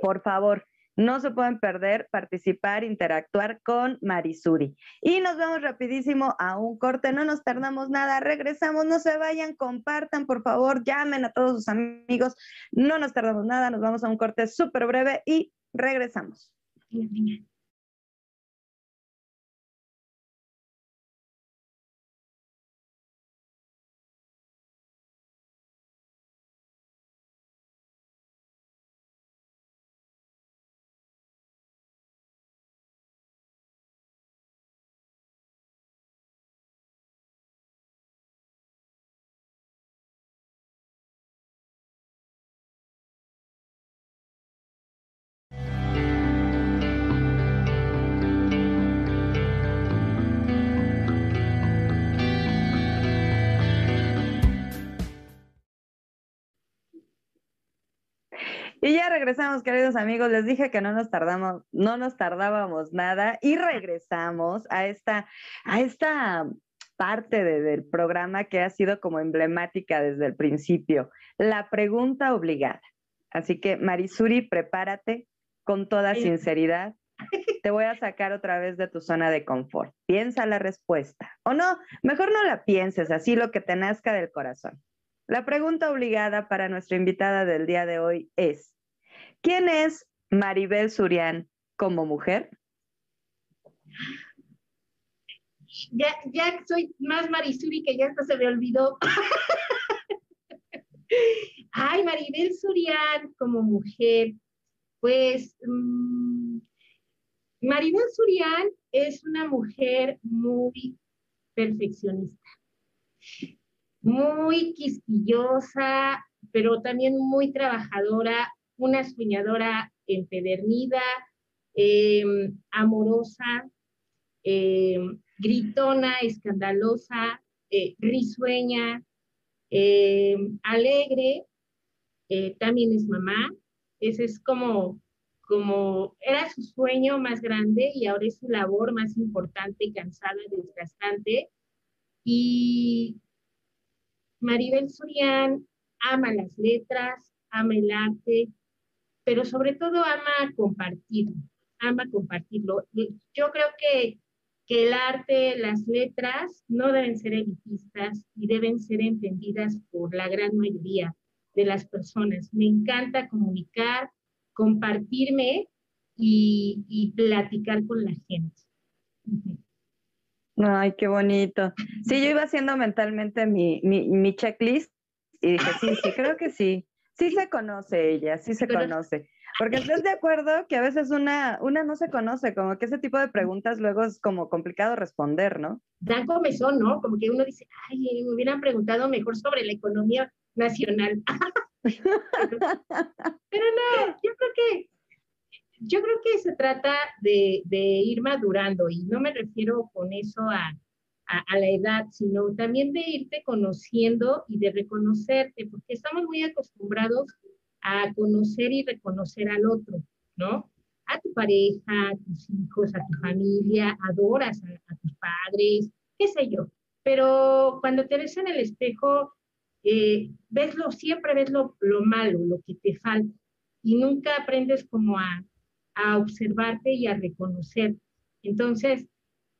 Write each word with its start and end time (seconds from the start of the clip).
por 0.01 0.23
favor, 0.23 0.65
no 0.99 1.21
se 1.21 1.31
pueden 1.31 1.61
perder 1.61 2.09
participar, 2.11 2.83
interactuar 2.83 3.61
con 3.63 3.99
Marisuri. 4.03 4.77
Y 5.01 5.21
nos 5.21 5.37
vamos 5.37 5.63
rapidísimo 5.63 6.35
a 6.41 6.59
un 6.59 6.77
corte, 6.77 7.13
no 7.13 7.25
nos 7.25 7.45
tardamos 7.45 7.89
nada, 7.89 8.19
regresamos, 8.19 8.85
no 8.85 8.99
se 8.99 9.17
vayan, 9.17 9.55
compartan, 9.55 10.27
por 10.27 10.43
favor, 10.43 10.83
llamen 10.83 11.25
a 11.25 11.31
todos 11.31 11.53
sus 11.53 11.69
amigos, 11.69 12.35
no 12.73 12.99
nos 12.99 13.13
tardamos 13.13 13.47
nada, 13.47 13.71
nos 13.71 13.81
vamos 13.81 14.03
a 14.03 14.09
un 14.09 14.19
corte 14.19 14.49
súper 14.49 14.87
breve 14.89 15.23
y 15.25 15.53
regresamos. 15.73 16.53
Y 58.88 58.94
ya 58.94 59.11
regresamos, 59.11 59.62
queridos 59.62 59.96
amigos. 59.96 60.31
Les 60.31 60.46
dije 60.46 60.70
que 60.70 60.81
no 60.81 60.94
nos 60.94 61.11
tardamos, 61.11 61.62
no 61.73 61.99
nos 61.99 62.17
tardábamos 62.17 62.90
nada 62.94 63.38
y 63.43 63.55
regresamos 63.56 64.62
a 64.70 64.87
esta, 64.87 65.29
a 65.67 65.81
esta 65.82 66.46
parte 66.96 67.44
de, 67.44 67.61
del 67.61 67.85
programa 67.85 68.44
que 68.44 68.62
ha 68.62 68.70
sido 68.70 68.99
como 68.99 69.20
emblemática 69.20 70.00
desde 70.00 70.25
el 70.25 70.37
principio, 70.37 71.11
la 71.37 71.69
pregunta 71.69 72.35
obligada. 72.35 72.81
Así 73.31 73.61
que, 73.61 73.76
Marisuri, 73.76 74.40
prepárate 74.40 75.29
con 75.64 75.91
toda 75.91 76.14
sinceridad. 76.14 76.94
Te 77.62 77.70
voy 77.70 77.84
a 77.84 77.99
sacar 77.99 78.32
otra 78.32 78.58
vez 78.58 78.79
de 78.79 78.88
tu 78.88 79.02
zona 79.02 79.31
de 79.31 79.44
confort. 79.44 79.93
Piensa 80.06 80.46
la 80.46 80.58
respuesta. 80.58 81.37
O 81.43 81.52
no, 81.52 81.76
mejor 82.02 82.32
no 82.32 82.43
la 82.43 82.64
pienses, 82.64 83.11
así 83.11 83.37
lo 83.37 83.50
que 83.50 83.61
te 83.61 83.76
nazca 83.76 84.14
del 84.14 84.31
corazón. 84.31 84.82
La 85.26 85.44
pregunta 85.44 85.91
obligada 85.91 86.49
para 86.49 86.70
nuestra 86.70 86.96
invitada 86.96 87.44
del 87.44 87.67
día 87.67 87.84
de 87.84 87.99
hoy 87.99 88.31
es, 88.37 88.78
¿quién 89.43 89.69
es 89.69 90.06
Maribel 90.31 90.90
Surian 90.90 91.49
como 91.76 92.06
mujer? 92.06 92.50
Ya, 95.93 96.14
ya 96.32 96.64
soy 96.67 96.94
más 96.99 97.31
Marisuri 97.31 97.82
que 97.82 97.96
ya 97.96 98.06
hasta 98.06 98.25
se 98.25 98.37
me 98.37 98.46
olvidó. 98.46 98.99
Ay, 101.73 102.05
Maribel 102.05 102.52
Surian 102.55 103.32
como 103.38 103.62
mujer, 103.62 104.35
pues 105.00 105.56
mmm, 105.64 106.58
Maribel 107.61 108.05
Surian 108.12 108.69
es 108.93 109.25
una 109.25 109.46
mujer 109.46 110.19
muy 110.23 110.99
perfeccionista, 111.55 112.49
muy 114.00 114.75
quisquillosa, 114.75 116.25
pero 116.52 116.81
también 116.82 117.19
muy 117.19 117.52
trabajadora, 117.52 118.52
una 118.79 119.05
soñadora 119.05 119.93
empedernida, 120.07 121.03
em, 121.75 122.59
amorosa, 122.71 123.71
em, 124.45 125.21
gritona, 125.39 126.19
escandalosa, 126.23 127.43
eh, 127.71 127.95
risueña, 127.99 129.05
em, 129.71 130.59
alegre, 130.63 131.45
eh, 132.31 132.57
también 132.59 132.93
es 132.93 133.07
mamá. 133.07 133.51
Ese 134.01 134.25
es 134.25 134.41
como 134.41 135.01
como 135.49 136.15
era 136.21 136.49
su 136.51 136.63
sueño 136.63 137.19
más 137.19 137.41
grande 137.41 137.91
y 137.95 138.07
ahora 138.07 138.27
es 138.27 138.37
su 138.39 138.49
labor 138.49 138.93
más 138.93 139.17
importante, 139.17 139.91
cansada, 139.95 140.37
desgastante. 140.51 141.49
Y 142.23 143.17
Maribel 144.41 144.91
Surian 144.91 145.67
ama 146.01 146.35
las 146.35 146.57
letras, 146.59 147.33
ama 147.51 147.75
el 147.75 147.91
arte, 147.91 148.49
pero 149.29 149.45
sobre 149.45 149.75
todo 149.75 149.99
ama 149.99 150.55
compartirlo, 150.57 151.37
ama 151.81 152.05
compartirlo. 152.11 152.89
Yo 152.95 153.51
creo 153.51 153.67
que, 153.79 154.19
que 154.67 154.87
el 154.87 154.95
arte, 154.95 155.59
las 155.59 155.87
letras 155.87 156.65
no 156.67 156.91
deben 156.93 157.19
ser 157.19 157.35
elitistas 157.35 158.25
y 158.35 158.47
deben 158.47 158.81
ser 158.81 159.03
entendidas 159.03 159.79
por 159.91 160.15
la 160.15 160.29
gran 160.29 160.57
mayoría 160.57 161.15
de 161.55 161.67
las 161.67 161.87
personas. 161.87 162.49
Me 162.55 162.65
encanta 162.65 163.29
comunicar, 163.29 164.11
compartirme 164.55 165.69
y, 166.17 167.13
platicar 167.15 167.85
con 167.85 168.07
la 168.07 168.13
gente. 168.27 168.57
Ay, 170.57 170.95
qué 170.97 171.07
bonito. 171.07 171.75
Sí, 172.05 172.23
yo 172.23 172.31
iba 172.31 172.45
haciendo 172.45 172.79
mentalmente 172.79 173.45
mi, 173.45 173.83
mi, 173.83 174.35
checklist 174.35 174.91
y 175.43 175.53
dije, 175.53 175.71
sí, 175.81 175.89
sí, 176.03 176.13
creo 176.17 176.39
que 176.39 176.49
sí. 176.49 176.88
Sí 177.19 177.32
se 177.32 177.49
conoce 177.49 178.12
ella, 178.12 178.38
sí 178.38 178.55
se 178.55 178.69
conoce. 178.69 179.29
Porque 179.59 179.76
estás 179.76 180.05
de 180.05 180.11
acuerdo 180.11 180.67
que 180.69 180.76
a 180.76 180.81
veces 180.81 181.11
una, 181.11 181.59
una 181.61 181.82
no 181.82 181.97
se 181.97 182.11
conoce, 182.11 182.55
como 182.55 182.79
que 182.79 182.85
ese 182.85 182.99
tipo 182.99 183.19
de 183.19 183.26
preguntas 183.26 183.81
luego 183.81 184.05
es 184.05 184.20
como 184.20 184.49
complicado 184.49 184.94
responder, 184.94 185.59
¿no? 185.59 185.81
Dan 185.99 186.26
comezón, 186.26 186.79
¿no? 186.79 187.00
Como 187.00 187.17
que 187.19 187.29
uno 187.31 187.44
dice, 187.44 187.67
ay, 187.91 188.23
me 188.25 188.35
hubieran 188.35 188.61
preguntado 188.61 189.09
mejor 189.09 189.37
sobre 189.37 189.65
la 189.65 189.73
economía 189.73 190.32
nacional. 190.55 191.20
Pero 191.82 193.65
no, 193.75 194.06
yo 194.23 194.31
creo 194.37 194.50
que 194.55 194.88
yo 195.81 196.03
creo 196.03 196.17
que 196.25 196.38
se 196.38 196.55
trata 196.56 196.94
de, 197.20 197.62
ir 197.70 198.20
madurando 198.20 198.88
y 198.91 199.05
no 199.05 199.20
me 199.20 199.32
refiero 199.32 199.91
con 199.93 200.12
eso 200.12 200.43
a, 200.43 200.73
a, 201.29 201.59
la 201.59 201.69
edad, 201.69 202.07
sino 202.11 202.55
también 202.55 202.93
de 202.93 203.01
irte 203.01 203.43
conociendo 203.45 204.45
y 204.49 204.59
de 204.59 204.73
reconocerte, 204.73 205.67
porque 205.71 205.93
estamos 205.93 206.25
muy 206.25 206.43
acostumbrados 206.43 207.27
a 207.83 208.13
conocer 208.15 208.73
y 208.73 208.85
reconocer 208.85 209.49
al 209.51 209.67
otro, 209.67 210.03
¿no? 210.37 210.71
A 211.07 211.21
tu 211.21 211.33
pareja, 211.35 212.11
a 212.11 212.17
tus 212.17 212.49
hijos, 212.51 212.95
a 212.95 212.99
tu 212.99 213.19
familia, 213.21 213.97
adoras 214.11 214.63
a, 214.65 214.97
tus 214.97 215.15
padres, 215.17 215.91
qué 216.19 216.29
sé 216.29 216.49
yo. 216.49 216.67
Pero 217.03 217.79
cuando 217.81 218.07
te 218.07 218.17
ves 218.17 218.37
en 218.37 218.49
el 218.49 218.61
espejo, 218.61 219.33
eh, 219.85 220.31
lo, 220.51 220.91
siempre 220.91 221.35
ves 221.35 221.51
lo, 221.51 221.77
malo, 222.05 222.39
lo 222.41 222.61
que 222.67 222.75
te 222.83 222.99
falta, 222.99 223.33
y 223.83 223.97
nunca 223.97 224.31
aprendes 224.37 224.85
como 224.89 225.19
a, 225.19 225.45
a 225.95 226.19
observarte 226.19 226.93
y 226.93 227.07
a 227.07 227.15
reconocer. 227.15 227.97
Entonces, 228.43 229.07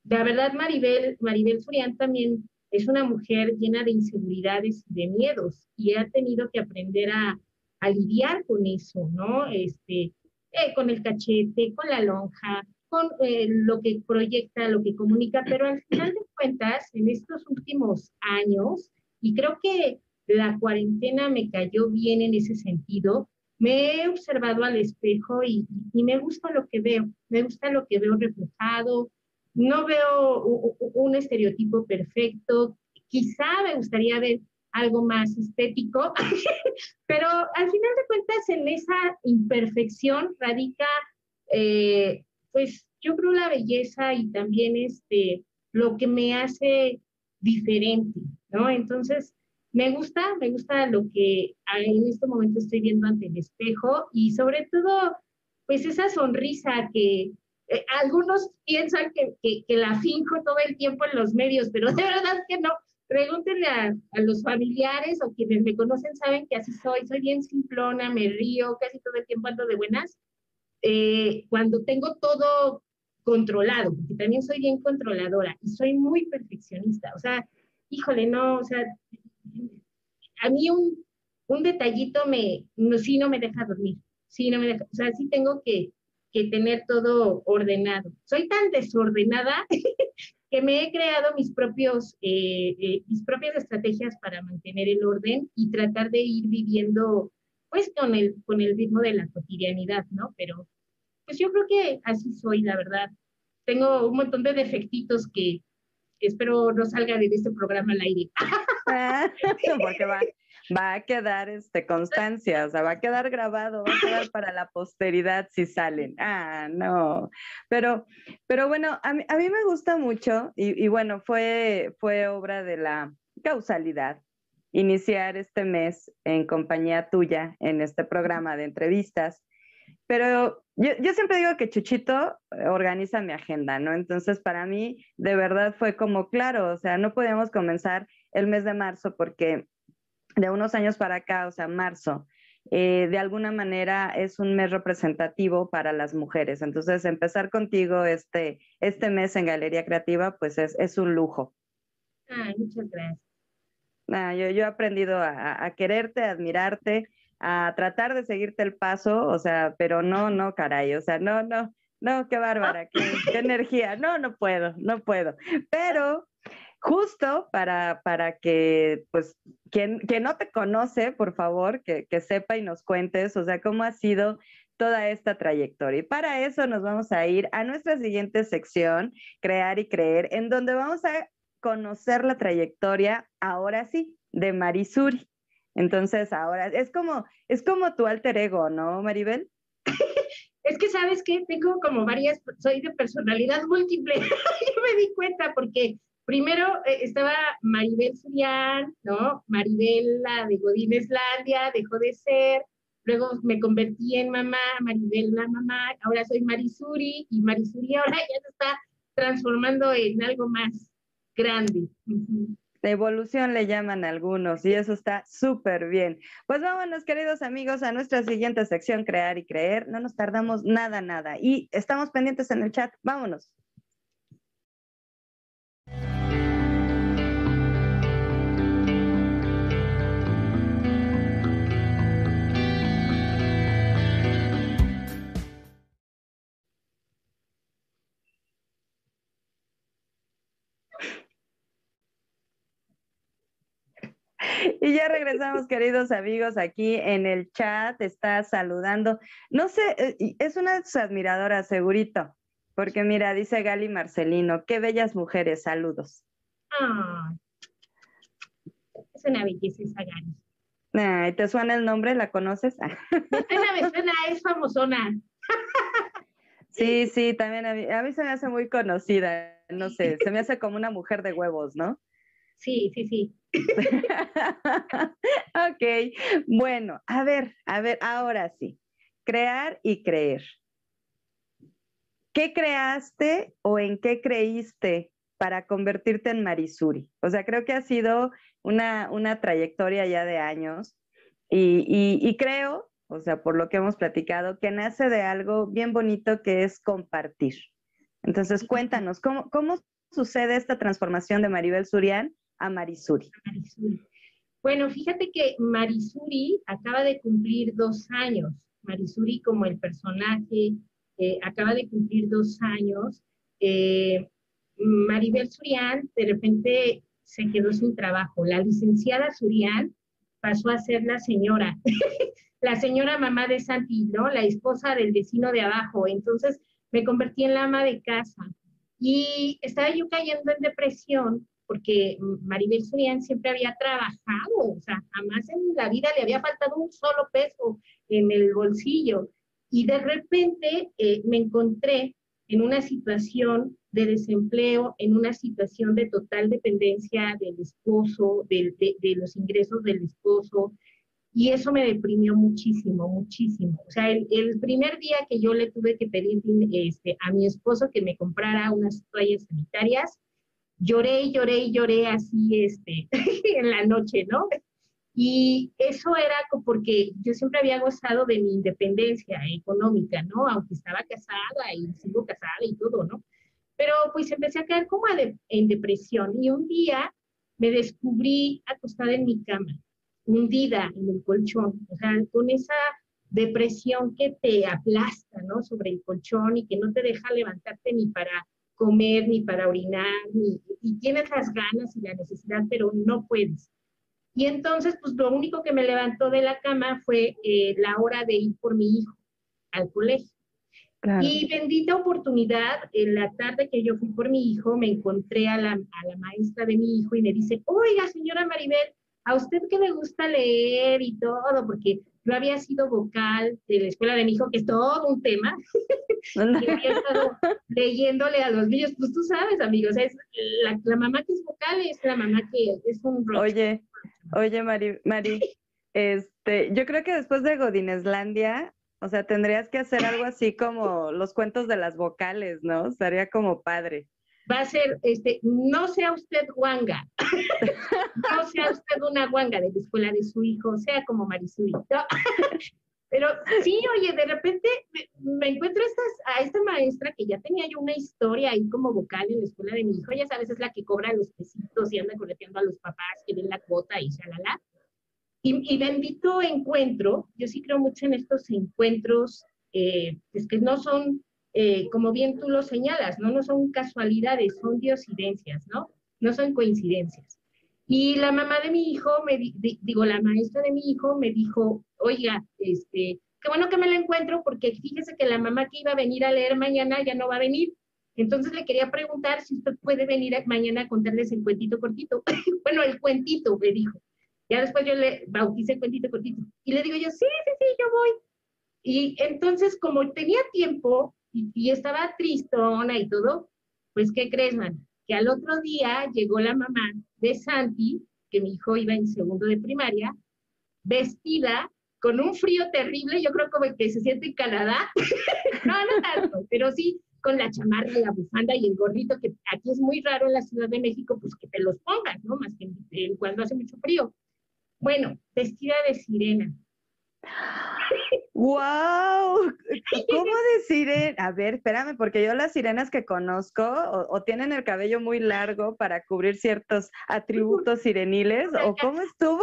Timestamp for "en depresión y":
375.49-376.51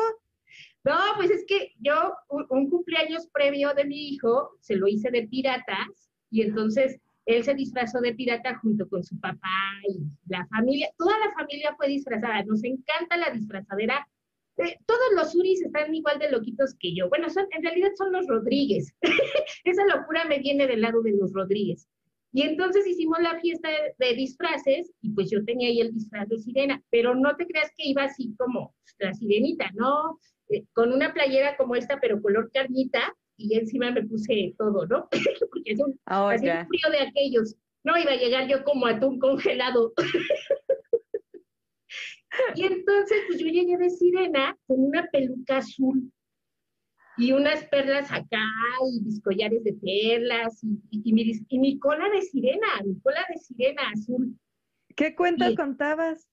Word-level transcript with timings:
No, 0.86 0.96
pues 1.18 1.32
es 1.32 1.44
que 1.48 1.74
yo 1.80 2.14
un, 2.30 2.70
cumpleaños 2.70 3.28
previo 3.34 3.74
de 3.74 3.86
mi 3.86 4.10
hijo 4.10 4.52
se 4.62 4.76
lo 4.76 4.88
hice 4.88 5.10
de 5.10 5.28
piratas 5.28 6.12
y 6.30 6.44
entonces 6.44 7.00
él 7.26 7.44
se 7.44 7.56
disfrazó 7.56 8.00
de 8.02 8.14
pirata 8.14 8.60
junto 8.60 8.88
con 8.88 9.04
su 9.04 9.20
papá 9.20 9.82
y 9.90 10.04
la 10.28 10.46
familia, 10.48 10.90
toda 10.96 11.18
la 11.18 11.34
familia 11.34 11.74
fue 11.76 11.88
disfrazada, 11.88 12.44
nos 12.44 12.64
encanta 12.64 13.18
la 13.18 13.32
disfrazadera. 13.32 14.08
Eh, 14.58 14.78
todos 14.86 15.14
los 15.16 15.36
Uris 15.36 15.62
están 15.62 15.94
igual 15.94 16.20
de 16.20 16.32
loquitos 16.32 16.76
que 16.80 16.96
yo. 16.96 17.10
Bueno, 17.10 17.30
son, 17.30 17.46
en 17.52 17.64
realidad 17.64 17.90
son 17.98 18.12
los 18.12 18.28
Rodríguez. 18.28 18.94
Esa 19.64 19.86
locura 19.86 20.26
me 20.26 20.40
viene 20.40 20.68
del 20.68 20.82
lado 20.82 21.02
de 21.02 21.12
los 21.12 21.34
Rodríguez. 21.34 21.88
Y 22.32 22.42
entonces 22.42 22.86
hicimos 22.86 23.20
la 23.22 23.40
fiesta 23.40 23.70
de, 23.98 24.14
disfraces 24.14 24.92
y 25.02 25.10
pues 25.12 25.30
yo 25.32 25.44
tenía 25.46 25.70
ahí 25.70 25.80
el 25.80 25.94
disfraz 25.94 26.28
de 26.28 26.38
sirena, 26.38 26.84
pero 26.90 27.16
no 27.16 27.36
te 27.38 27.48
creas 27.48 27.72
que 27.78 27.88
iba 27.88 28.04
así 28.04 28.36
como 28.38 28.76
la 29.00 29.14
sirenita, 29.14 29.72
¿no? 29.74 30.20
Eh, 30.50 30.66
con 30.74 30.92
una 30.92 31.14
playera 31.14 31.56
como 31.56 31.76
esta, 31.76 31.98
pero 32.02 32.22
color 32.22 32.52
carnita, 32.52 33.16
y 33.38 33.56
encima 33.58 33.92
me 33.92 34.04
puse 34.04 34.54
todo, 34.58 34.86
¿no? 34.86 35.08
Porque 35.50 35.72
es 35.72 35.80
un, 35.80 36.00
oh, 36.12 36.30
frío 36.38 36.92
de 36.92 37.08
aquellos. 37.08 37.56
No 37.84 37.98
iba 37.98 38.12
a 38.12 38.18
llegar 38.18 38.48
yo 38.48 38.64
como 38.64 38.88
atún 38.88 39.20
congelado. 39.20 39.94
y 42.56 42.66
entonces, 42.66 43.18
pues 43.28 43.40
yo 43.40 43.48
llegué 43.48 43.78
de 43.78 43.90
sirena 43.90 44.58
con 44.68 44.84
una 44.84 45.08
peluca 45.12 45.58
azul 45.58 46.12
y 47.18 47.32
unas 47.32 47.64
perlas 47.66 48.12
acá 48.12 48.46
y 48.92 49.02
mis 49.02 49.22
collares 49.22 49.64
de 49.64 49.74
perlas 49.74 50.64
y, 50.64 50.80
y, 50.92 51.14
mi, 51.14 51.32
y 51.48 51.60
mi, 51.60 51.80
cola 51.80 52.10
de 52.10 52.22
sirena, 52.22 52.68
mi 52.86 53.00
cola 53.00 53.26
de 53.30 53.40
sirena 53.40 53.84
azul. 53.94 54.38
¿Qué 54.96 55.16
cuento 55.16 55.46
contabas? 55.56 56.28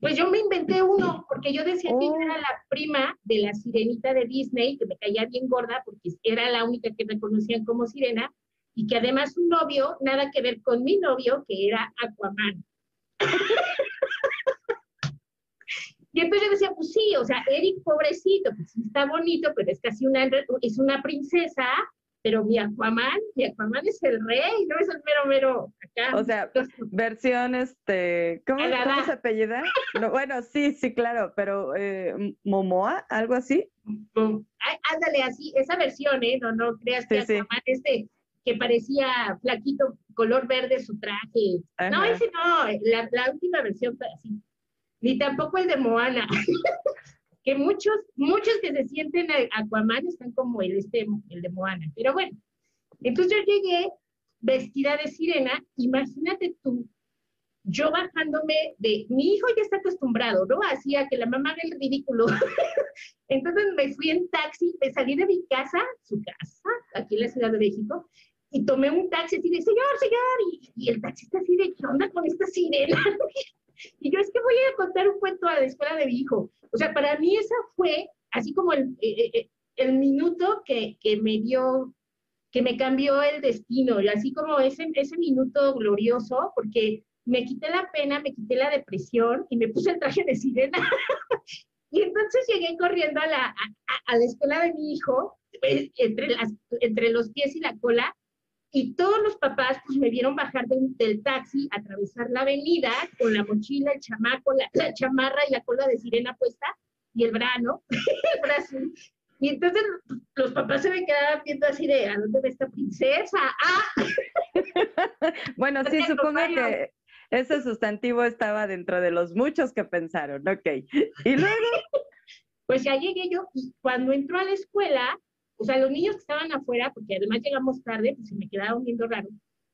Pues 0.00 0.16
yo 0.16 0.30
me 0.30 0.38
inventé 0.38 0.82
uno, 0.82 1.24
porque 1.28 1.54
yo 1.54 1.64
decía 1.64 1.90
que 1.98 2.06
yo 2.06 2.14
era 2.20 2.34
oh. 2.34 2.38
la 2.38 2.62
prima 2.68 3.18
de 3.24 3.38
la 3.38 3.54
sirenita 3.54 4.12
de 4.12 4.26
Disney, 4.26 4.76
que 4.76 4.86
me 4.86 4.96
caía 4.98 5.24
bien 5.24 5.48
gorda, 5.48 5.82
porque 5.86 6.10
era 6.22 6.50
la 6.50 6.64
única 6.64 6.90
que 6.96 7.06
me 7.06 7.18
conocían 7.18 7.64
como 7.64 7.86
sirena, 7.86 8.30
y 8.74 8.86
que 8.86 8.96
además 8.96 9.32
su 9.32 9.46
novio, 9.46 9.96
nada 10.02 10.30
que 10.30 10.42
ver 10.42 10.60
con 10.60 10.84
mi 10.84 10.98
novio, 10.98 11.44
que 11.48 11.68
era 11.68 11.94
Aquaman. 12.02 12.62
y 16.16 16.20
entonces 16.20 16.46
yo 16.46 16.50
decía, 16.52 16.70
pues 16.74 16.94
sí, 16.94 17.14
o 17.20 17.24
sea, 17.26 17.44
Eric, 17.46 17.82
pobrecito, 17.84 18.50
pues 18.56 18.72
sí 18.72 18.82
está 18.86 19.04
bonito, 19.04 19.52
pero 19.54 19.70
es 19.70 19.78
casi 19.82 20.06
una, 20.06 20.24
es 20.62 20.78
una 20.78 21.02
princesa, 21.02 21.66
pero 22.22 22.42
mi 22.42 22.58
Aquaman, 22.58 23.20
mi 23.34 23.44
Aquaman 23.44 23.86
es 23.86 24.02
el 24.02 24.26
rey, 24.26 24.64
no 24.66 24.78
es 24.78 24.88
el 24.88 25.02
mero 25.04 25.26
mero 25.26 25.72
acá. 25.84 26.16
O 26.16 26.24
sea, 26.24 26.50
versión, 26.86 27.54
este, 27.54 28.42
¿cómo, 28.46 28.60
se 29.04 29.12
apellida? 29.12 29.62
bueno, 30.10 30.40
sí, 30.40 30.72
sí, 30.72 30.94
claro, 30.94 31.34
pero 31.36 31.76
eh, 31.76 32.34
Momoa, 32.44 33.04
algo 33.10 33.34
así. 33.34 33.68
ándale, 34.14 35.22
así, 35.22 35.52
esa 35.54 35.76
versión, 35.76 36.22
¿eh? 36.22 36.38
No, 36.40 36.52
no 36.52 36.78
creas 36.78 37.06
que 37.06 37.18
Aquaman 37.18 37.60
este 37.66 38.08
que 38.46 38.54
parecía 38.54 39.36
flaquito, 39.42 39.98
color 40.14 40.46
verde 40.46 40.78
su 40.78 40.98
traje. 40.98 41.60
No, 41.90 42.04
ese 42.04 42.30
no, 42.32 42.68
la, 42.84 43.08
la 43.10 43.32
última 43.32 43.60
versión 43.60 43.98
así. 44.14 44.40
Ni 45.06 45.18
tampoco 45.18 45.58
el 45.58 45.68
de 45.68 45.76
Moana. 45.76 46.26
que 47.44 47.54
muchos, 47.54 47.94
muchos 48.16 48.54
que 48.60 48.72
se 48.72 48.88
sienten 48.88 49.28
Aquaman 49.52 50.04
están 50.04 50.32
como 50.32 50.62
el, 50.62 50.78
este, 50.78 51.06
el 51.28 51.42
de 51.42 51.48
Moana. 51.50 51.86
Pero 51.94 52.12
bueno, 52.12 52.36
entonces 53.04 53.32
yo 53.32 53.52
llegué 53.52 53.88
vestida 54.40 54.96
de 54.96 55.08
sirena, 55.08 55.62
imagínate 55.76 56.56
tú, 56.60 56.88
yo 57.62 57.92
bajándome 57.92 58.74
de, 58.78 59.06
mi 59.08 59.34
hijo 59.34 59.46
ya 59.56 59.62
está 59.62 59.76
acostumbrado, 59.76 60.44
¿no? 60.46 60.58
Hacía 60.68 61.06
que 61.08 61.18
la 61.18 61.26
mamá 61.26 61.50
haga 61.50 61.62
el 61.62 61.78
ridículo. 61.78 62.26
entonces 63.28 63.64
me 63.76 63.94
fui 63.94 64.10
en 64.10 64.28
taxi, 64.30 64.76
me 64.80 64.92
salí 64.92 65.14
de 65.14 65.26
mi 65.26 65.46
casa, 65.46 65.78
su 66.02 66.20
casa, 66.20 66.68
aquí 66.94 67.14
en 67.14 67.20
la 67.22 67.28
Ciudad 67.28 67.52
de 67.52 67.58
México, 67.58 68.10
y 68.50 68.64
tomé 68.64 68.90
un 68.90 69.08
taxi 69.08 69.36
así 69.36 69.50
de, 69.50 69.62
señor, 69.62 69.98
señor, 70.00 70.38
y, 70.52 70.72
y 70.74 70.88
el 70.90 71.00
taxista 71.00 71.38
así 71.38 71.54
de, 71.54 71.74
¿qué 71.74 71.86
onda 71.86 72.10
con 72.10 72.26
esta 72.26 72.46
sirena? 72.46 72.96
Y 74.00 74.10
yo 74.10 74.20
es 74.20 74.30
que 74.32 74.40
voy 74.40 74.54
a 74.54 74.76
contar 74.76 75.08
un 75.08 75.18
cuento 75.18 75.46
a 75.46 75.54
la 75.54 75.66
escuela 75.66 75.96
de 75.96 76.06
mi 76.06 76.20
hijo. 76.20 76.50
O 76.72 76.76
sea, 76.76 76.92
para 76.92 77.18
mí 77.18 77.36
esa 77.36 77.54
fue 77.74 78.08
así 78.32 78.52
como 78.52 78.72
el, 78.72 78.96
eh, 79.00 79.14
eh, 79.18 79.30
eh, 79.34 79.50
el 79.76 79.98
minuto 79.98 80.62
que, 80.64 80.96
que, 81.00 81.16
me 81.18 81.38
dio, 81.38 81.94
que 82.50 82.62
me 82.62 82.76
cambió 82.76 83.22
el 83.22 83.40
destino, 83.40 84.00
y 84.00 84.08
así 84.08 84.32
como 84.32 84.58
ese, 84.58 84.88
ese 84.94 85.16
minuto 85.18 85.74
glorioso, 85.74 86.52
porque 86.54 87.04
me 87.24 87.44
quité 87.44 87.68
la 87.70 87.90
pena, 87.92 88.20
me 88.20 88.34
quité 88.34 88.56
la 88.56 88.70
depresión 88.70 89.46
y 89.50 89.56
me 89.56 89.68
puse 89.68 89.90
el 89.90 89.98
traje 89.98 90.24
de 90.24 90.34
sirena. 90.34 90.78
y 91.90 92.02
entonces 92.02 92.46
llegué 92.48 92.76
corriendo 92.78 93.20
a 93.20 93.26
la, 93.26 93.44
a, 93.46 93.54
a 94.06 94.16
la 94.16 94.24
escuela 94.24 94.62
de 94.62 94.74
mi 94.74 94.94
hijo, 94.94 95.38
entre, 95.62 96.28
las, 96.28 96.52
entre 96.80 97.10
los 97.10 97.30
pies 97.30 97.56
y 97.56 97.60
la 97.60 97.76
cola, 97.78 98.14
y 98.76 98.92
todos 98.92 99.22
los 99.22 99.36
papás 99.36 99.78
pues 99.86 99.96
me 99.96 100.10
vieron 100.10 100.36
bajar 100.36 100.66
del 100.66 101.22
taxi, 101.22 101.66
atravesar 101.70 102.28
la 102.28 102.42
avenida 102.42 102.92
con 103.18 103.32
la 103.32 103.42
mochila, 103.42 103.92
el 103.92 104.00
chamaco, 104.00 104.52
la, 104.74 104.92
chamarra 104.92 105.40
y 105.48 105.52
la 105.52 105.62
cola 105.62 105.86
de 105.86 105.96
sirena 105.96 106.36
puesta 106.36 106.66
y 107.14 107.24
el 107.24 107.30
brano, 107.30 107.82
el 107.88 108.40
brazo. 108.42 108.76
Y 109.40 109.48
entonces 109.48 109.82
los 110.34 110.52
papás 110.52 110.82
se 110.82 110.90
me 110.90 111.06
quedaban 111.06 111.40
viendo 111.42 111.66
así 111.66 111.86
de, 111.86 112.06
¿a 112.06 112.18
dónde 112.18 112.38
va 112.38 112.48
esta 112.50 112.68
princesa? 112.68 113.38
¡Ah! 113.64 114.04
bueno, 115.56 115.82
sí, 115.90 116.02
supongo 116.02 116.40
que 116.54 116.92
ese 117.30 117.62
sustantivo 117.62 118.24
estaba 118.24 118.66
dentro 118.66 119.00
de 119.00 119.10
los 119.10 119.34
muchos 119.34 119.72
que 119.72 119.84
pensaron, 119.84 120.46
ok. 120.46 120.66
Y 121.24 121.36
luego... 121.36 121.56
Pues 122.68 122.82
ya 122.82 122.96
llegué 122.96 123.28
yo 123.30 123.46
y 123.54 123.72
cuando 123.80 124.12
entró 124.12 124.40
a 124.40 124.42
la 124.42 124.50
escuela, 124.50 125.16
o 125.56 125.64
sea, 125.64 125.78
los 125.78 125.90
niños 125.90 126.16
que 126.16 126.20
estaban 126.20 126.52
afuera, 126.52 126.92
porque 126.92 127.16
además 127.16 127.40
llegamos 127.42 127.82
tarde, 127.82 128.14
pues 128.16 128.28
se 128.28 128.34
me 128.34 128.48
quedaron 128.48 128.84
viendo 128.84 129.06
raro. 129.06 129.28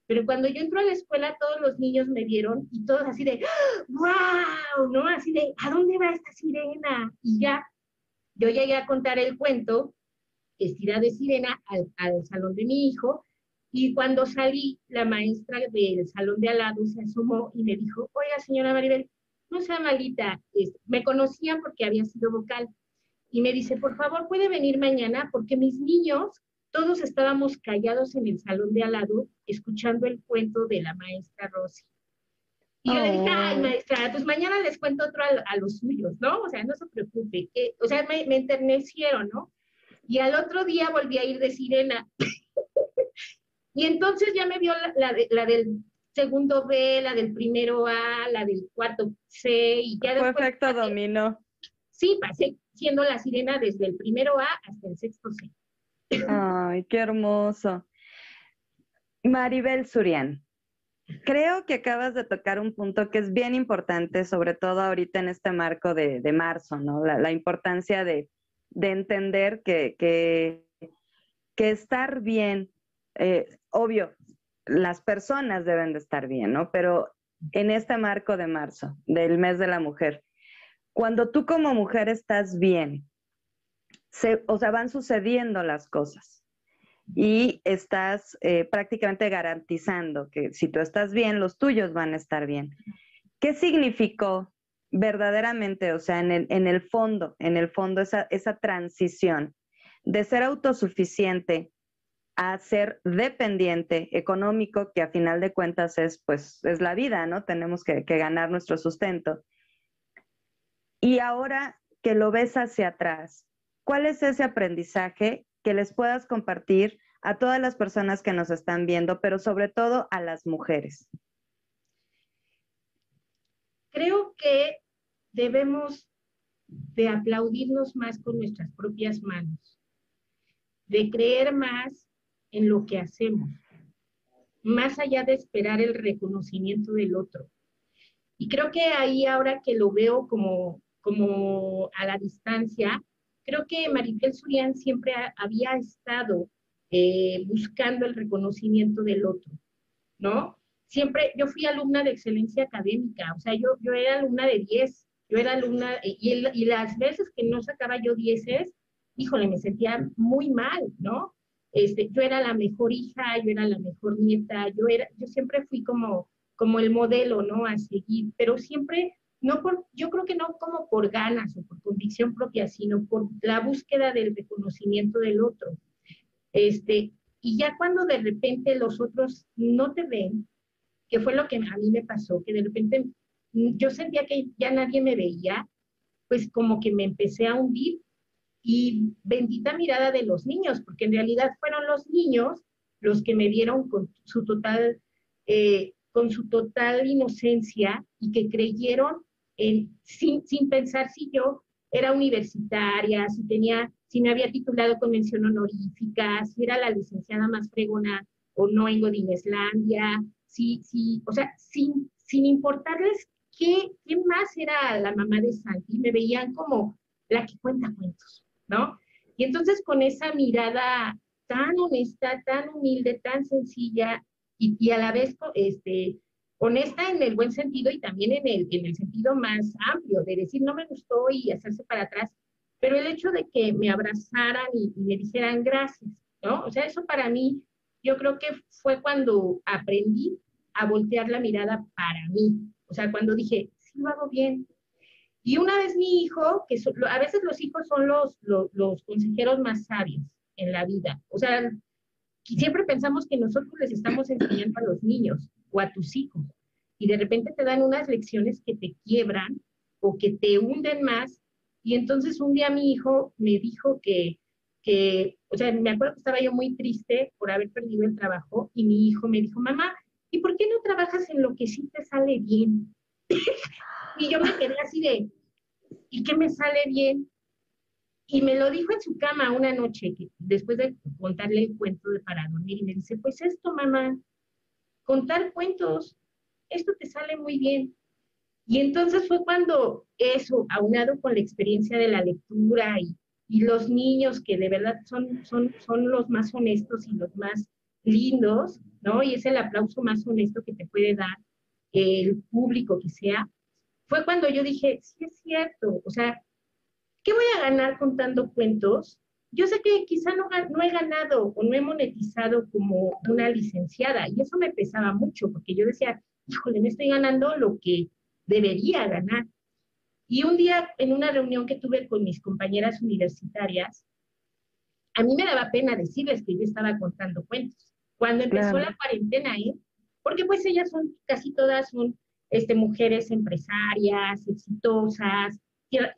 Pero 0.07 0.27
cuando 0.27 0.49
yo 0.49 0.61
entro 0.61 0.81
a 0.81 0.85
la 0.85 0.92
escuela, 0.92 1.37
todos 1.40 1.61
los 1.61 1.79
niños 1.79 2.09
me 2.09 2.25
vieron 2.25 2.68
y 2.71 2.85
todos 2.85 3.03
así 3.03 3.25
de, 3.25 3.45
¡wow! 3.88 4.90
¿No? 4.90 5.07
Así 5.07 5.33
de, 5.33 5.55
¿a 5.59 5.71
dónde 5.71 5.99
va 5.99 6.12
esta 6.12 6.33
sirena? 6.33 7.12
Y 7.23 7.40
ya, 7.40 7.64
yo 8.35 8.49
llegué 8.49 8.77
a 8.77 8.87
contar 8.87 9.18
el 9.18 9.37
cuento, 9.38 9.95
vestida 10.59 11.01
de 11.01 11.11
sirena, 11.11 11.61
al, 11.66 11.92
al 11.97 12.25
salón 12.27 12.55
de 12.55 12.64
mi 12.64 12.88
hijo. 12.88 13.25
Y 13.73 13.95
cuando 13.95 14.27
salí, 14.27 14.79
la 14.88 15.05
maestra 15.05 15.61
del 15.71 16.07
salón 16.09 16.40
de 16.40 16.49
al 16.49 16.59
lado 16.59 16.85
se 16.85 17.03
asomó 17.03 17.51
y 17.55 17.64
me 17.64 17.77
dijo, 17.77 18.11
oiga, 18.12 18.38
señora 18.38 18.75
Maribel, 18.75 19.09
no 19.51 19.61
sea 19.61 19.81
malita, 19.81 20.40
me 20.87 21.05
conocían 21.05 21.61
porque 21.61 21.85
había 21.85 22.05
sido 22.05 22.31
vocal 22.31 22.68
y 23.33 23.40
me 23.40 23.53
dice, 23.53 23.79
por 23.79 23.97
favor, 23.97 24.29
puede 24.29 24.49
venir 24.49 24.79
mañana 24.79 25.31
porque 25.33 25.57
mis 25.57 25.81
niños, 25.81 26.42
todos 26.71 27.01
estábamos 27.01 27.57
callados 27.57 28.14
en 28.14 28.29
el 28.29 28.38
salón 28.38 28.75
de 28.75 28.83
al 28.83 28.92
lado, 28.92 29.27
escuchando 29.47 30.07
el 30.07 30.23
cuento 30.25 30.66
de 30.66 30.83
la 30.83 30.95
maestra 30.95 31.49
Rosy. 31.49 31.83
Y 32.85 32.95
yo 32.95 33.01
le 33.01 33.12
dije, 33.12 33.29
ay, 33.29 33.57
oh. 33.59 33.62
maestra, 33.62 34.12
pues 34.12 34.25
mañana 34.27 34.61
les 34.61 34.79
cuento 34.79 35.05
otro 35.07 35.23
a, 35.25 35.57
los 35.57 35.79
suyos, 35.79 36.12
¿no? 36.21 36.42
O 36.42 36.49
sea, 36.51 36.62
no 36.62 36.75
se 36.75 36.87
preocupe. 36.87 37.49
Que, 37.55 37.75
o 37.81 37.87
sea, 37.87 38.05
me, 38.07 38.27
me 38.27 38.37
enternecieron, 38.37 39.31
¿no? 39.33 39.51
Y 40.07 40.18
al 40.18 40.35
otro 40.35 40.64
día 40.64 40.90
volví 40.90 41.16
a 41.16 41.25
ir 41.25 41.38
de 41.38 41.51
sirena. 41.51 42.07
y 43.75 43.87
entonces 43.87 44.35
ya 44.35 44.47
me 44.47 44.59
vio 44.59 44.75
la, 44.97 45.14
la, 45.31 45.47
del 45.47 45.79
segundo 46.14 46.66
B, 46.66 47.01
la 47.01 47.14
del 47.14 47.33
primero 47.33 47.87
A, 47.87 48.29
la 48.31 48.45
del 48.45 48.68
cuarto 48.75 49.14
C, 49.29 49.81
y 49.81 49.99
ya 50.03 50.18
Fue 50.18 50.31
efecto 50.31 50.75
dominó. 50.75 51.38
Sí, 51.90 52.18
pasé 52.21 52.57
siendo 52.74 53.04
la 53.04 53.18
sirena 53.18 53.58
desde 53.58 53.87
el 53.87 53.96
primero 53.96 54.38
A 54.38 54.48
hasta 54.66 54.88
el 54.88 54.96
sexto 54.96 55.30
C. 55.32 55.50
Ay, 56.28 56.85
qué 56.85 56.98
hermoso. 56.98 57.87
Maribel 59.24 59.87
Surian, 59.87 60.44
creo 61.24 61.64
que 61.64 61.74
acabas 61.74 62.14
de 62.14 62.24
tocar 62.24 62.58
un 62.58 62.74
punto 62.74 63.11
que 63.11 63.18
es 63.18 63.32
bien 63.32 63.54
importante, 63.54 64.24
sobre 64.24 64.54
todo 64.54 64.80
ahorita 64.80 65.20
en 65.20 65.28
este 65.28 65.52
marco 65.52 65.94
de, 65.94 66.20
marzo, 66.32 66.78
¿no? 66.78 67.04
La, 67.04 67.30
importancia 67.30 68.04
de, 68.04 68.28
entender 68.74 69.62
que, 69.62 69.96
que, 69.98 70.66
estar 71.56 72.20
bien, 72.20 72.70
eh, 73.14 73.46
obvio, 73.70 74.12
las 74.66 75.00
personas 75.02 75.64
deben 75.64 75.92
de 75.92 75.98
estar 75.98 76.26
bien, 76.26 76.52
¿no? 76.52 76.70
Pero 76.72 77.12
en 77.52 77.70
este 77.70 77.96
marco 77.98 78.37
de 78.37 78.46
marzo, 78.46 78.96
del 79.06 79.38
mes 79.38 79.58
de 79.58 79.66
la 79.66 79.80
mujer, 79.80 80.24
cuando 80.92 81.31
tú 81.31 81.46
como 81.46 81.74
mujer 81.74 82.09
estás 82.09 82.59
bien, 82.59 83.09
o 84.46 84.59
sea, 84.59 84.70
van 84.70 84.88
sucediendo 84.88 85.62
las 85.62 85.88
cosas 85.88 86.44
y 87.14 87.61
estás 87.64 88.37
eh, 88.40 88.64
prácticamente 88.64 89.28
garantizando 89.28 90.28
que 90.31 90.52
si 90.52 90.68
tú 90.68 90.81
estás 90.81 91.12
bien, 91.12 91.40
los 91.40 91.59
tuyos 91.59 91.92
van 91.92 92.12
a 92.12 92.16
estar 92.16 92.46
bien. 92.46 92.76
¿Qué 93.40 93.55
significó 93.55 94.52
verdaderamente, 94.90 95.94
o 95.94 95.98
sea, 95.98 96.20
en 96.20 96.31
el, 96.31 96.81
fondo, 96.83 97.35
en 97.38 97.57
el 97.57 97.70
fondo, 97.70 98.02
esa, 98.02 98.57
transición 98.61 99.55
de 100.05 100.24
ser 100.24 100.42
autosuficiente 100.42 101.72
a 102.37 102.59
ser 102.59 103.00
dependiente 103.05 104.09
económico, 104.12 104.92
que 104.94 105.02
a 105.02 105.09
final 105.09 105.40
de 105.40 105.52
cuentas 105.52 105.96
es, 105.96 106.22
pues, 106.24 106.62
es 106.64 106.81
la 106.83 106.94
vida, 106.94 107.26
¿no? 107.26 107.44
Tenemos 107.44 107.85
que 107.85 108.02
ganar 108.02 108.50
nuestro 108.50 108.76
sustento. 108.76 109.42
Y 111.04 111.18
ahora 111.18 111.80
que 112.00 112.14
lo 112.14 112.30
ves 112.30 112.56
hacia 112.56 112.88
atrás, 112.88 113.44
¿cuál 113.82 114.06
es 114.06 114.22
ese 114.22 114.44
aprendizaje 114.44 115.44
que 115.64 115.74
les 115.74 115.92
puedas 115.92 116.26
compartir 116.26 117.00
a 117.22 117.38
todas 117.38 117.60
las 117.60 117.74
personas 117.74 118.22
que 118.22 118.32
nos 118.32 118.50
están 118.50 118.86
viendo, 118.86 119.20
pero 119.20 119.40
sobre 119.40 119.68
todo 119.68 120.06
a 120.12 120.20
las 120.20 120.46
mujeres? 120.46 121.08
Creo 123.90 124.32
que 124.38 124.76
debemos 125.32 126.08
de 126.68 127.08
aplaudirnos 127.08 127.96
más 127.96 128.22
con 128.22 128.38
nuestras 128.38 128.72
propias 128.76 129.20
manos, 129.22 129.80
de 130.86 131.10
creer 131.10 131.52
más 131.52 132.08
en 132.52 132.68
lo 132.68 132.86
que 132.86 133.00
hacemos, 133.00 133.50
más 134.62 135.00
allá 135.00 135.24
de 135.24 135.34
esperar 135.34 135.80
el 135.80 135.94
reconocimiento 135.94 136.92
del 136.92 137.16
otro. 137.16 137.50
Y 138.38 138.48
creo 138.48 138.70
que 138.70 138.82
ahí 138.82 139.26
ahora 139.26 139.62
que 139.64 139.74
lo 139.74 139.90
veo 139.90 140.28
como, 140.28 140.80
como 141.02 141.90
a 141.96 142.06
la 142.06 142.16
distancia, 142.16 143.02
creo 143.44 143.66
que 143.68 143.88
Maribel 143.90 144.32
Surian 144.32 144.74
siempre 144.74 145.12
había 145.36 145.72
estado 145.76 146.48
eh, 146.90 147.44
buscando 147.46 148.06
el 148.06 148.14
reconocimiento 148.14 149.02
del 149.02 149.26
otro, 149.26 149.52
¿no? 150.18 150.58
Siempre, 150.88 151.32
yo 151.36 151.46
fui 151.46 151.66
alumna 151.66 152.02
de 152.04 152.10
excelencia 152.10 152.64
académica, 152.64 153.32
o 153.36 153.40
sea, 153.40 153.54
yo, 153.54 153.76
yo 153.80 153.92
era 153.92 154.18
alumna 154.18 154.46
de 154.46 154.60
10, 154.60 155.06
yo 155.28 155.38
era 155.38 155.52
alumna, 155.52 155.96
y, 156.02 156.46
y 156.52 156.64
las 156.64 156.98
veces 156.98 157.30
que 157.34 157.44
no 157.44 157.62
sacaba 157.62 157.96
yo 158.02 158.14
10, 158.14 158.72
híjole, 159.16 159.48
me 159.48 159.58
sentía 159.58 160.08
muy 160.16 160.50
mal, 160.50 160.92
¿no? 160.98 161.34
Este, 161.72 162.10
yo 162.10 162.20
era 162.20 162.40
la 162.42 162.54
mejor 162.54 162.92
hija, 162.92 163.38
yo 163.42 163.50
era 163.50 163.66
la 163.66 163.78
mejor 163.78 164.20
nieta, 164.20 164.68
yo 164.68 164.86
era, 164.88 165.08
yo 165.16 165.26
siempre 165.26 165.64
fui 165.66 165.82
como, 165.82 166.28
como 166.56 166.78
el 166.78 166.90
modelo, 166.90 167.42
¿no? 167.42 167.64
A 167.64 167.78
seguir, 167.78 168.32
pero 168.36 168.58
siempre 168.58 169.16
no 169.42 169.61
por, 169.61 169.85
yo 169.92 170.09
creo 170.09 170.24
que 170.24 170.37
no 170.37 170.57
como 170.59 170.88
por 170.88 171.11
ganas 171.11 171.57
o 171.57 171.62
por 171.62 171.83
convicción 171.83 172.35
propia, 172.35 172.68
sino 172.68 173.05
por 173.05 173.28
la 173.42 173.61
búsqueda 173.61 174.12
del 174.12 174.35
reconocimiento 174.35 175.18
del 175.18 175.42
otro. 175.42 175.76
Este, 176.52 177.12
y 177.40 177.59
ya 177.59 177.76
cuando 177.76 178.07
de 178.07 178.18
repente 178.18 178.76
los 178.76 179.00
otros 179.00 179.46
no 179.57 179.92
te 179.92 180.05
ven, 180.05 180.48
que 181.09 181.20
fue 181.20 181.35
lo 181.35 181.48
que 181.48 181.57
a 181.57 181.76
mí 181.76 181.90
me 181.90 182.05
pasó, 182.05 182.42
que 182.46 182.52
de 182.52 182.62
repente 182.62 183.05
yo 183.52 183.90
sentía 183.90 184.24
que 184.26 184.46
ya 184.57 184.70
nadie 184.70 185.02
me 185.02 185.16
veía, 185.16 185.68
pues 186.28 186.48
como 186.50 186.78
que 186.78 186.92
me 186.92 187.05
empecé 187.05 187.46
a 187.46 187.55
hundir 187.55 188.00
y 188.62 189.12
bendita 189.24 189.76
mirada 189.76 190.12
de 190.12 190.22
los 190.22 190.46
niños, 190.46 190.81
porque 190.83 191.07
en 191.07 191.12
realidad 191.12 191.50
fueron 191.59 191.87
los 191.87 192.09
niños 192.09 192.62
los 193.00 193.22
que 193.22 193.35
me 193.35 193.48
vieron 193.48 193.88
con 193.88 194.09
su 194.24 194.44
total, 194.44 195.00
eh, 195.46 195.94
con 196.12 196.31
su 196.31 196.48
total 196.48 197.09
inocencia 197.09 198.07
y 198.20 198.31
que 198.31 198.48
creyeron 198.48 199.16
sin, 200.03 200.46
sin 200.46 200.68
pensar 200.68 201.11
si 201.11 201.31
yo 201.33 201.62
era 201.90 202.12
universitaria, 202.12 203.29
si 203.29 203.46
tenía, 203.46 203.92
si 204.07 204.20
me 204.20 204.31
había 204.31 204.51
titulado 204.51 204.98
con 204.98 205.11
mención 205.11 205.44
honorífica, 205.44 206.44
si 206.46 206.64
era 206.64 206.79
la 206.79 206.90
licenciada 206.90 207.46
más 207.48 207.70
fregona 207.70 208.27
o 208.55 208.66
no 208.66 208.88
en 208.88 209.01
Godineslandia, 209.01 210.22
si, 210.46 210.83
si, 210.83 211.22
o 211.27 211.33
sea, 211.33 211.53
sin, 211.59 212.11
sin 212.16 212.46
importarles 212.46 213.29
qué, 213.57 213.90
qué 214.05 214.16
más 214.16 214.57
era 214.57 214.98
la 215.01 215.14
mamá 215.14 215.40
de 215.40 215.53
Santi, 215.53 215.98
me 215.98 216.12
veían 216.12 216.55
como 216.55 216.98
la 217.29 217.46
que 217.46 217.59
cuenta 217.59 217.92
cuentos, 217.96 218.44
¿no? 218.68 218.98
Y 219.37 219.44
entonces 219.44 219.83
con 219.85 220.03
esa 220.03 220.33
mirada 220.35 221.18
tan 221.46 221.79
honesta, 221.79 222.42
tan 222.44 222.70
humilde, 222.70 223.20
tan 223.22 223.44
sencilla 223.44 224.25
y, 224.59 224.77
y 224.79 224.90
a 224.90 224.98
la 224.98 225.12
vez 225.12 225.37
este, 225.55 226.18
honesta 226.64 227.11
en 227.11 227.20
el 227.20 227.35
buen 227.35 227.51
sentido 227.51 227.90
y 227.90 227.98
también 227.98 228.31
en 228.31 228.46
el, 228.46 228.68
en 228.70 228.87
el 228.87 228.94
sentido 228.94 229.35
más 229.35 229.75
amplio, 229.92 230.22
de 230.22 230.37
decir 230.37 230.62
no 230.62 230.75
me 230.75 230.87
gustó 230.87 231.27
y 231.29 231.51
hacerse 231.51 231.83
para 231.83 232.03
atrás, 232.03 232.31
pero 232.79 232.96
el 232.96 233.09
hecho 233.09 233.33
de 233.33 233.48
que 233.53 233.72
me 233.72 233.90
abrazaran 233.90 234.66
y, 234.72 234.92
me 234.94 235.16
dijeran 235.16 235.64
gracias, 235.64 236.09
¿no? 236.40 236.61
O 236.64 236.70
sea, 236.70 236.85
eso 236.85 237.05
para 237.05 237.29
mí, 237.29 237.61
yo 238.05 238.16
creo 238.16 238.38
que 238.38 238.46
fue 238.70 239.03
cuando 239.03 239.61
aprendí 239.66 240.38
a 240.75 240.87
voltear 240.87 241.29
la 241.29 241.40
mirada 241.40 241.85
para 241.96 242.29
mí, 242.31 242.55
o 242.87 242.94
sea, 242.94 243.11
cuando 243.11 243.35
dije, 243.35 243.68
sí 243.79 243.98
lo 243.98 244.11
hago 244.11 244.29
bien. 244.29 244.68
Y 245.42 245.59
una 245.59 245.77
vez 245.79 245.96
mi 245.96 246.22
hijo, 246.22 246.64
que 246.68 246.77
a 247.09 247.18
veces 247.18 247.40
los 247.42 247.61
hijos 247.61 247.88
son 247.88 248.07
los, 248.07 248.37
los, 248.42 248.72
los 248.72 249.03
consejeros 249.03 249.59
más 249.59 249.87
sabios 249.87 250.22
en 250.57 250.70
la 250.70 250.85
vida, 250.85 251.20
o 251.29 251.40
sea, 251.40 251.72
siempre 252.44 252.85
pensamos 252.85 253.27
que 253.27 253.37
nosotros 253.37 253.72
les 253.81 253.90
estamos 253.90 254.31
enseñando 254.31 254.79
a 254.79 254.85
los 254.85 255.03
niños, 255.03 255.48
o 255.72 255.80
a 255.80 255.92
tus 255.92 256.14
hijos. 256.14 256.44
Y 256.98 257.08
de 257.08 257.16
repente 257.16 257.52
te 257.56 257.64
dan 257.64 257.82
unas 257.82 258.06
lecciones 258.06 258.62
que 258.64 258.76
te 258.76 258.94
quiebran 259.04 259.61
o 260.00 260.16
que 260.16 260.38
te 260.38 260.58
hunden 260.58 261.02
más. 261.02 261.40
Y 261.82 261.96
entonces 261.96 262.40
un 262.40 262.52
día 262.52 262.70
mi 262.70 262.92
hijo 262.92 263.35
me 263.38 263.58
dijo 263.58 263.98
que, 264.00 264.38
que, 264.82 265.37
o 265.48 265.56
sea, 265.56 265.72
me 265.72 265.90
acuerdo 265.90 266.14
que 266.14 266.20
estaba 266.20 266.40
yo 266.40 266.52
muy 266.52 266.76
triste 266.76 267.32
por 267.38 267.50
haber 267.50 267.70
perdido 267.70 268.04
el 268.04 268.14
trabajo 268.14 268.70
y 268.74 268.85
mi 268.85 269.08
hijo 269.08 269.26
me 269.26 269.40
dijo, 269.40 269.58
mamá, 269.58 269.92
¿y 270.30 270.38
por 270.38 270.56
qué 270.56 270.68
no 270.68 270.80
trabajas 270.82 271.28
en 271.30 271.42
lo 271.42 271.54
que 271.56 271.66
sí 271.66 271.88
te 271.92 272.04
sale 272.04 272.38
bien? 272.40 272.94
y 274.18 274.30
yo 274.30 274.40
me 274.40 274.56
quedé 274.56 274.74
así 274.80 275.00
de, 275.00 275.28
¿y 276.11 276.22
qué 276.22 276.37
me 276.37 276.48
sale 276.48 276.80
bien? 276.87 277.28
Y 278.26 278.42
me 278.42 278.58
lo 278.58 278.70
dijo 278.70 278.92
en 278.92 279.00
su 279.00 279.18
cama 279.18 279.52
una 279.52 279.72
noche, 279.74 280.14
que, 280.16 280.30
después 280.38 280.78
de 280.78 280.94
contarle 281.18 281.64
el 281.64 281.76
cuento 281.76 282.11
de 282.11 282.20
para 282.20 282.48
dormir, 282.50 282.78
y 282.78 282.85
me 282.85 282.94
dice, 282.94 283.18
pues 283.18 283.40
esto, 283.42 283.74
mamá, 283.74 284.16
contar 285.12 285.53
cuentos, 285.53 286.16
esto 286.70 286.94
te 286.98 287.07
sale 287.07 287.37
muy 287.37 287.59
bien. 287.59 287.94
Y 288.66 288.79
entonces 288.81 289.29
fue 289.29 289.44
cuando 289.44 290.07
eso, 290.16 290.64
aunado 290.70 291.20
con 291.20 291.35
la 291.35 291.40
experiencia 291.40 291.98
de 291.98 292.09
la 292.09 292.25
lectura 292.25 292.96
y, 292.98 293.14
los 293.48 293.90
niños 293.90 294.40
que 294.40 294.57
de 294.57 294.70
verdad 294.70 294.94
son, 295.05 295.44
son, 295.44 295.75
son 295.81 296.11
los 296.11 296.31
más 296.31 296.55
honestos 296.55 297.07
y 297.07 297.12
los 297.12 297.37
más 297.37 297.68
lindos, 298.03 298.81
¿no? 299.03 299.22
Y 299.22 299.35
es 299.35 299.44
el 299.44 299.59
aplauso 299.59 300.03
más 300.03 300.27
honesto 300.27 300.62
que 300.64 300.72
te 300.72 300.87
puede 300.87 301.14
dar 301.14 301.37
el 301.92 302.42
público 302.51 302.98
que 302.98 303.11
sea, 303.11 303.46
fue 304.09 304.25
cuando 304.25 304.48
yo 304.48 304.62
dije, 304.62 305.01
sí 305.03 305.27
es 305.27 305.38
cierto, 305.40 306.01
o 306.03 306.11
sea, 306.11 306.42
¿qué 307.22 307.35
voy 307.35 307.44
a 307.59 307.68
ganar 307.68 307.98
contando 307.98 308.51
cuentos 308.55 309.18
yo 309.52 309.66
sé 309.66 309.80
que 309.82 310.04
quizá 310.06 310.34
no, 310.34 310.48
no, 310.48 310.82
he 310.82 310.90
ganado 310.90 311.52
o 311.54 311.62
no 311.62 311.74
he 311.74 311.80
monetizado 311.80 312.68
como 312.70 313.20
una 313.28 313.50
licenciada 313.50 314.26
y 314.28 314.40
eso 314.40 314.56
me 314.56 314.72
pesaba 314.72 315.12
mucho 315.12 315.52
porque 315.52 315.74
yo 315.74 315.84
decía, 315.84 316.22
híjole, 316.46 316.80
me 316.80 316.88
estoy 316.88 317.08
ganando 317.08 317.56
lo 317.56 317.78
que 317.80 318.08
debería 318.46 319.06
ganar. 319.06 319.46
Y 320.26 320.44
un 320.44 320.56
día 320.56 320.88
en 320.96 321.12
una 321.12 321.30
reunión 321.30 321.66
que 321.66 321.76
tuve 321.76 322.08
con 322.08 322.24
mis 322.24 322.40
compañeras 322.40 323.02
universitarias, 323.02 324.06
a 325.14 325.22
mí 325.22 325.34
me 325.36 325.44
daba 325.44 325.70
pena 325.70 325.94
decirles 325.94 326.42
que 326.42 326.54
yo 326.54 326.62
estaba 326.62 326.98
contando 326.98 327.44
cuentos. 327.44 327.92
Cuando 328.16 328.44
empezó 328.44 328.78
la 328.78 328.96
cuarentena, 328.96 329.54
¿eh? 329.56 329.74
porque 330.22 330.46
pues 330.46 330.64
ellas 330.64 330.88
son, 330.90 331.14
casi 331.26 331.52
todas 331.52 331.90
son 331.90 332.18
este, 332.48 332.74
mujeres 332.74 333.30
empresarias, 333.30 334.48
exitosas, 334.48 335.58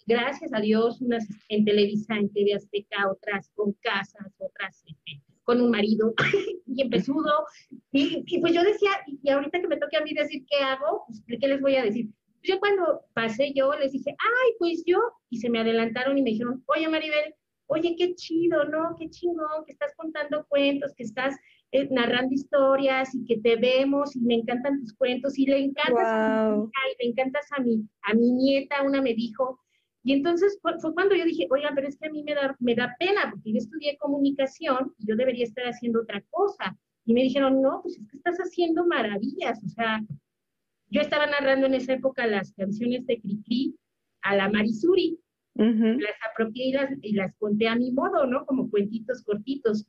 gracias 0.07 0.53
a 0.53 0.61
Dios, 0.61 1.01
unas 1.01 1.27
en 1.49 1.65
Televisa, 1.65 2.17
en 2.17 2.33
TV 2.33 2.55
Azteca, 2.55 3.11
otras 3.11 3.51
con 3.55 3.73
casas, 3.81 4.33
otras 4.39 4.83
este, 4.87 5.23
con 5.43 5.61
un 5.61 5.71
marido 5.71 6.15
y 6.67 6.83
empezudo. 6.83 7.47
Y, 7.93 8.25
y, 8.27 8.41
pues 8.41 8.53
yo 8.53 8.63
decía, 8.63 8.91
y 9.07 9.31
ahorita 9.31 9.61
que 9.61 9.69
me 9.69 9.77
toque 9.77 9.97
a 9.97 10.03
mí 10.03 10.13
decir 10.15 10.45
qué 10.49 10.65
hago, 10.65 11.05
pues, 11.07 11.39
¿qué 11.41 11.49
les 11.49 11.61
voy 11.61 11.77
a 11.77 11.85
decir? 11.85 12.09
Pues 12.41 12.53
yo 12.53 12.61
cuando 12.61 13.03
pasé 13.15 13.53
yo 13.55 13.73
les 13.73 13.93
dije, 13.93 14.11
ay, 14.11 14.53
pues 14.59 14.83
yo, 14.87 14.99
y 15.31 15.39
se 15.39 15.51
me 15.51 15.61
adelantaron 15.61 16.19
y 16.19 16.23
me 16.23 16.31
dijeron, 16.31 16.63
oye 16.67 16.89
Maribel, 16.89 17.35
oye, 17.67 17.95
qué 17.97 18.15
chido, 18.15 18.65
¿no? 18.65 18.95
Qué 18.99 19.09
chingón, 19.09 19.65
que 19.67 19.73
estás 19.73 19.95
contando 19.97 20.45
cuentos, 20.49 20.93
que 20.95 21.05
estás 21.05 21.35
eh, 21.73 21.89
narrando 21.91 22.35
historias 22.35 23.15
y 23.15 23.25
que 23.25 23.39
te 23.39 23.57
vemos 23.57 24.15
y 24.15 24.21
me 24.21 24.35
encantan 24.35 24.81
tus 24.81 24.93
cuentos 24.95 25.39
y 25.39 25.47
le 25.47 25.59
encantas 25.59 26.07
a 26.07 26.51
mi 26.51 26.65
hija 26.65 26.81
y 26.93 27.05
le 27.05 27.11
encantas 27.11 27.47
a 27.57 27.61
mi, 27.63 27.89
a 28.03 28.15
mi 28.15 28.31
nieta, 28.33 28.83
una 28.83 29.03
me 29.03 29.15
dijo. 29.15 29.61
Y 30.05 30.13
entonces 30.13 30.59
fue, 30.61 30.75
cuando 30.93 31.15
yo 31.15 31.25
dije, 31.25 31.47
oiga, 31.51 31.73
pero 31.75 31.89
es 31.89 31.99
que 31.99 32.09
a 32.09 32.11
mí 32.11 32.23
me 32.23 32.35
da, 32.35 32.55
me 32.61 32.75
da 32.75 32.95
pena 32.99 33.31
porque 33.31 33.53
yo 33.53 33.59
estudié 33.59 33.97
comunicación 33.97 34.95
y 34.99 35.07
yo 35.09 35.17
debería 35.17 35.45
estar 35.45 35.65
haciendo 35.65 36.03
otra 36.03 36.23
cosa. 36.31 36.77
Y 37.07 37.15
me 37.15 37.23
dijeron, 37.23 37.63
no, 37.63 37.81
pues 37.83 37.99
es 37.99 38.07
que 38.09 38.19
estás 38.19 38.37
haciendo 38.37 38.87
maravillas. 38.87 39.65
O 39.65 39.69
sea, 39.69 40.05
yo 40.91 41.01
estaba 41.01 41.27
narrando 41.27 41.67
en 41.67 41.75
esa 41.75 41.95
época 41.95 42.27
las 42.27 42.53
canciones 42.53 43.07
de 43.07 43.19
Cricri 43.21 43.77
a 44.23 44.37
la 44.37 44.49
Marisuri 44.51 45.19
las 45.57 46.17
apropié 46.31 46.75
y 47.03 47.13
las, 47.13 47.35
conté 47.37 47.69
a 47.69 47.77
mi 47.77 47.93
modo, 47.93 48.27
¿no? 48.27 48.45
Como 48.45 48.71
cuentitos 48.71 49.23
cortitos. 49.23 49.87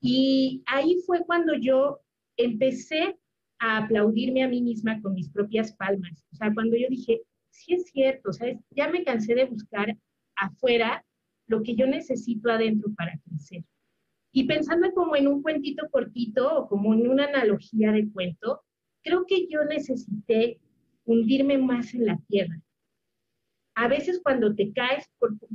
Y 0.00 0.62
ahí 0.66 0.98
fue 1.06 1.24
cuando 1.24 1.54
yo 1.54 2.00
empecé 2.36 3.16
a 3.60 3.78
aplaudirme 3.78 4.42
a 4.42 4.48
mí 4.48 4.60
misma 4.60 5.00
con 5.00 5.14
mis 5.14 5.30
propias 5.30 5.72
palmas. 5.72 6.26
O 6.32 6.36
sea, 6.36 6.52
cuando 6.52 6.76
yo 6.76 6.86
dije, 6.90 7.22
sí 7.58 7.74
es 7.74 7.84
cierto, 7.90 8.32
¿sabes? 8.32 8.58
Ya 8.70 8.88
me 8.88 9.04
cansé 9.04 9.34
de 9.34 9.44
buscar 9.46 9.96
afuera 10.36 11.04
lo 11.46 11.62
que 11.62 11.74
yo 11.74 11.86
necesito 11.86 12.50
adentro 12.50 12.92
para 12.96 13.18
crecer. 13.24 13.64
Y 14.32 14.44
pensando 14.44 14.92
como 14.92 15.16
en 15.16 15.28
un 15.28 15.42
cuentito 15.42 15.88
cortito 15.90 16.58
o 16.58 16.68
como 16.68 16.94
en 16.94 17.08
una 17.08 17.26
analogía 17.26 17.92
de 17.92 18.10
cuento, 18.10 18.62
creo 19.02 19.24
que 19.26 19.48
yo 19.48 19.64
necesité 19.64 20.60
hundirme 21.04 21.58
más 21.58 21.94
en 21.94 22.06
la 22.06 22.18
tierra 22.28 22.60
a 23.78 23.86
veces 23.86 24.20
cuando 24.20 24.56
te 24.56 24.72
caes, 24.72 25.08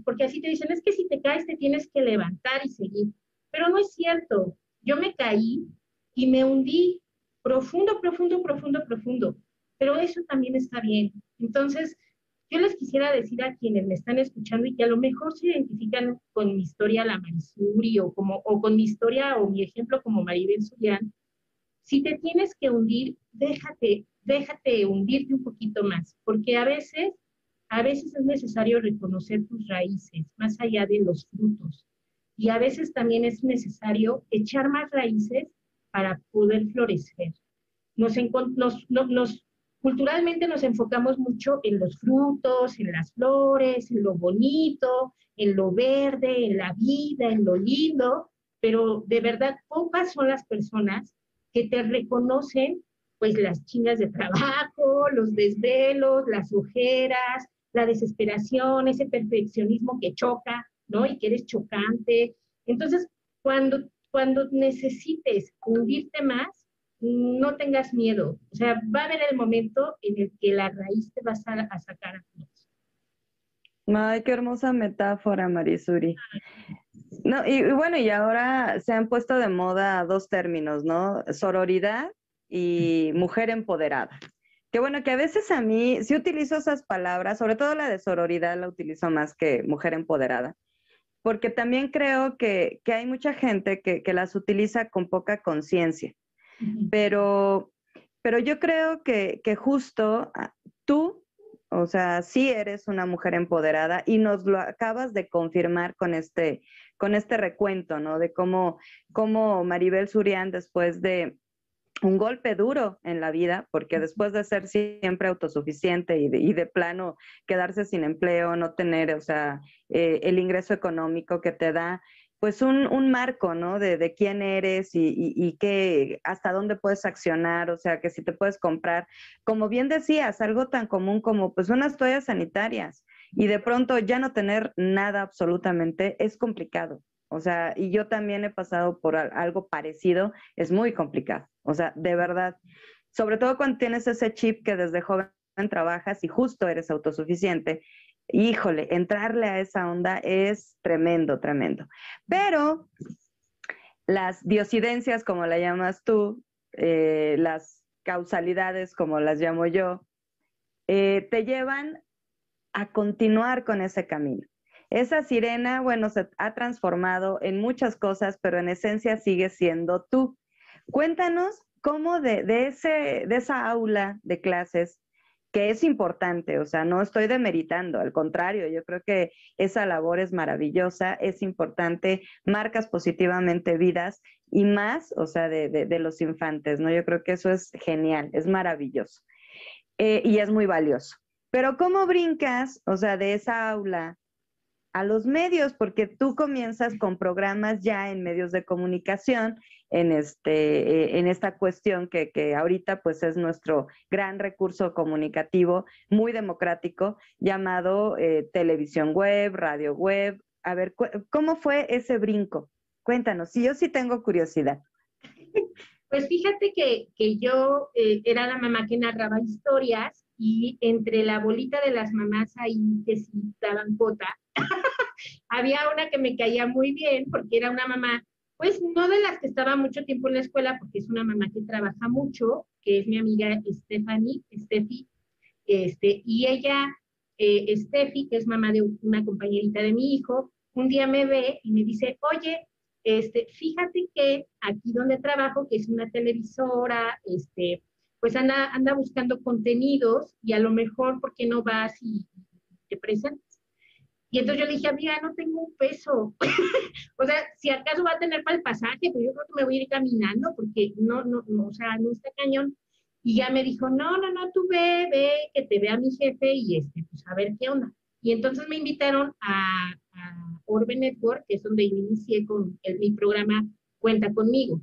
porque 0.06 0.24
así 0.24 0.39
te 0.39 0.48
dicen, 0.48 0.72
es 0.72 0.82
que 0.82 0.94
si 0.94 1.10
te 1.10 1.22
caes 1.22 1.46
te 1.46 1.58
tienes 1.58 1.89
que 1.94 2.00
levantar 2.00 2.62
y 2.63 2.70
seguir, 2.70 3.08
pero 3.52 3.68
no 3.68 3.78
es 3.78 3.94
cierto. 3.96 4.58
Yo 4.82 4.96
me 4.96 5.13
caí 5.13 5.68
y 6.16 6.28
me 6.28 6.46
hundí 6.46 7.02
profundo, 7.42 8.00
profundo, 8.00 8.42
profundo, 8.42 8.82
profundo, 8.88 9.36
pero 9.78 9.98
eso 9.98 10.22
también 10.26 10.56
está 10.56 10.80
bien. 10.80 11.12
Entonces, 11.39 11.98
yo 12.50 12.60
les 12.60 12.76
quisiera 12.76 13.12
decir 13.12 13.43
a 13.43 13.56
quienes 13.56 13.88
me 13.88 13.96
están 13.96 14.19
escuchando 14.19 14.67
y 14.67 14.76
que 14.76 14.84
a 14.84 14.88
lo 14.88 14.98
mejor 14.98 15.36
se 15.38 15.48
identifican 15.48 16.19
con 16.34 16.56
mi 16.56 16.63
historia 16.63 17.06
la 17.06 17.19
Marisuri 17.19 18.00
o, 18.00 18.13
como, 18.13 18.41
o 18.46 18.62
con 18.62 18.76
mi 18.76 18.84
historia 18.84 19.38
o 19.38 19.50
mi 19.50 19.63
ejemplo 19.63 20.02
como 20.04 20.24
Maribel 20.24 20.62
Surian, 20.62 21.13
si 21.84 22.02
te 22.02 22.17
tienes 22.19 22.56
que 22.60 22.69
hundir, 22.69 23.17
déjate, 23.32 24.06
déjate 24.22 24.86
hundirte 24.86 25.34
un 25.34 25.43
poquito 25.43 25.84
más, 25.84 26.15
porque 26.24 26.56
a 26.56 26.63
veces 26.63 27.13
a 27.74 27.82
veces 27.82 28.13
es 28.15 28.24
necesario 28.24 28.80
reconocer 28.82 29.48
tus 29.48 29.67
raíces, 29.67 30.28
más 30.38 30.56
allá 30.60 30.86
de 30.86 31.00
los 31.00 31.26
frutos. 31.32 31.88
Y 32.38 32.50
a 32.50 32.60
veces 32.60 32.93
también 32.93 33.26
es 33.26 33.43
necesario 33.43 34.24
echar 34.30 34.69
más 34.69 34.91
raíces 34.91 35.48
para 35.91 36.22
poder 36.30 36.67
florecer. 36.67 37.34
Nos, 37.96 38.15
nos, 38.80 39.46
culturalmente 39.84 40.48
nos 40.48 40.63
enfocamos 40.63 41.19
mucho 41.19 41.60
en 41.62 41.78
los 41.78 41.98
frutos, 42.00 42.80
en 42.80 42.93
las 42.93 43.12
flores, 43.12 43.91
en 43.91 44.02
lo 44.02 44.15
bonito, 44.15 45.13
en 45.36 45.58
lo 45.58 45.74
verde, 45.74 46.46
en 46.46 46.56
la 46.56 46.74
vida, 46.78 47.30
en 47.30 47.43
lo 47.43 47.58
lindo, 47.58 48.32
pero 48.62 49.04
de 49.08 49.19
verdad 49.19 49.58
pocas 49.67 50.13
son 50.13 50.30
las 50.30 50.46
personas 50.46 51.13
que 51.54 51.67
te 51.67 51.84
reconocen 51.84 52.82
pues 53.19 53.38
las 53.38 53.65
chingas 53.65 54.00
de 54.00 54.08
trabajo, 54.08 55.10
los 55.12 55.34
desvelos, 55.34 56.24
las 56.28 56.54
ojeras, 56.54 57.46
la 57.74 57.86
desesperación, 57.86 58.88
ese 58.88 59.06
perfeccionismo 59.08 60.00
que 60.00 60.13
choca, 60.13 60.65
¿no? 60.88 61.06
Y 61.06 61.17
que 61.17 61.28
eres 61.28 61.46
chocante. 61.46 62.36
Entonces, 62.65 63.06
cuando, 63.41 63.80
cuando 64.12 64.48
necesites 64.52 65.54
hundirte 65.65 66.22
más, 66.22 66.62
no 67.04 67.58
tengas 67.58 67.94
miedo. 67.94 68.39
O 68.52 68.56
sea, 68.56 68.82
va 68.96 69.02
a 69.02 69.06
haber 69.06 69.20
el 69.30 69.38
momento 69.38 69.98
en 70.02 70.22
el 70.22 70.32
que 70.39 70.54
la 70.54 70.70
raíz 70.70 71.13
te 71.13 71.22
vas 71.22 71.44
a, 71.46 71.80
sacar 71.82 72.16
a 72.16 72.24
todos. 72.34 72.68
Ay, 73.88 74.24
qué 74.24 74.32
hermosa 74.32 74.72
metáfora, 74.72 75.50
Marisuri. 75.50 76.16
No, 77.26 77.46
y, 77.46 77.63
bueno, 77.74 77.98
y 77.98 78.10
ahora 78.10 78.80
se 78.80 78.94
han 78.94 79.10
puesto 79.10 79.38
de 79.38 79.50
moda 79.50 80.06
dos 80.06 80.30
términos, 80.30 80.84
¿no? 80.84 81.24
Sororidad 81.32 82.12
y 82.50 83.12
mujer 83.13 83.50
empoderada. 83.50 84.20
Qué 84.72 84.80
bueno 84.80 85.04
que 85.04 85.12
a 85.12 85.16
veces 85.16 85.52
a 85.52 85.62
mí 85.62 86.00
sí 86.04 86.16
utilizo 86.16 86.56
esas 86.56 86.84
palabras, 86.84 87.38
sobre 87.38 87.56
todo 87.56 87.76
la 87.76 87.89
de 87.89 88.00
sororidad 88.00 88.58
la 88.58 88.68
utilizo 88.68 89.10
más 89.12 89.36
que 89.36 89.62
mujer 89.63 89.94
empoderada, 89.94 90.56
porque 91.22 91.50
también 91.50 91.89
creo 91.89 92.38
que, 92.38 92.82
hay 92.88 93.06
mucha 93.06 93.34
gente 93.34 93.82
que, 93.82 94.02
las 94.13 94.36
utiliza 94.36 94.89
con 94.89 95.10
poca 95.10 95.44
conciencia, 95.44 96.13
pero, 96.89 97.71
pero 98.21 98.39
yo 98.39 98.60
creo 98.60 99.04
que, 99.04 99.41
que 99.43 99.56
justo 99.56 100.32
ah, 100.36 100.54
tú, 100.86 101.23
o 101.69 101.88
sea, 101.88 102.21
sí 102.21 102.49
eres 102.49 102.88
una 102.88 103.06
mujer 103.06 103.34
empoderada 103.34 104.04
y 104.06 104.17
nos 104.17 104.45
lo 104.45 104.60
acabas 104.60 105.13
de 105.13 105.28
confirmar 105.28 105.95
con 105.95 106.13
este, 106.13 106.62
con 106.97 107.15
este 107.15 107.38
recuento, 107.38 107.99
¿no? 107.99 108.19
De 108.19 108.32
cómo, 108.32 108.80
cómo 109.12 109.63
Maribel 109.63 110.08
Surian 110.08 110.52
después 110.52 111.02
de 111.02 111.38
un 112.02 112.17
golpe 112.17 112.56
duro 112.56 112.99
en 113.04 113.21
la 113.21 113.32
vida, 113.32 113.67
porque 113.71 113.99
después 113.99 114.34
de 114.34 114.43
ser 114.43 114.67
siempre 114.67 115.28
autosuficiente 115.28 116.17
y 116.17 116.30
de, 116.30 116.38
y 116.39 116.54
de 116.54 116.65
plano 116.65 117.17
quedarse 117.45 117.86
sin 117.86 118.04
empleo, 118.04 118.56
no 118.56 118.73
tener, 118.73 119.13
o 119.15 119.21
sea, 119.21 119.62
eh, 119.89 120.19
el 120.23 120.39
ingreso 120.39 120.73
económico 120.73 121.41
que 121.41 121.52
te 121.52 121.71
da, 121.71 122.02
pues 122.43 122.62
un, 122.62 122.88
un 122.88 123.10
marco, 123.10 123.56
¿no? 123.56 123.79
De, 123.79 123.97
de 123.97 124.15
quién 124.15 124.41
eres 124.41 124.95
y, 124.95 125.13
y, 125.15 125.56
qué, 125.56 126.19
hasta 126.25 126.51
dónde 126.51 126.75
puedes 126.75 127.06
accionar, 127.06 127.71
o 127.71 127.77
sea, 127.77 128.01
que 128.01 128.10
si 128.10 128.21
te 128.21 128.34
puedes 128.34 128.60
comprar, 128.60 129.08
como 129.45 129.69
bien 129.69 129.88
decías, 129.88 130.41
algo 130.41 130.67
tan 130.67 130.88
común 130.88 131.21
como 131.21 131.53
pues 131.53 131.69
unas 131.69 131.95
toallas 131.95 132.25
sanitarias 132.25 133.06
y 133.32 133.47
de 133.47 133.60
pronto 133.60 133.97
ya 133.97 134.19
no 134.19 134.34
tener 134.34 134.73
nada 134.75 135.21
absolutamente 135.21 136.17
es 136.19 136.36
complicado. 136.36 137.01
O 137.29 137.39
sea, 137.39 137.73
y 137.77 137.91
yo 137.91 138.10
también 138.10 138.43
he 138.43 138.49
pasado 138.49 138.99
por 138.99 139.15
algo 139.15 139.69
parecido, 139.69 140.34
es 140.58 140.69
muy 140.69 140.91
complicado. 140.91 141.47
O 141.62 141.73
sea, 141.73 141.93
de 141.95 142.13
verdad, 142.17 142.58
sobre 143.10 143.38
todo 143.38 143.56
cuando 143.56 143.77
tienes 143.77 144.06
ese 144.06 144.34
chip 144.34 144.65
que 144.65 144.75
desde 144.75 144.99
joven 144.99 145.29
trabajas 145.69 146.25
y 146.25 146.27
justo 146.27 146.67
eres 146.67 146.91
autosuficiente, 146.91 147.84
híjole, 148.27 148.88
entrarle 148.91 149.47
a 149.47 149.59
esa 149.59 149.89
onda 149.89 150.17
es 150.17 150.77
tremendo, 150.81 151.39
tremendo. 151.39 151.88
Pero 152.27 152.89
las 154.07 154.45
diosidencias, 154.47 155.23
como 155.23 155.45
la 155.45 155.59
llamas 155.59 156.03
tú, 156.03 156.43
eh, 156.73 157.36
las 157.39 157.83
causalidades, 158.03 158.95
como 158.95 159.19
las 159.19 159.39
llamo 159.39 159.65
yo, 159.65 160.05
eh, 160.88 161.27
te 161.31 161.45
llevan 161.45 162.03
a 162.73 162.91
continuar 162.91 163.63
con 163.63 163.81
ese 163.81 164.07
camino. 164.07 164.47
Esa 164.89 165.23
sirena, 165.23 165.81
bueno, 165.81 166.09
se 166.09 166.29
ha 166.38 166.53
transformado 166.53 167.39
en 167.41 167.59
muchas 167.59 167.95
cosas, 167.95 168.38
pero 168.41 168.59
en 168.59 168.69
esencia 168.69 169.17
sigue 169.17 169.49
siendo 169.49 170.03
tú. 170.03 170.38
Cuéntanos 170.91 171.63
cómo 171.81 172.21
de, 172.21 172.67
ese, 172.67 173.25
de 173.27 173.36
esa 173.36 173.69
aula 173.69 174.19
de 174.23 174.39
clases, 174.41 174.99
que 175.54 175.70
es 175.70 175.84
importante, 175.84 176.58
o 176.58 176.66
sea, 176.66 176.84
no 176.84 177.00
estoy 177.02 177.28
demeritando, 177.28 178.00
al 178.00 178.12
contrario, 178.12 178.68
yo 178.68 178.84
creo 178.84 179.02
que 179.06 179.32
esa 179.60 179.86
labor 179.86 180.20
es 180.20 180.34
maravillosa, 180.34 181.13
es 181.13 181.44
importante, 181.44 182.24
marcas 182.44 182.88
positivamente 182.88 183.78
vidas 183.78 184.24
y 184.50 184.66
más, 184.66 185.13
o 185.16 185.28
sea, 185.28 185.50
de, 185.50 186.00
los 186.00 186.22
infantes, 186.22 186.80
¿no? 186.80 186.89
Yo 186.89 187.06
creo 187.06 187.24
que 187.24 187.34
eso 187.34 187.52
es 187.52 187.70
genial, 187.86 188.32
es 188.34 188.48
maravilloso 188.48 189.22
eh, 190.00 190.24
y 190.26 190.39
es 190.39 190.50
muy 190.50 190.66
valioso. 190.66 191.18
Pero 191.52 191.78
¿cómo 191.78 192.08
brincas, 192.08 192.82
o 192.88 192.98
sea, 192.98 193.16
de 193.18 193.34
esa 193.34 193.70
aula 193.70 194.18
a 194.92 195.04
los 195.04 195.28
medios, 195.28 195.74
porque 195.74 196.08
tú 196.08 196.34
comienzas 196.34 196.98
con 196.98 197.20
programas 197.20 197.82
ya 197.82 198.10
en 198.10 198.24
medios 198.24 198.52
de 198.52 198.66
comunicación, 198.66 199.60
en, 199.93 200.12
este, 200.12 201.19
en 201.19 201.27
esta 201.27 201.56
cuestión 201.58 202.10
que, 202.10 202.32
que, 202.32 202.56
ahorita 202.56 203.01
pues 203.03 203.21
es 203.21 203.38
nuestro 203.38 203.88
gran 204.10 204.39
recurso 204.39 204.93
comunicativo, 204.95 205.86
muy 206.10 206.32
democrático, 206.32 207.17
llamado 207.39 208.17
eh, 208.17 208.49
televisión 208.51 209.13
web, 209.13 209.56
radio 209.56 209.93
web. 209.93 210.41
A 210.63 210.73
ver, 210.73 210.95
¿cómo 211.29 211.56
fue 211.58 211.86
ese 211.89 212.17
brinco? 212.17 212.71
Cuéntanos, 213.03 213.51
si 213.51 213.63
yo 213.63 213.75
sí 213.75 213.88
tengo 213.88 214.23
curiosidad. 214.23 214.82
Pues 216.10 216.27
fíjate 216.27 216.73
que, 216.75 217.08
que 217.15 217.39
yo 217.39 217.89
eh, 217.95 218.21
era 218.23 218.45
la 218.45 218.60
mamá 218.60 218.86
que 218.88 218.99
narraba 218.99 219.41
historias 219.41 220.27
y 220.38 220.77
entre 220.79 221.23
la 221.23 221.39
bolita 221.39 221.82
de 221.84 221.89
las 221.89 222.12
mamás 222.13 222.53
ahí 222.58 222.77
que 223.03 223.15
sí 223.15 223.32
daban 223.60 223.97
cota, 223.97 224.27
había 225.49 225.79
una 225.91 226.12
que 226.12 226.19
me 226.19 226.38
caía 226.38 226.67
muy 226.67 226.93
bien 226.93 227.25
porque 227.32 227.58
era 227.58 227.71
una 227.71 227.88
mamá, 227.88 228.23
pues 228.63 228.82
no 228.82 229.10
de 229.10 229.19
las 229.19 229.39
que 229.39 229.47
estaba 229.47 229.76
mucho 229.76 230.06
tiempo 230.06 230.30
en 230.30 230.36
la 230.36 230.39
escuela, 230.39 230.78
porque 230.80 230.99
es 230.99 231.10
una 231.10 231.26
mamá 231.26 231.52
que 231.54 231.63
trabaja 231.63 232.08
mucho, 232.08 232.65
que 232.82 232.99
es 232.99 233.08
mi 233.08 233.17
amiga 233.17 233.62
Stephanie, 233.69 234.41
Steffi, 234.58 235.06
este, 235.65 236.21
y 236.23 236.47
ella, 236.47 236.88
eh, 237.38 237.76
Steffi, 237.76 238.30
que 238.30 238.38
es 238.38 238.47
mamá 238.47 238.71
de 238.71 238.82
una 239.02 239.26
compañerita 239.26 239.82
de 239.82 239.91
mi 239.91 240.15
hijo, 240.15 240.54
un 240.76 240.88
día 240.88 241.08
me 241.08 241.26
ve 241.26 241.60
y 241.62 241.73
me 241.73 241.84
dice, 241.84 242.17
oye, 242.21 242.65
este, 243.04 243.47
fíjate 243.52 244.08
que 244.15 244.45
aquí 244.62 244.93
donde 244.93 245.17
trabajo, 245.17 245.67
que 245.69 245.76
es 245.76 245.89
una 245.89 246.10
televisora, 246.10 247.19
este, 247.26 247.84
pues 248.21 248.34
anda, 248.38 248.71
anda 248.71 248.93
buscando 248.93 249.41
contenidos 249.43 250.38
y 250.41 250.54
a 250.54 250.60
lo 250.60 250.71
mejor, 250.71 251.19
¿por 251.19 251.34
qué 251.34 251.47
no 251.47 251.63
vas 251.63 252.02
y 252.02 252.26
te 252.88 252.95
presentas? 252.95 253.53
Y 254.34 254.39
entonces 254.39 254.62
yo 254.62 254.65
le 254.65 254.78
dije, 254.78 254.88
amiga, 254.88 255.19
no 255.22 255.36
tengo 255.36 255.62
un 255.62 255.78
peso. 255.78 256.34
o 257.17 257.24
sea, 257.24 257.36
si 257.56 257.69
acaso 257.69 258.04
va 258.04 258.13
a 258.13 258.19
tener 258.19 258.43
para 258.43 258.58
el 258.58 258.63
pasaje, 258.63 259.12
pues 259.12 259.24
yo 259.24 259.32
creo 259.32 259.46
que 259.46 259.54
me 259.56 259.63
voy 259.63 259.78
a 259.78 259.82
ir 259.84 259.88
caminando 259.88 260.56
porque 260.56 260.91
no, 260.98 261.24
no, 261.24 261.43
no, 261.48 261.67
o 261.67 261.74
sea, 261.74 262.00
no 262.00 262.12
está 262.12 262.32
cañón. 262.36 262.76
Y 263.22 263.36
ya 263.36 263.52
me 263.52 263.63
dijo, 263.63 263.91
no, 263.91 264.17
no, 264.17 264.34
no, 264.34 264.52
tú 264.52 264.65
ve, 264.67 265.08
ve, 265.12 265.34
que 265.54 265.62
te 265.67 265.78
vea 265.78 265.98
mi 265.98 266.10
jefe 266.15 266.52
y 266.52 266.78
este, 266.78 267.06
pues 267.12 267.24
a 267.28 267.36
ver 267.36 267.54
qué 267.60 267.69
onda. 267.69 267.93
Y 268.24 268.32
entonces 268.32 268.67
me 268.67 268.78
invitaron 268.78 269.36
a, 269.39 269.91
a 270.13 270.62
Orbe 270.65 270.96
Network, 270.96 271.46
que 271.48 271.58
es 271.58 271.62
donde 271.62 271.84
inicié 271.84 272.43
con 272.48 272.80
el, 272.82 272.98
mi 272.98 273.12
programa 273.12 273.63
Cuenta 274.00 274.34
conmigo. 274.34 274.82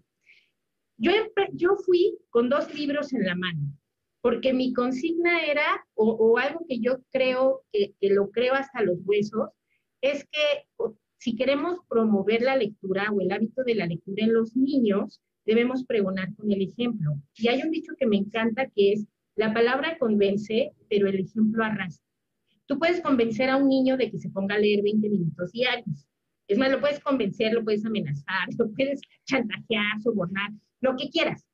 Yo, 0.97 1.11
yo 1.55 1.75
fui 1.75 2.17
con 2.31 2.49
dos 2.49 2.73
libros 2.73 3.13
en 3.13 3.25
la 3.27 3.35
mano, 3.35 3.77
porque 4.21 4.53
mi 4.53 4.73
consigna 4.73 5.45
era, 5.45 5.85
o, 5.95 6.37
algo 6.39 6.65
que 6.69 6.79
yo 6.81 6.99
creo, 7.11 7.63
que, 7.73 7.95
que, 8.01 8.11
lo 8.11 8.31
creo 8.31 8.55
hasta 8.55 8.83
los 8.83 8.99
huesos, 9.05 9.49
es 10.03 10.25
que 10.25 10.65
si 11.19 11.37
queremos 11.37 11.79
promover 11.89 12.43
la 12.43 12.57
lectura 12.57 13.11
o 13.13 13.21
el 13.21 13.31
hábito 13.33 13.63
de 13.65 13.75
la 13.75 13.87
lectura 13.87 14.25
en 14.25 14.33
los 14.33 14.57
niños, 14.57 15.21
debemos 15.45 15.85
pregonar 15.85 16.35
con 16.37 16.51
el 16.51 16.63
ejemplo. 16.63 17.13
Y 17.35 17.49
hay 17.49 17.63
un 17.63 17.71
dicho 17.71 17.93
que 17.99 18.07
me 18.07 18.17
encanta 18.17 18.69
que 18.75 18.93
es, 18.93 19.07
la 19.37 19.55
palabra 19.55 19.97
convence, 19.99 20.73
pero 20.89 21.09
el 21.09 21.21
ejemplo 21.21 21.65
arrastra. 21.65 22.07
Tú 22.67 22.79
puedes 22.79 23.01
convencer 23.01 23.49
a 23.49 23.57
un 23.57 23.69
niño 23.69 23.97
de 23.97 24.11
que 24.11 24.19
se 24.19 24.31
ponga 24.31 24.55
a 24.55 24.59
leer 24.59 24.83
20 24.83 25.09
minutos 25.09 25.53
diarios. 25.53 26.07
Es 26.47 26.59
más, 26.59 26.71
lo 26.71 26.81
puedes 26.81 27.01
convencer, 27.01 27.53
lo 27.53 27.65
puedes 27.65 27.85
amenazar, 27.85 28.49
lo 28.59 28.71
puedes 28.73 29.01
chantajear, 29.25 30.01
sobornar, 30.03 30.51
lo 30.81 30.97
que 30.97 31.11
quieras. 31.11 31.45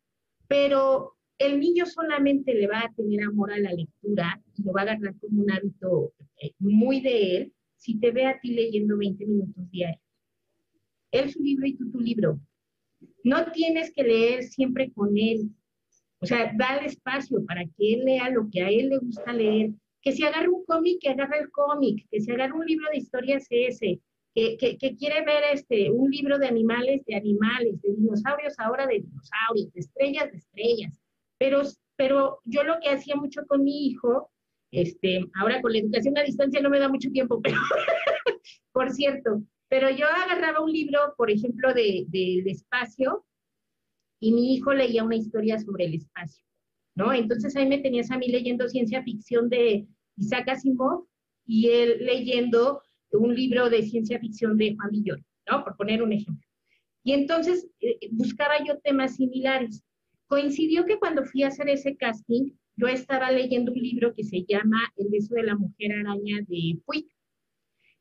Pero 0.49 1.16
el 1.38 1.61
niño 1.61 1.87
solamente 1.87 2.55
le 2.55 2.66
va 2.66 2.81
a 2.81 2.92
tener 2.94 3.22
amor 3.25 3.53
a 3.53 3.59
la 3.59 3.72
lectura 3.72 4.42
y 4.57 4.62
lo 4.62 4.72
va 4.72 4.81
a 4.81 4.85
agarrar 4.85 5.14
como 5.20 5.42
un 5.42 5.51
hábito 5.51 6.12
eh, 6.42 6.53
muy 6.59 7.01
de 7.01 7.37
él 7.37 7.53
si 7.77 7.99
te 7.99 8.11
ve 8.11 8.27
a 8.27 8.40
ti 8.40 8.53
leyendo 8.53 8.96
20 8.96 9.27
minutos 9.27 9.70
diarios. 9.70 10.01
Él 11.12 11.31
su 11.31 11.42
libro 11.42 11.66
y 11.66 11.77
tú 11.77 11.90
tu 11.90 12.01
libro. 12.01 12.40
No 13.22 13.51
tienes 13.53 13.92
que 13.92 14.03
leer 14.03 14.44
siempre 14.44 14.90
con 14.92 15.16
él. 15.16 15.51
O 16.20 16.27
sea, 16.27 16.53
dale 16.57 16.87
espacio 16.87 17.44
para 17.44 17.64
que 17.64 17.94
él 17.94 18.05
lea 18.05 18.31
lo 18.31 18.49
que 18.51 18.62
a 18.62 18.70
él 18.70 18.88
le 18.88 18.99
gusta 18.99 19.33
leer 19.33 19.70
que 20.07 20.12
si 20.12 20.22
agarra 20.22 20.49
un 20.49 20.64
cómic, 20.64 21.01
que 21.01 21.09
agarra 21.09 21.37
el 21.37 21.51
cómic, 21.51 22.07
que 22.12 22.20
si 22.20 22.31
agarra 22.31 22.55
un 22.55 22.64
libro 22.64 22.88
de 22.92 22.99
historias 22.99 23.44
ese, 23.51 23.99
que, 24.33 24.57
que, 24.57 24.79
que, 24.79 24.94
quiere 24.94 25.25
ver 25.25 25.42
este, 25.53 25.90
un 25.90 26.12
libro 26.12 26.38
de 26.38 26.46
animales, 26.46 27.05
de 27.07 27.16
animales, 27.16 27.83
de 27.83 27.92
dinosaurios, 27.92 28.55
ahora 28.59 28.87
de 28.87 29.01
dinosaurios, 29.01 29.72
de 29.72 29.81
estrellas, 29.81 30.31
de 30.31 30.38
estrellas. 30.38 31.01
Pero, 31.38 31.62
pero 31.96 32.40
yo 32.44 32.64
lo 32.64 32.79
que 32.81 32.90
hacía 32.90 33.16
mucho 33.16 33.44
con 33.46 33.64
mi 33.64 33.87
hijo, 33.87 34.31
este, 34.70 35.25
ahora 35.40 35.61
con 35.61 35.72
la 35.72 35.79
educación 35.79 36.18
a 36.18 36.22
distancia 36.22 36.61
no 36.61 36.70
me 36.70 36.79
da 36.79 36.88
mucho 36.88 37.11
tiempo, 37.11 37.40
pero 37.42 37.59
por 38.72 38.90
cierto, 38.90 39.42
pero 39.68 39.90
yo 39.90 40.07
agarraba 40.07 40.61
un 40.61 40.72
libro, 40.72 41.14
por 41.16 41.31
ejemplo, 41.31 41.75
del 41.75 42.11
de, 42.11 42.42
de 42.44 42.51
espacio, 42.51 43.25
y 44.20 44.33
mi 44.33 44.55
hijo 44.55 44.72
leía 44.72 45.05
una 45.05 45.16
historia 45.16 45.59
sobre 45.59 45.85
el 45.85 45.94
espacio, 45.94 46.44
¿no? 46.94 47.12
Entonces 47.12 47.55
ahí 47.57 47.66
me 47.66 47.79
tenías 47.79 48.11
a 48.11 48.18
mí 48.18 48.29
leyendo 48.29 48.68
ciencia 48.68 49.03
ficción 49.03 49.49
de, 49.49 49.87
Isaac 50.16 50.49
Asimov 50.49 51.07
y 51.46 51.68
él 51.68 51.99
leyendo 52.05 52.83
un 53.12 53.35
libro 53.35 53.70
de 53.70 53.83
ciencia 53.83 54.18
ficción 54.18 54.57
de 54.57 54.75
Juan 54.75 54.90
Villoro, 54.90 55.22
¿no? 55.51 55.64
Por 55.64 55.77
poner 55.77 56.03
un 56.03 56.12
ejemplo. 56.12 56.46
Y 57.05 57.12
entonces 57.12 57.68
eh, 57.81 57.99
buscaba 58.11 58.55
yo 58.66 58.79
temas 58.81 59.16
similares. 59.16 59.85
Coincidió 60.27 60.85
que 60.85 60.99
cuando 60.99 61.25
fui 61.25 61.43
a 61.43 61.49
hacer 61.49 61.69
ese 61.69 61.97
casting, 61.97 62.53
yo 62.77 62.89
estaba 62.89 63.31
leyendo 63.31 63.73
un 63.73 63.79
libro 63.79 64.15
que 64.15 64.25
se 64.25 64.45
llama 64.47 64.93
El 64.97 65.09
beso 65.09 65.35
de 65.35 65.45
la 65.45 65.57
mujer 65.57 65.93
araña 65.93 66.39
de 66.47 66.79
Puig, 66.85 67.07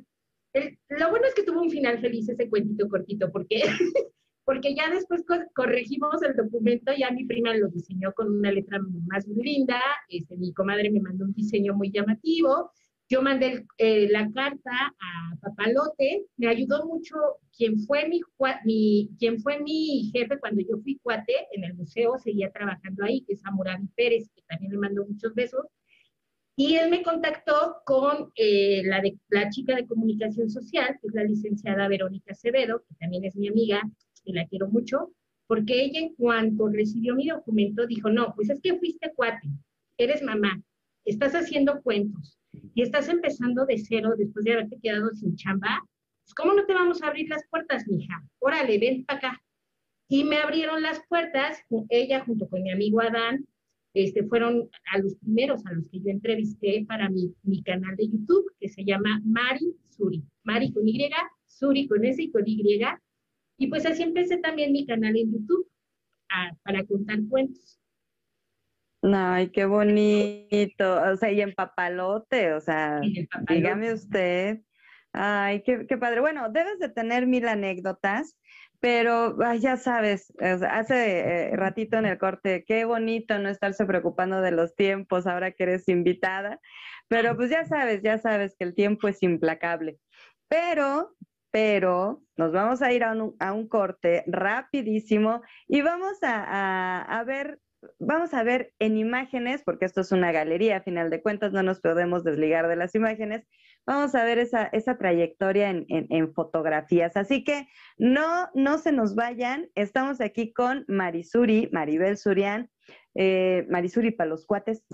lo 0.87 1.09
bueno 1.09 1.27
es 1.27 1.35
que 1.35 1.43
tuvo 1.43 1.61
un 1.61 1.69
final 1.69 1.99
feliz 1.99 2.29
ese 2.29 2.49
cuentito 2.49 2.87
cortito, 2.87 3.29
porque 3.29 3.61
porque 4.45 4.73
ya 4.73 4.89
después 4.89 5.23
corregimos 5.53 6.21
el 6.21 6.35
documento, 6.35 6.93
ya 6.97 7.11
mi 7.11 7.25
prima 7.25 7.55
lo 7.55 7.67
diseñó 7.67 8.13
con 8.13 8.31
una 8.31 8.51
letra 8.51 8.79
más 9.07 9.27
linda, 9.27 9.81
este, 10.07 10.37
mi 10.37 10.53
comadre 10.53 10.91
me 10.91 11.01
mandó 11.01 11.25
un 11.25 11.33
diseño 11.33 11.73
muy 11.73 11.91
llamativo, 11.91 12.71
yo 13.13 13.21
mandé 13.21 13.63
eh, 13.77 14.07
la 14.09 14.27
carta 14.31 14.71
a 14.71 15.35
Papalote, 15.39 16.25
me 16.37 16.47
ayudó 16.47 16.87
mucho 16.87 17.15
quien 17.55 17.77
fue 17.85 18.09
mi, 18.09 18.21
mi, 18.65 19.11
quien 19.19 19.39
fue 19.39 19.59
mi 19.59 20.09
jefe 20.11 20.39
cuando 20.39 20.61
yo 20.61 20.79
fui 20.81 20.97
cuate 20.97 21.33
en 21.51 21.63
el 21.63 21.75
museo, 21.75 22.17
seguía 22.17 22.51
trabajando 22.51 23.05
ahí, 23.05 23.21
que 23.21 23.33
es 23.33 23.45
Amurabi 23.45 23.87
Pérez, 23.95 24.31
que 24.33 24.41
también 24.47 24.71
le 24.71 24.79
mandó 24.79 25.05
muchos 25.05 25.35
besos, 25.35 25.67
y 26.55 26.73
él 26.73 26.89
me 26.89 27.03
contactó 27.03 27.83
con 27.85 28.31
eh, 28.35 28.81
la, 28.83 28.99
de, 28.99 29.15
la 29.29 29.47
chica 29.51 29.75
de 29.75 29.85
comunicación 29.85 30.49
social, 30.49 30.97
que 30.99 31.07
es 31.07 31.13
la 31.13 31.23
licenciada 31.23 31.87
Verónica 31.87 32.31
Acevedo, 32.31 32.83
que 32.89 32.95
también 32.95 33.25
es 33.25 33.35
mi 33.35 33.47
amiga, 33.47 33.83
y 34.23 34.33
la 34.33 34.47
quiero 34.47 34.69
mucho, 34.69 35.13
porque 35.45 35.83
ella 35.83 35.99
en 35.99 36.15
cuanto 36.15 36.67
recibió 36.67 37.13
mi 37.13 37.27
documento 37.27 37.85
dijo, 37.85 38.09
no, 38.09 38.33
pues 38.35 38.49
es 38.49 38.59
que 38.59 38.79
fuiste 38.79 39.13
cuate, 39.13 39.49
eres 39.99 40.23
mamá, 40.23 40.63
estás 41.05 41.33
haciendo 41.33 41.79
cuentos 41.83 42.39
y 42.73 42.81
estás 42.81 43.09
empezando 43.09 43.65
de 43.65 43.77
cero 43.77 44.13
después 44.17 44.45
de 44.45 44.53
haberte 44.53 44.79
quedado 44.81 45.09
sin 45.13 45.35
chamba, 45.35 45.83
pues 46.23 46.33
¿cómo 46.35 46.53
no 46.53 46.65
te 46.65 46.73
vamos 46.73 47.01
a 47.01 47.07
abrir 47.07 47.29
las 47.29 47.47
puertas, 47.49 47.87
mija? 47.87 48.23
Órale, 48.39 48.77
ven 48.79 49.05
para 49.05 49.19
acá. 49.19 49.43
Y 50.07 50.23
me 50.23 50.37
abrieron 50.37 50.81
las 50.81 51.01
puertas, 51.07 51.59
ella 51.89 52.23
junto 52.25 52.47
con 52.47 52.63
mi 52.63 52.71
amigo 52.71 53.01
Adán, 53.01 53.45
este, 53.93 54.23
fueron 54.23 54.69
a 54.91 54.97
los 54.97 55.15
primeros 55.15 55.65
a 55.65 55.73
los 55.73 55.87
que 55.89 55.99
yo 55.99 56.09
entrevisté 56.09 56.83
para 56.87 57.09
mi, 57.09 57.33
mi 57.43 57.61
canal 57.61 57.95
de 57.95 58.07
YouTube, 58.07 58.51
que 58.59 58.69
se 58.69 58.83
llama 58.83 59.21
Mari 59.23 59.75
Suri. 59.89 60.23
Mari 60.43 60.71
con 60.73 60.87
Y, 60.87 61.09
Suri 61.45 61.87
con 61.87 62.03
S 62.03 62.21
y 62.21 62.31
con 62.31 62.43
Y, 62.47 62.81
y 63.57 63.67
pues 63.67 63.85
así 63.85 64.01
empecé 64.01 64.37
también 64.37 64.71
mi 64.71 64.85
canal 64.85 65.15
en 65.15 65.31
YouTube 65.31 65.69
para 66.63 66.85
contar 66.85 67.19
cuentos. 67.29 67.79
Ay, 69.03 69.49
qué 69.51 69.65
bonito. 69.65 71.01
O 71.01 71.17
sea, 71.17 71.31
y 71.31 71.41
en 71.41 71.53
papalote, 71.53 72.53
o 72.53 72.61
sea, 72.61 73.01
dígame 73.49 73.93
usted. 73.93 74.61
Ay, 75.11 75.61
qué, 75.63 75.85
qué, 75.87 75.97
padre. 75.97 76.21
Bueno, 76.21 76.49
debes 76.49 76.79
de 76.79 76.89
tener 76.89 77.27
mil 77.27 77.47
anécdotas, 77.47 78.37
pero 78.79 79.37
ya 79.55 79.77
sabes, 79.77 80.33
hace 80.39 81.19
eh, 81.19 81.55
ratito 81.55 81.97
en 81.97 82.05
el 82.05 82.17
corte, 82.17 82.65
qué 82.65 82.85
bonito 82.85 83.37
no 83.39 83.49
estarse 83.49 83.85
preocupando 83.85 84.41
de 84.41 84.51
los 84.51 84.75
tiempos 84.75 85.27
ahora 85.27 85.51
que 85.51 85.63
eres 85.63 85.87
invitada, 85.87 86.59
pero 87.07 87.35
pues 87.35 87.49
ya 87.49 87.65
sabes, 87.65 88.01
ya 88.01 88.17
sabes 88.17 88.55
que 88.57 88.65
el 88.65 88.73
tiempo 88.73 89.07
es 89.07 89.21
implacable. 89.21 89.97
Pero 90.47 91.13
pero 91.53 92.23
nos 92.35 92.51
vamos 92.51 92.81
a 92.81 92.91
ir 92.91 93.03
a 93.03 93.13
un, 93.13 93.67
corte 93.67 94.23
rapidísimo 94.25 95.43
y 95.67 95.83
vamos 95.83 96.17
a, 96.23 97.23
ver, 97.27 97.59
vamos 97.99 98.33
a 98.33 98.43
ver 98.43 98.73
en 98.79 98.97
imágenes, 98.97 99.63
porque 99.63 99.85
esto 99.85 100.01
es 100.01 100.11
una 100.11 100.31
galería, 100.31 100.77
a 100.77 100.81
final 100.81 101.09
de 101.09 101.21
cuentas 101.21 101.53
no 101.53 101.63
nos 101.63 101.79
podemos 101.79 102.23
desligar 102.23 102.67
de 102.67 102.75
las 102.75 102.95
imágenes, 102.95 103.45
vamos 103.85 104.15
a 104.15 104.23
ver 104.23 104.39
esa, 104.39 104.69
trayectoria 104.97 105.69
en, 105.69 106.33
fotografías. 106.33 107.15
Así 107.17 107.43
que 107.43 107.67
no, 107.97 108.49
no 108.53 108.77
se 108.77 108.91
nos 108.91 109.15
vayan, 109.15 109.69
estamos 109.75 110.21
aquí 110.21 110.53
con 110.53 110.85
Marisuri, 110.87 111.69
Maribel 111.71 112.17
Surian, 112.17 112.69
eh, 113.15 113.65
Marisuri 113.69 114.11
para 114.11 114.29
los 114.29 114.45
cuates. 114.45 114.85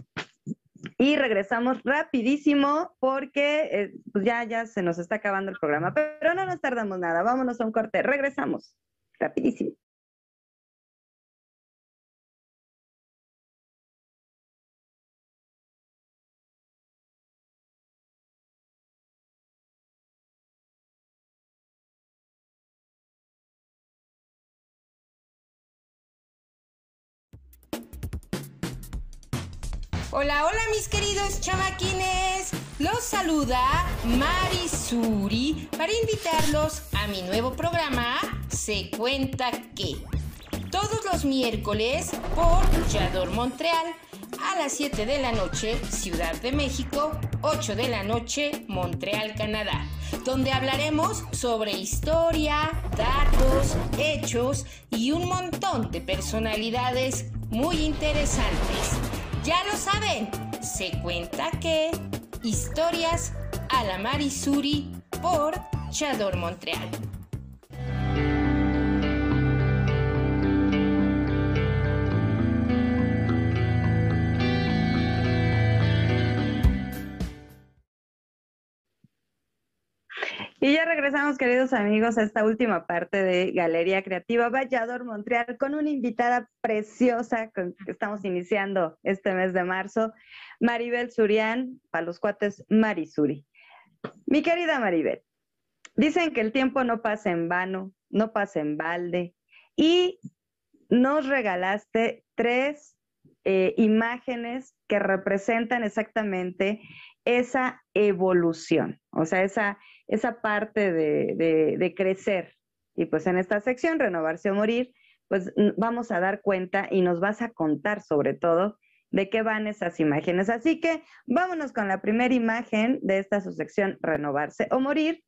Y 0.98 1.18
regresamos 1.18 1.84
rapidísimo 1.84 2.96
porque 3.00 3.70
eh, 3.72 3.94
pues 4.14 4.24
ya, 4.24 4.44
ya 4.46 4.66
se 4.66 4.82
nos 4.82 4.98
está 4.98 5.16
acabando 5.16 5.52
el 5.52 5.58
programa, 5.60 5.94
pero 5.94 6.34
no 6.34 6.46
nos 6.46 6.62
tardamos 6.62 7.00
nada. 7.00 7.22
Vámonos 7.22 7.60
a 7.60 7.66
un 7.66 7.72
corte. 7.72 8.02
Regresamos 8.02 8.76
rapidísimo. 9.20 9.72
Hola, 30.30 30.45
hola 30.45 30.61
mis 30.69 30.88
queridos 30.88 31.41
chamaquines. 31.41 32.51
Los 32.77 33.03
saluda 33.03 33.59
Marisuri 34.03 35.67
para 35.75 35.91
invitarlos 35.91 36.84
a 36.93 37.07
mi 37.07 37.23
nuevo 37.23 37.53
programa 37.53 38.17
Se 38.47 38.91
cuenta 38.95 39.49
que. 39.75 39.95
Todos 40.69 41.03
los 41.11 41.25
miércoles 41.25 42.11
por 42.36 42.89
Yador 42.89 43.32
Montreal 43.32 43.88
a 44.39 44.59
las 44.59 44.73
7 44.73 45.07
de 45.07 45.19
la 45.19 45.32
noche, 45.32 45.80
Ciudad 45.89 46.39
de 46.43 46.51
México, 46.51 47.11
8 47.41 47.75
de 47.75 47.88
la 47.88 48.03
noche, 48.03 48.65
Montreal, 48.67 49.34
Canadá, 49.34 49.84
donde 50.25 50.51
hablaremos 50.51 51.23
sobre 51.32 51.71
historia, 51.71 52.69
datos, 52.95 53.75
hechos 53.97 54.67
y 54.91 55.11
un 55.11 55.27
montón 55.27 55.89
de 55.89 56.01
personalidades 56.01 57.32
muy 57.49 57.77
interesantes. 57.77 58.99
Ya 59.50 59.64
lo 59.64 59.76
saben, 59.76 60.30
se 60.62 60.91
cuenta 61.02 61.50
que 61.60 61.89
historias 62.43 63.34
a 63.70 63.84
la 63.84 63.97
Marisuri 63.97 64.91
por 65.24 65.56
Chador 65.89 66.38
Montreal. 66.38 67.09
Y 80.70 80.74
ya 80.74 80.86
regresamos, 80.86 81.39
queridos 81.39 81.74
amigos, 81.74 82.20
a 82.20 82.22
esta 82.22 82.45
última 82.45 82.86
parte 82.86 83.24
de 83.24 83.51
Galería 83.53 84.03
Creativa 84.03 84.49
Vallador 84.49 85.03
Montreal 85.03 85.57
con 85.57 85.74
una 85.74 85.89
invitada 85.89 86.47
preciosa 86.61 87.49
que 87.49 87.74
estamos 87.88 88.24
iniciando 88.24 88.99
este 89.01 89.34
mes 89.34 89.51
de 89.53 89.63
marzo, 89.63 90.13
Maribel 90.59 91.11
Surian, 91.11 91.82
para 91.89 92.05
los 92.05 92.20
cuates 92.20 92.63
Marisuri. 92.70 93.47
Mi 94.28 94.43
querida 94.43 94.80
Maribel, 94.80 95.24
dicen 95.95 96.34
que 96.34 96.41
el 96.41 96.51
tiempo 96.51 96.84
no 96.84 97.01
pasa 97.01 97.32
en 97.32 97.49
vano, 97.49 97.91
no 98.11 98.32
pasa 98.32 98.59
en 98.59 98.78
balde, 98.78 99.34
y 99.76 100.20
nos 100.88 101.26
regalaste 101.26 102.26
tres 102.36 102.95
eh, 103.43 103.74
imágenes 103.78 104.76
que 104.88 104.99
representan 104.99 105.84
exactamente 105.84 106.80
esa 107.26 107.82
evolución, 107.95 109.01
o 109.09 109.26
sea, 109.26 109.41
esa 109.41 109.80
esa 110.10 110.41
parte 110.41 110.91
de, 110.91 111.78
de 111.78 111.93
crecer. 111.95 112.55
Y 112.95 113.05
pues 113.05 113.26
en 113.28 113.38
esta 113.38 113.62
sección, 113.62 113.99
renovarse 113.99 114.51
o 114.51 114.55
morir, 114.55 114.91
pues 115.30 115.53
vamos 115.78 116.12
a 116.12 116.20
dar 116.20 116.41
cuenta 116.41 116.89
y 116.91 117.01
nos 117.01 117.22
vas 117.22 117.41
a 117.41 117.51
contar 117.51 118.01
sobre 118.01 118.34
todo 118.34 118.78
de 119.12 119.30
qué 119.30 119.41
van 119.41 119.68
esas 119.68 119.99
imágenes. 120.01 120.49
Así 120.49 120.82
que 120.82 121.03
vámonos 121.26 121.72
con 121.72 121.88
la 121.88 122.01
primera 122.01 122.34
imagen 122.34 122.99
de 123.01 123.20
esta 123.20 123.39
subsección, 123.39 123.97
renovarse 124.01 124.68
o 124.72 124.80
morir, 124.80 125.24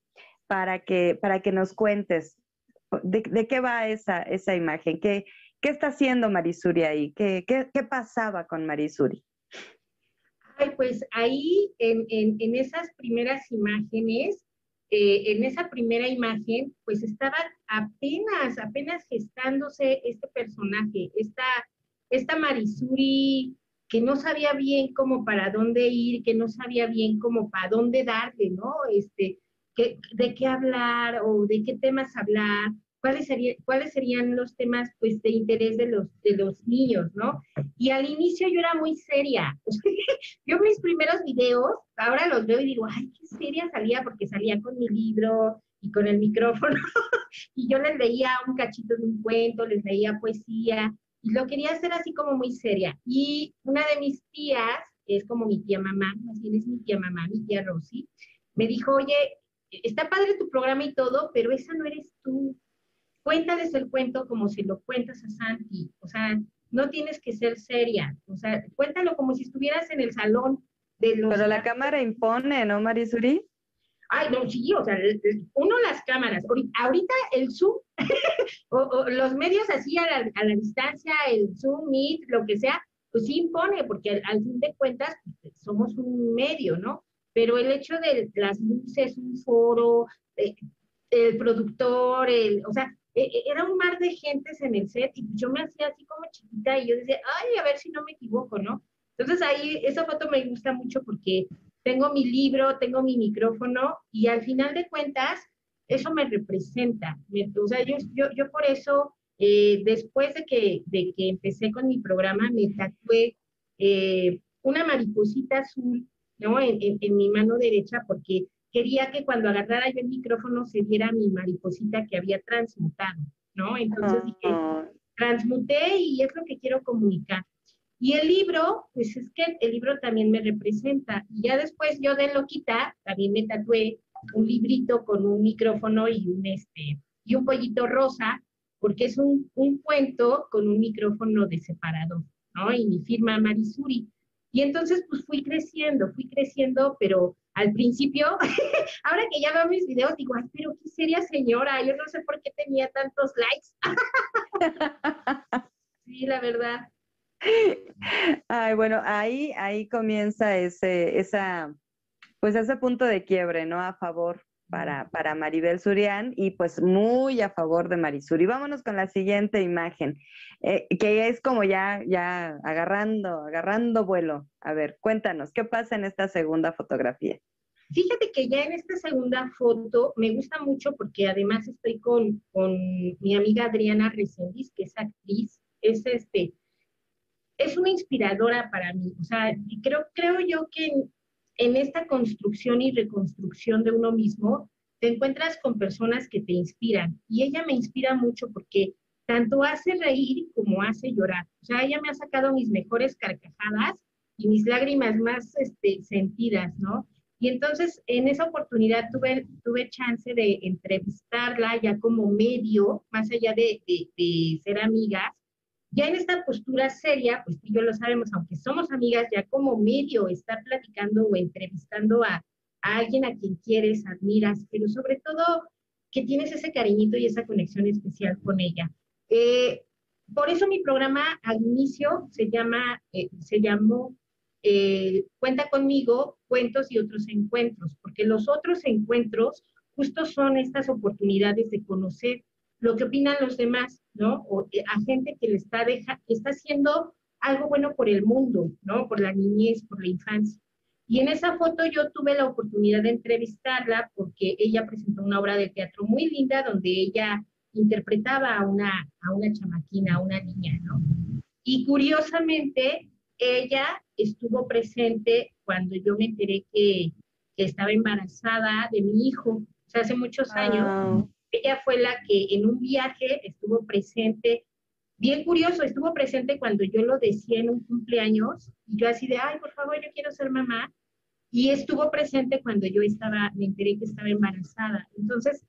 para 0.51 0.79
que, 0.79 1.17
para 1.21 1.41
que 1.41 1.53
nos 1.53 1.73
cuentes 1.73 2.37
de, 3.03 3.47
qué 3.47 3.61
va 3.61 3.87
esa, 3.87 4.21
esa 4.23 4.53
imagen, 4.53 4.99
qué, 4.99 5.23
qué 5.61 5.69
está 5.69 5.87
haciendo 5.87 6.29
Marisuri 6.29 6.83
ahí, 6.83 7.13
qué, 7.13 7.45
qué, 7.47 7.69
qué 7.73 7.83
pasaba 7.83 8.47
con 8.47 8.65
Marisuri. 8.65 9.23
Ay, 10.57 10.71
pues 10.75 11.05
ahí 11.11 11.73
en, 11.79 12.05
en, 12.09 12.55
esas 12.57 12.89
primeras 12.97 13.49
imágenes, 13.49 14.43
eh, 14.91 15.31
en 15.31 15.43
esa 15.45 15.69
primera 15.69 16.07
imagen, 16.07 16.75
pues 16.83 17.01
estaba 17.01 17.37
apenas, 17.67 18.57
apenas 18.59 19.05
gestándose 19.09 20.01
este 20.03 20.27
personaje, 20.27 21.11
esta, 21.15 21.43
esta 22.09 22.37
Marisuri 22.37 23.55
que 23.87 24.01
no 24.01 24.15
sabía 24.17 24.53
bien 24.53 24.93
cómo 24.93 25.25
para 25.25 25.49
dónde 25.49 25.87
ir, 25.87 26.23
que 26.23 26.33
no 26.33 26.47
sabía 26.47 26.87
bien 26.87 27.19
cómo 27.19 27.49
para 27.49 27.69
dónde 27.69 28.03
darle, 28.03 28.49
¿no? 28.51 28.73
Este, 28.89 29.39
de 29.75 30.35
qué 30.35 30.45
hablar 30.45 31.21
o 31.23 31.45
de 31.45 31.63
qué 31.63 31.77
temas 31.77 32.15
hablar, 32.15 32.71
cuáles, 33.01 33.27
serían, 33.27 33.55
cuáles 33.65 33.93
serían 33.93 34.35
los 34.35 34.55
temas 34.55 34.89
pues 34.99 35.21
de 35.21 35.29
interés 35.31 35.77
de 35.77 35.87
los, 35.87 36.07
de 36.21 36.37
los 36.37 36.65
niños, 36.67 37.11
¿no? 37.15 37.41
Y 37.77 37.89
al 37.89 38.09
inicio 38.09 38.47
yo 38.47 38.59
era 38.59 38.75
muy 38.75 38.95
seria. 38.95 39.59
yo 40.45 40.59
mis 40.59 40.79
primeros 40.79 41.21
videos, 41.25 41.71
ahora 41.97 42.27
los 42.27 42.45
veo 42.45 42.59
y 42.61 42.65
digo, 42.65 42.85
ay, 42.89 43.11
qué 43.11 43.27
seria 43.27 43.69
salía 43.71 44.03
porque 44.03 44.27
salía 44.27 44.61
con 44.61 44.77
mi 44.77 44.87
libro 44.87 45.61
y 45.81 45.91
con 45.91 46.07
el 46.07 46.19
micrófono 46.19 46.75
y 47.55 47.67
yo 47.67 47.79
les 47.79 47.97
leía 47.97 48.29
un 48.47 48.55
cachito 48.55 48.95
de 48.95 49.03
un 49.03 49.21
cuento, 49.21 49.65
les 49.65 49.83
leía 49.83 50.19
poesía 50.21 50.93
y 51.23 51.31
lo 51.31 51.47
quería 51.47 51.71
hacer 51.71 51.91
así 51.93 52.13
como 52.13 52.37
muy 52.37 52.51
seria. 52.51 52.97
Y 53.05 53.53
una 53.63 53.81
de 53.93 53.99
mis 53.99 54.23
tías, 54.31 54.79
que 55.05 55.17
es 55.17 55.27
como 55.27 55.45
mi 55.45 55.61
tía 55.63 55.79
mamá, 55.79 56.15
más 56.23 56.41
bien 56.41 56.55
es 56.55 56.67
mi 56.67 56.79
tía 56.79 56.99
mamá, 56.99 57.27
mi 57.31 57.45
tía 57.45 57.63
Rosy, 57.63 58.07
me 58.55 58.67
dijo, 58.67 58.95
oye, 58.95 59.15
está 59.71 60.09
padre 60.09 60.37
tu 60.37 60.49
programa 60.49 60.83
y 60.83 60.93
todo, 60.93 61.31
pero 61.33 61.51
esa 61.51 61.73
no 61.73 61.85
eres 61.85 62.11
tú. 62.23 62.55
Cuéntales 63.23 63.73
el 63.73 63.89
cuento 63.89 64.27
como 64.27 64.49
si 64.49 64.63
lo 64.63 64.79
cuentas 64.81 65.23
a 65.23 65.29
Santi. 65.29 65.91
O 65.99 66.07
sea, 66.07 66.39
no 66.71 66.89
tienes 66.89 67.19
que 67.19 67.33
ser 67.33 67.59
seria. 67.59 68.17
O 68.27 68.35
sea, 68.35 68.63
cuéntalo 68.75 69.15
como 69.15 69.35
si 69.35 69.43
estuvieras 69.43 69.89
en 69.91 70.01
el 70.01 70.11
salón 70.13 70.63
de 70.99 71.15
los... 71.17 71.33
Pero 71.33 71.47
la 71.47 71.63
cámara 71.63 72.01
impone, 72.01 72.65
¿no, 72.65 72.81
Marisuri? 72.81 73.45
Ay, 74.13 74.27
no, 74.29 74.49
sí, 74.49 74.73
o 74.73 74.83
sea, 74.83 74.97
uno 75.53 75.79
las 75.79 76.03
cámaras, 76.03 76.43
ahorita 76.77 77.13
el 77.31 77.49
Zoom, 77.49 77.77
o, 78.69 79.05
los 79.09 79.33
medios 79.35 79.69
así 79.69 79.97
a 79.97 80.05
la, 80.05 80.31
a 80.35 80.43
la, 80.43 80.55
distancia, 80.55 81.13
el 81.29 81.55
Zoom, 81.55 81.89
Meet, 81.89 82.23
lo 82.27 82.45
que 82.45 82.57
sea, 82.57 82.83
pues 83.09 83.25
sí 83.25 83.37
impone, 83.37 83.85
porque 83.85 84.21
al, 84.25 84.43
fin 84.43 84.59
de 84.59 84.73
cuentas 84.75 85.15
pues, 85.41 85.53
somos 85.61 85.97
un 85.97 86.33
medio, 86.33 86.77
¿no? 86.77 87.05
Pero 87.33 87.57
el 87.57 87.71
hecho 87.71 87.95
de 87.99 88.29
las 88.35 88.59
luces, 88.59 89.17
un 89.17 89.37
foro, 89.37 90.07
eh, 90.35 90.55
el 91.09 91.37
productor, 91.37 92.29
el, 92.29 92.65
o 92.65 92.73
sea, 92.73 92.93
era 93.13 93.65
un 93.65 93.77
mar 93.77 93.99
de 93.99 94.11
gentes 94.15 94.61
en 94.61 94.75
el 94.75 94.89
set 94.89 95.11
y 95.15 95.27
yo 95.33 95.49
me 95.49 95.61
hacía 95.61 95.87
así 95.87 96.05
como 96.05 96.29
chiquita 96.31 96.79
y 96.79 96.87
yo 96.87 96.95
decía, 96.95 97.19
ay, 97.39 97.57
a 97.59 97.63
ver 97.63 97.77
si 97.77 97.89
no 97.91 98.03
me 98.03 98.13
equivoco, 98.13 98.57
¿no? 98.59 98.83
Entonces 99.17 99.45
ahí 99.45 99.81
esa 99.85 100.05
foto 100.05 100.29
me 100.29 100.43
gusta 100.45 100.73
mucho 100.73 101.03
porque 101.03 101.47
tengo 101.83 102.11
mi 102.13 102.23
libro, 102.25 102.77
tengo 102.79 103.03
mi 103.03 103.17
micrófono 103.17 103.97
y 104.11 104.27
al 104.27 104.43
final 104.43 104.73
de 104.73 104.87
cuentas 104.87 105.39
eso 105.87 106.13
me 106.13 106.25
representa. 106.25 107.19
o 107.61 107.67
sea, 107.67 107.83
yo, 107.83 107.97
yo, 108.13 108.49
por 108.49 108.65
eso, 108.65 109.13
eh, 109.37 109.81
después 109.83 110.33
de 110.33 110.45
que, 110.45 110.83
de 110.85 111.13
que 111.15 111.29
empecé 111.29 111.71
con 111.71 111.87
mi 111.87 111.99
programa, 111.99 112.49
me 112.51 112.73
tatué 112.75 113.35
eh, 113.77 114.39
una 114.61 114.85
mariposita 114.85 115.59
azul 115.59 116.07
¿no? 116.41 116.59
En, 116.59 116.97
en, 116.99 117.15
mi 117.15 117.29
mano 117.29 117.57
derecha 117.57 118.03
porque 118.07 118.45
quería 118.71 119.11
que 119.11 119.25
cuando 119.25 119.49
agarrara 119.49 119.89
yo 119.89 119.99
el 119.99 120.07
micrófono 120.07 120.65
se 120.65 120.81
viera 120.81 121.11
mi 121.11 121.29
mariposita 121.29 122.05
que 122.05 122.17
había 122.17 122.41
transmutado, 122.41 123.19
¿no? 123.53 123.77
Entonces 123.77 124.23
dije, 124.25 124.55
transmuté 125.15 125.97
y 125.97 126.21
es 126.21 126.29
lo 126.35 126.43
que 126.45 126.59
quiero 126.59 126.81
comunicar. 126.83 127.43
Y 127.99 128.13
el 128.13 128.27
libro, 128.27 128.87
pues 128.93 129.15
es 129.15 129.31
que 129.33 129.57
el 129.59 129.71
libro 129.71 129.99
también 129.99 130.31
me 130.31 130.41
representa. 130.41 131.23
Y 131.29 131.47
ya 131.47 131.57
después 131.57 131.99
yo 132.01 132.15
de 132.15 132.33
loquita 132.33 132.97
también 133.03 133.31
me 133.31 133.45
tatué 133.45 133.99
un 134.33 134.47
librito 134.47 135.05
con 135.05 135.25
un 135.25 135.41
micrófono 135.41 136.07
y 136.09 136.27
un, 136.27 136.45
este, 136.45 136.99
y 137.25 137.35
un 137.35 137.45
pollito 137.45 137.85
rosa, 137.85 138.43
porque 138.79 139.05
es 139.05 139.17
un, 139.17 139.51
un 139.53 139.79
cuento 139.83 140.47
con 140.49 140.67
un 140.67 140.79
micrófono 140.79 141.45
de 141.45 141.59
separador, 141.59 142.23
¿no? 142.55 142.73
Y 142.73 142.87
mi 142.87 142.99
firma 143.01 143.39
Marisuri. 143.39 144.09
Y 144.51 144.61
entonces, 144.61 145.05
pues 145.07 145.23
fui 145.25 145.43
creciendo, 145.43 146.11
fui 146.13 146.27
creciendo, 146.27 146.97
pero 146.99 147.37
al 147.55 147.73
principio, 147.73 148.37
ahora 149.03 149.23
que 149.31 149.41
ya 149.41 149.53
veo 149.53 149.67
mis 149.67 149.87
videos, 149.87 150.15
digo, 150.17 150.33
ay, 150.35 150.49
pero 150.53 150.73
qué 150.81 150.89
seria 150.89 151.21
señora, 151.21 151.81
yo 151.81 151.95
no 151.95 152.05
sé 152.07 152.21
por 152.21 152.41
qué 152.41 152.51
tenía 152.55 152.89
tantos 152.89 153.31
likes. 153.35 153.67
sí, 156.05 156.25
la 156.25 156.39
verdad. 156.39 156.89
Ay, 158.47 158.75
bueno, 158.75 159.01
ahí, 159.03 159.51
ahí 159.57 159.89
comienza 159.89 160.57
ese, 160.57 161.19
esa, 161.19 161.73
pues 162.39 162.55
ese 162.55 162.77
punto 162.77 163.05
de 163.05 163.25
quiebre, 163.25 163.65
¿no? 163.65 163.81
A 163.81 163.93
favor 163.95 164.43
para, 164.71 165.09
para 165.09 165.35
Maribel 165.35 165.79
Surian 165.79 166.33
y 166.35 166.51
pues 166.51 166.81
muy 166.81 167.41
a 167.41 167.51
favor 167.51 167.89
de 167.89 167.97
Marisuri. 167.97 168.47
Vámonos 168.47 168.81
con 168.81 168.95
la 168.95 169.07
siguiente 169.07 169.61
imagen, 169.61 170.17
eh, 170.61 170.87
que 170.97 171.27
es 171.27 171.41
como 171.41 171.63
ya, 171.63 172.01
ya 172.07 172.57
agarrando, 172.63 173.43
agarrando 173.43 174.05
vuelo. 174.05 174.47
A 174.61 174.73
ver, 174.73 174.97
cuéntanos, 174.99 175.51
¿qué 175.51 175.65
pasa 175.65 175.95
en 175.95 176.05
esta 176.05 176.27
segunda 176.27 176.71
fotografía? 176.71 177.37
Fíjate 177.93 178.31
que 178.31 178.47
ya 178.47 178.63
en 178.63 178.71
esta 178.71 178.95
segunda 178.95 179.51
foto 179.57 180.13
me 180.15 180.31
gusta 180.31 180.61
mucho 180.61 180.95
porque 180.95 181.27
además 181.27 181.67
estoy 181.67 181.99
con, 181.99 182.41
con 182.53 182.73
mi 183.19 183.35
amiga 183.35 183.65
Adriana 183.65 184.09
Resendiz, 184.15 184.71
que 184.73 184.83
es 184.83 184.93
actriz, 184.95 185.61
es 185.81 186.05
este, 186.05 186.53
es 187.57 187.77
una 187.77 187.89
inspiradora 187.89 188.69
para 188.71 188.93
mí. 188.93 189.13
O 189.19 189.23
sea, 189.25 189.53
creo, 189.83 190.05
creo 190.13 190.39
yo 190.39 190.67
que 190.71 190.89
en, 191.57 191.75
esta 191.75 192.05
construcción 192.07 192.81
y 192.81 192.91
reconstrucción 192.91 193.83
de 193.83 193.91
uno 193.91 194.11
mismo, 194.11 194.69
te 194.99 195.09
encuentras 195.09 195.57
con 195.61 195.79
personas 195.79 196.27
que 196.29 196.41
te 196.41 196.53
inspiran. 196.53 197.19
Y 197.27 197.43
ella 197.43 197.63
me 197.65 197.73
inspira 197.73 198.15
mucho 198.15 198.49
porque 198.51 198.93
tanto 199.25 199.63
hace 199.63 199.95
reír 199.95 200.47
como 200.53 200.81
hace 200.81 201.13
llorar. 201.13 201.47
O 201.61 201.65
sea, 201.65 201.83
ella 201.83 201.99
me 202.01 202.09
ha 202.09 202.13
sacado 202.13 202.53
mis 202.53 202.69
mejores 202.69 203.15
carcajadas 203.15 203.95
y 204.37 204.47
mis 204.47 204.65
lágrimas 204.65 205.15
más 205.17 205.55
este, 205.57 206.03
sentidas, 206.03 206.77
¿no? 206.79 207.07
Y 207.39 207.49
entonces 207.49 208.03
en 208.05 208.27
esa 208.27 208.45
oportunidad 208.45 209.09
tuve, 209.11 209.47
tuve 209.63 209.89
chance 209.89 210.31
de 210.33 210.59
entrevistarla 210.61 211.81
ya 211.81 211.97
como 211.99 212.29
medio, 212.29 213.03
más 213.09 213.31
allá 213.31 213.53
de, 213.55 213.81
de 213.87 214.59
ser 214.63 214.79
amigas, 214.79 215.33
ya 215.91 216.07
en 216.07 216.15
esta 216.15 216.43
postura 216.45 216.89
seria, 216.89 217.43
pues 217.45 217.59
tú 217.59 217.67
y 217.67 217.73
yo 217.73 217.81
lo 217.81 217.93
sabemos, 217.93 218.29
aunque 218.33 218.55
somos 218.55 218.91
amigas, 218.91 219.27
ya 219.31 219.45
como 219.47 219.77
medio 219.77 220.29
estar 220.29 220.63
platicando 220.63 221.25
o 221.25 221.35
entrevistando 221.35 222.23
a, 222.23 222.43
alguien 222.81 223.25
a 223.25 223.35
quien 223.35 223.55
quieres, 223.57 224.03
admiras, 224.07 224.65
pero 224.71 224.87
sobre 224.87 225.21
todo 225.23 225.43
que 226.11 226.23
tienes 226.23 226.51
ese 226.51 226.71
cariñito 226.71 227.15
y 227.17 227.27
esa 227.27 227.45
conexión 227.45 227.85
especial 227.85 228.39
con 228.41 228.59
ella. 228.59 228.89
Eh, 229.29 229.83
por 230.33 230.49
eso 230.49 230.67
mi 230.67 230.79
programa 230.81 231.39
al 231.43 231.57
inicio 231.57 232.27
se 232.31 232.49
llama, 232.49 233.01
eh, 233.11 233.29
se 233.39 233.61
llamó 233.61 234.15
eh, 234.63 235.25
Cuenta 235.39 235.69
conmigo, 235.69 236.37
cuentos 236.47 236.91
y 236.91 236.99
otros 236.99 237.27
encuentros, 237.27 237.97
porque 238.01 238.25
los 238.25 238.47
otros 238.47 238.85
encuentros 238.85 239.63
justo 239.95 240.25
son 240.25 240.57
estas 240.57 240.89
oportunidades 240.89 241.69
de 241.69 241.83
conocer 241.83 242.43
lo 242.81 242.95
que 242.95 243.05
opinan 243.05 243.37
los 243.39 243.55
demás, 243.55 244.03
¿no? 244.13 244.43
O 244.49 244.67
eh, 244.71 244.83
a 244.93 244.99
gente 245.01 245.37
que 245.39 245.47
le 245.47 245.55
está, 245.55 245.83
está 245.83 246.49
haciendo 246.49 247.13
algo 247.39 247.69
bueno 247.69 247.93
por 247.95 248.09
el 248.09 248.23
mundo, 248.25 248.71
¿no? 248.81 249.07
Por 249.07 249.19
la 249.19 249.31
niñez, 249.31 249.85
por 249.87 250.01
la 250.01 250.09
infancia. 250.09 250.59
Y 251.07 251.19
en 251.19 251.27
esa 251.27 251.57
foto 251.57 251.85
yo 251.85 252.11
tuve 252.11 252.35
la 252.35 252.45
oportunidad 252.45 253.03
de 253.03 253.11
entrevistarla 253.11 254.11
porque 254.15 254.55
ella 254.57 254.85
presentó 254.87 255.23
una 255.23 255.39
obra 255.39 255.57
de 255.57 255.69
teatro 255.69 256.05
muy 256.05 256.27
linda 256.29 256.63
donde 256.63 256.89
ella 256.89 257.43
interpretaba 257.73 258.57
a 258.57 258.67
una, 258.67 258.91
a 259.21 259.33
una 259.33 259.51
chamaquina, 259.53 260.15
a 260.15 260.19
una 260.19 260.41
niña, 260.41 260.79
¿no? 260.81 261.01
Y 261.63 261.85
curiosamente, 261.85 263.09
ella 263.37 264.01
estuvo 264.17 264.67
presente 264.67 265.53
cuando 265.63 265.95
yo 265.95 266.15
me 266.17 266.25
enteré 266.25 266.65
que, 266.71 267.11
que 267.55 267.63
estaba 267.63 267.91
embarazada 267.91 268.89
de 268.91 269.01
mi 269.01 269.27
hijo, 269.27 269.51
o 269.51 269.89
sea, 269.89 270.01
hace 270.01 270.15
muchos 270.15 270.51
años. 270.51 271.27
Ella 271.51 271.81
fue 271.83 271.97
la 271.99 272.15
que 272.27 272.47
en 272.55 272.65
un 272.65 272.79
viaje 272.79 273.45
estuvo 273.47 273.85
presente, 273.85 274.65
bien 275.17 275.43
curioso, 275.43 275.83
estuvo 275.83 276.13
presente 276.13 276.57
cuando 276.59 276.83
yo 276.83 277.01
lo 277.03 277.19
decía 277.19 277.59
en 277.59 277.69
un 277.69 277.83
cumpleaños, 277.83 278.71
y 278.87 278.97
yo 278.97 279.07
así 279.07 279.27
de, 279.27 279.37
ay, 279.37 279.59
por 279.59 279.71
favor, 279.73 279.95
yo 280.03 280.09
quiero 280.13 280.31
ser 280.31 280.49
mamá. 280.49 280.91
y 281.53 281.69
estuvo 281.69 282.09
presente 282.09 282.61
cuando 282.63 282.87
yo 282.87 283.01
estaba, 283.01 283.51
me 283.55 283.65
enteré 283.65 283.97
que 283.99 284.05
estaba 284.05 284.29
embarazada. 284.29 285.09
Entonces, 285.17 285.65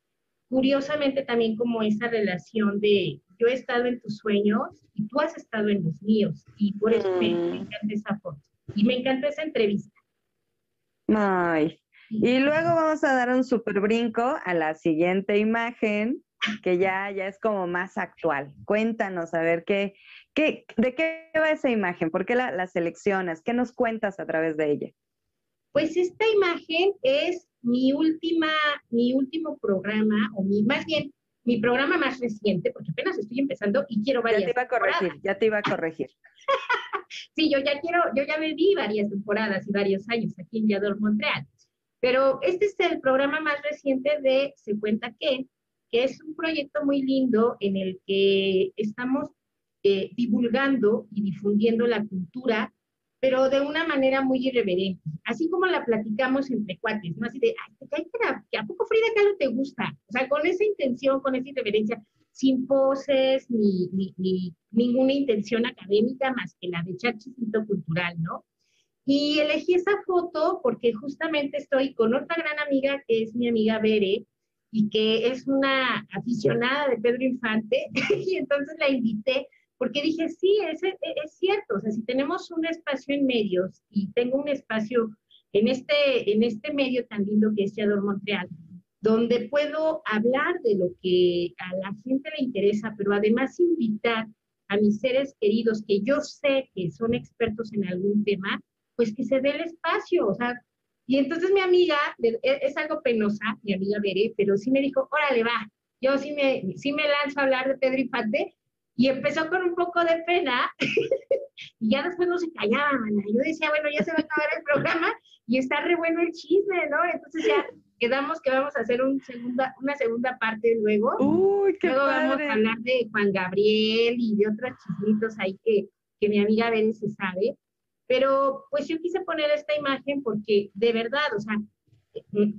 curiosamente 0.48 1.24
también 1.24 1.56
como 1.56 1.82
esa 1.82 2.06
relación 2.06 2.78
de 2.78 3.20
yo 3.36 3.48
he 3.48 3.54
estado 3.54 3.86
en 3.86 4.00
tus 4.00 4.18
sueños 4.18 4.86
y 4.94 5.08
tú 5.08 5.18
has 5.18 5.36
estado 5.36 5.68
en 5.70 5.82
los 5.82 6.00
míos 6.00 6.44
y 6.56 6.74
por 6.78 6.92
eso 6.94 7.10
me, 7.18 7.30
me 7.34 7.34
Mm. 7.34 7.54
encanta 7.62 7.94
esa 7.94 8.16
foto 8.20 8.40
y 8.76 8.84
me 8.84 8.98
encantó 8.98 9.26
esa 9.26 9.42
entrevista. 9.42 9.98
Ay. 11.08 11.81
Y 12.14 12.38
luego 12.40 12.74
vamos 12.74 13.02
a 13.04 13.14
dar 13.14 13.30
un 13.30 13.42
super 13.42 13.80
brinco 13.80 14.36
a 14.44 14.54
la 14.54 14.74
siguiente 14.74 15.38
imagen, 15.38 16.22
que 16.62 16.76
ya, 16.76 17.10
ya 17.10 17.26
es 17.26 17.38
como 17.40 17.66
más 17.66 17.96
actual. 17.96 18.52
Cuéntanos, 18.66 19.32
a 19.32 19.40
ver, 19.42 19.64
¿qué, 19.64 19.94
qué, 20.34 20.66
¿de 20.76 20.94
qué 20.94 21.30
va 21.36 21.50
esa 21.50 21.70
imagen? 21.70 22.10
¿Por 22.10 22.26
qué 22.26 22.34
la, 22.34 22.50
la 22.50 22.66
seleccionas? 22.66 23.40
¿Qué 23.42 23.54
nos 23.54 23.72
cuentas 23.72 24.20
a 24.20 24.26
través 24.26 24.56
de 24.56 24.72
ella? 24.72 24.90
Pues 25.72 25.96
esta 25.96 26.26
imagen 26.28 26.92
es 27.02 27.48
mi 27.62 27.92
última, 27.94 28.48
mi 28.90 29.14
último 29.14 29.56
programa, 29.58 30.30
o 30.36 30.44
mi, 30.44 30.62
más 30.64 30.84
bien, 30.84 31.12
mi 31.44 31.60
programa 31.60 31.96
más 31.96 32.20
reciente, 32.20 32.70
porque 32.72 32.90
apenas 32.90 33.18
estoy 33.18 33.38
empezando 33.40 33.86
y 33.88 34.02
quiero 34.04 34.20
Ya 34.20 34.24
varias 34.24 34.44
te 34.44 34.50
iba 34.50 34.62
a 34.62 34.68
corregir, 34.68 34.98
temporadas. 34.98 35.22
ya 35.22 35.38
te 35.38 35.46
iba 35.46 35.58
a 35.58 35.62
corregir. 35.62 36.10
Sí, 37.34 37.50
yo 37.52 37.58
ya 37.58 37.78
quiero, 37.80 38.00
yo 38.16 38.24
ya 38.24 38.38
me 38.38 38.54
vi 38.54 38.74
varias 38.74 39.10
temporadas 39.10 39.68
y 39.68 39.72
varios 39.72 40.08
años 40.08 40.32
aquí 40.38 40.58
en 40.60 40.68
Yador 40.68 40.98
Montreal. 40.98 41.46
Pero 42.02 42.40
este 42.42 42.66
es 42.66 42.74
el 42.80 43.00
programa 43.00 43.40
más 43.40 43.62
reciente 43.62 44.20
de 44.20 44.52
Se 44.56 44.76
Cuenta 44.76 45.14
Que, 45.20 45.46
que 45.88 46.02
es 46.02 46.20
un 46.20 46.34
proyecto 46.34 46.84
muy 46.84 47.00
lindo 47.00 47.56
en 47.60 47.76
el 47.76 48.00
que 48.04 48.72
estamos 48.76 49.30
eh, 49.84 50.10
divulgando 50.16 51.06
y 51.12 51.22
difundiendo 51.22 51.86
la 51.86 52.04
cultura, 52.04 52.74
pero 53.20 53.48
de 53.48 53.60
una 53.60 53.86
manera 53.86 54.20
muy 54.20 54.48
irreverente, 54.48 55.00
así 55.24 55.48
como 55.48 55.66
la 55.66 55.84
platicamos 55.84 56.50
entre 56.50 56.76
cuates, 56.80 57.16
¿no? 57.16 57.28
Así 57.28 57.38
de, 57.38 57.54
ay, 57.92 58.08
¿te 58.50 58.58
a 58.58 58.66
poco 58.66 58.84
Frida 58.86 59.06
Kahlo 59.14 59.36
te 59.38 59.46
gusta? 59.46 59.96
O 60.08 60.12
sea, 60.12 60.28
con 60.28 60.44
esa 60.44 60.64
intención, 60.64 61.20
con 61.20 61.36
esa 61.36 61.50
irreverencia, 61.50 62.02
sin 62.32 62.66
poses 62.66 63.48
ni, 63.48 63.86
ni, 63.92 64.12
ni 64.16 64.56
ninguna 64.72 65.12
intención 65.12 65.66
académica 65.66 66.32
más 66.32 66.56
que 66.60 66.66
la 66.66 66.82
de 66.82 66.92
echar 66.92 67.16
chismito 67.16 67.64
cultural, 67.64 68.20
¿no? 68.20 68.44
Y 69.04 69.38
elegí 69.40 69.74
esa 69.74 69.92
foto 70.06 70.60
porque 70.62 70.92
justamente 70.92 71.58
estoy 71.58 71.94
con 71.94 72.14
otra 72.14 72.36
gran 72.36 72.58
amiga 72.60 73.02
que 73.06 73.22
es 73.22 73.34
mi 73.34 73.48
amiga 73.48 73.78
Bere 73.78 74.26
y 74.70 74.88
que 74.90 75.26
es 75.28 75.46
una 75.46 76.06
aficionada 76.12 76.88
de 76.88 76.98
Pedro 76.98 77.22
Infante. 77.22 77.88
Y 78.26 78.36
entonces 78.36 78.76
la 78.78 78.88
invité 78.88 79.48
porque 79.82 80.00
dije, 80.00 80.28
sí, 80.28 80.58
es, 80.70 80.80
es 80.82 81.38
cierto, 81.38 81.74
o 81.74 81.80
sea, 81.80 81.90
si 81.90 82.04
tenemos 82.04 82.52
un 82.52 82.64
espacio 82.64 83.16
en 83.16 83.26
medios 83.26 83.82
y 83.90 84.12
tengo 84.12 84.36
un 84.36 84.48
espacio 84.48 85.10
en 85.52 85.66
este, 85.66 86.32
en 86.32 86.44
este 86.44 86.72
medio 86.72 87.04
tan 87.06 87.24
lindo 87.24 87.50
que 87.56 87.64
es 87.64 87.74
Yador 87.74 88.00
Montreal, 88.00 88.48
donde 89.00 89.48
puedo 89.48 90.02
hablar 90.04 90.60
de 90.62 90.76
lo 90.76 90.94
que 91.02 91.54
a 91.58 91.76
la 91.78 91.96
gente 92.04 92.30
le 92.38 92.44
interesa, 92.44 92.94
pero 92.96 93.12
además 93.12 93.58
invitar 93.58 94.28
a 94.68 94.76
mis 94.76 95.00
seres 95.00 95.34
queridos 95.40 95.82
que 95.86 96.00
yo 96.02 96.20
sé 96.20 96.70
que 96.76 96.92
son 96.92 97.12
expertos 97.14 97.72
en 97.72 97.84
algún 97.88 98.22
tema, 98.24 98.60
pues 99.02 99.16
que 99.16 99.24
se 99.24 99.40
dé 99.40 99.50
el 99.50 99.60
espacio, 99.62 100.28
o 100.28 100.34
sea, 100.34 100.54
y 101.06 101.18
entonces 101.18 101.50
mi 101.52 101.60
amiga, 101.60 101.96
es, 102.18 102.38
es 102.42 102.76
algo 102.76 103.02
penosa, 103.02 103.58
mi 103.62 103.74
amiga 103.74 103.98
Bere, 104.02 104.32
pero 104.36 104.56
sí 104.56 104.70
me 104.70 104.80
dijo, 104.80 105.08
órale, 105.10 105.42
va, 105.42 105.68
yo 106.00 106.16
sí 106.18 106.32
me, 106.32 106.76
sí 106.76 106.92
me 106.92 107.04
lanzo 107.08 107.40
a 107.40 107.42
hablar 107.44 107.68
de 107.68 107.78
Pedro 107.78 108.00
Infante, 108.00 108.56
y 108.94 109.08
empezó 109.08 109.48
con 109.48 109.62
un 109.62 109.74
poco 109.74 110.04
de 110.04 110.22
pena, 110.26 110.70
y 111.80 111.90
ya 111.90 112.02
después 112.02 112.28
no 112.28 112.38
se 112.38 112.52
callaba, 112.52 112.92
mana. 112.92 113.22
Yo 113.26 113.40
decía, 113.44 113.70
bueno, 113.70 113.88
ya 113.92 114.04
se 114.04 114.12
va 114.12 114.18
a 114.18 114.20
acabar 114.20 114.50
el 114.56 114.62
programa, 114.64 115.12
y 115.46 115.58
está 115.58 115.80
re 115.80 115.96
bueno 115.96 116.20
el 116.20 116.30
chisme, 116.32 116.88
¿no? 116.88 116.98
Entonces 117.12 117.44
ya 117.46 117.66
quedamos 117.98 118.40
que 118.40 118.50
vamos 118.50 118.76
a 118.76 118.80
hacer 118.80 119.02
un 119.02 119.20
segunda, 119.20 119.74
una 119.80 119.96
segunda 119.96 120.38
parte 120.38 120.76
luego. 120.80 121.16
Uy, 121.18 121.76
qué 121.80 121.88
luego 121.88 122.06
padre. 122.06 122.28
vamos 122.28 122.42
a 122.42 122.52
hablar 122.52 122.78
de 122.78 123.08
Juan 123.10 123.32
Gabriel 123.32 124.16
y 124.18 124.36
de 124.36 124.48
otros 124.48 124.78
chismitos 124.82 125.38
ahí 125.38 125.58
que, 125.64 125.88
que 126.20 126.28
mi 126.28 126.38
amiga 126.38 126.70
Bere 126.70 126.92
se 126.92 127.08
sabe. 127.10 127.56
Pero 128.06 128.64
pues 128.70 128.88
yo 128.88 128.98
quise 128.98 129.20
poner 129.20 129.50
esta 129.50 129.76
imagen 129.76 130.22
porque 130.22 130.70
de 130.74 130.92
verdad, 130.92 131.34
o 131.36 131.40
sea, 131.40 131.56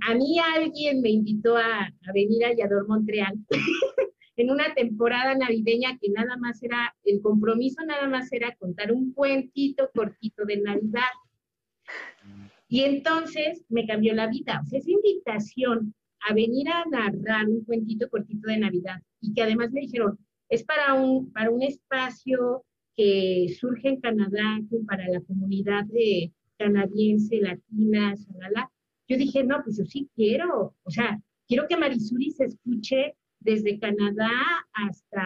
a 0.08 0.16
mí 0.16 0.40
alguien 0.40 1.02
me 1.02 1.10
invitó 1.10 1.58
a, 1.58 1.86
a 1.86 2.14
venir 2.14 2.46
a 2.46 2.54
Yador 2.54 2.88
Montreal 2.88 3.34
en 4.36 4.50
una 4.50 4.74
temporada 4.74 5.36
navideña 5.36 5.98
que 6.00 6.10
nada 6.10 6.38
más 6.38 6.62
era, 6.64 6.96
el 7.04 7.22
compromiso 7.22 7.84
nada 7.86 8.08
más 8.08 8.32
era 8.32 8.56
contar 8.56 8.92
un 8.92 9.14
cuentito 9.14 9.90
cortito 9.94 10.46
de 10.46 10.58
Navidad. 10.58 11.12
Y 12.68 12.82
entonces 12.82 13.64
me 13.70 13.86
cambió 13.86 14.16
la 14.16 14.28
vida. 14.28 14.62
O 14.64 14.66
sea, 14.66 14.80
esa 14.80 14.90
invitación 14.90 15.94
a 16.28 16.34
venir 16.34 16.68
a 16.70 16.86
narrar 16.86 17.48
un 17.48 17.64
cuentito 17.66 18.10
cortito 18.10 18.48
de 18.48 18.58
Navidad 18.58 19.02
y 19.22 19.34
que 19.34 19.44
además 19.44 19.72
me 19.72 19.82
dijeron, 19.82 20.18
es 20.50 20.64
para 20.64 20.94
un, 20.94 21.32
para 21.32 21.52
un 21.52 21.62
espacio 21.62 22.66
que 22.96 23.48
surge 23.60 23.90
en 23.90 24.02
Canadá 24.02 24.60
para 24.88 25.08
la 25.08 25.22
comunidad 25.22 25.86
de 25.86 26.32
canadiense, 26.58 27.38
latina. 27.38 28.16
Yo 29.08 29.18
dije, 29.18 29.44
no, 29.44 29.62
pues 29.64 29.78
yo 29.78 29.86
sí 29.86 30.10
quiero, 30.16 30.76
o 30.84 30.92
sea, 30.92 31.20
quiero 31.48 31.68
que 31.68 31.78
Marisuri 31.78 32.32
se 32.32 32.46
escuche 32.46 33.16
desde 33.40 33.80
Canadá 33.80 34.32
hasta 34.74 35.26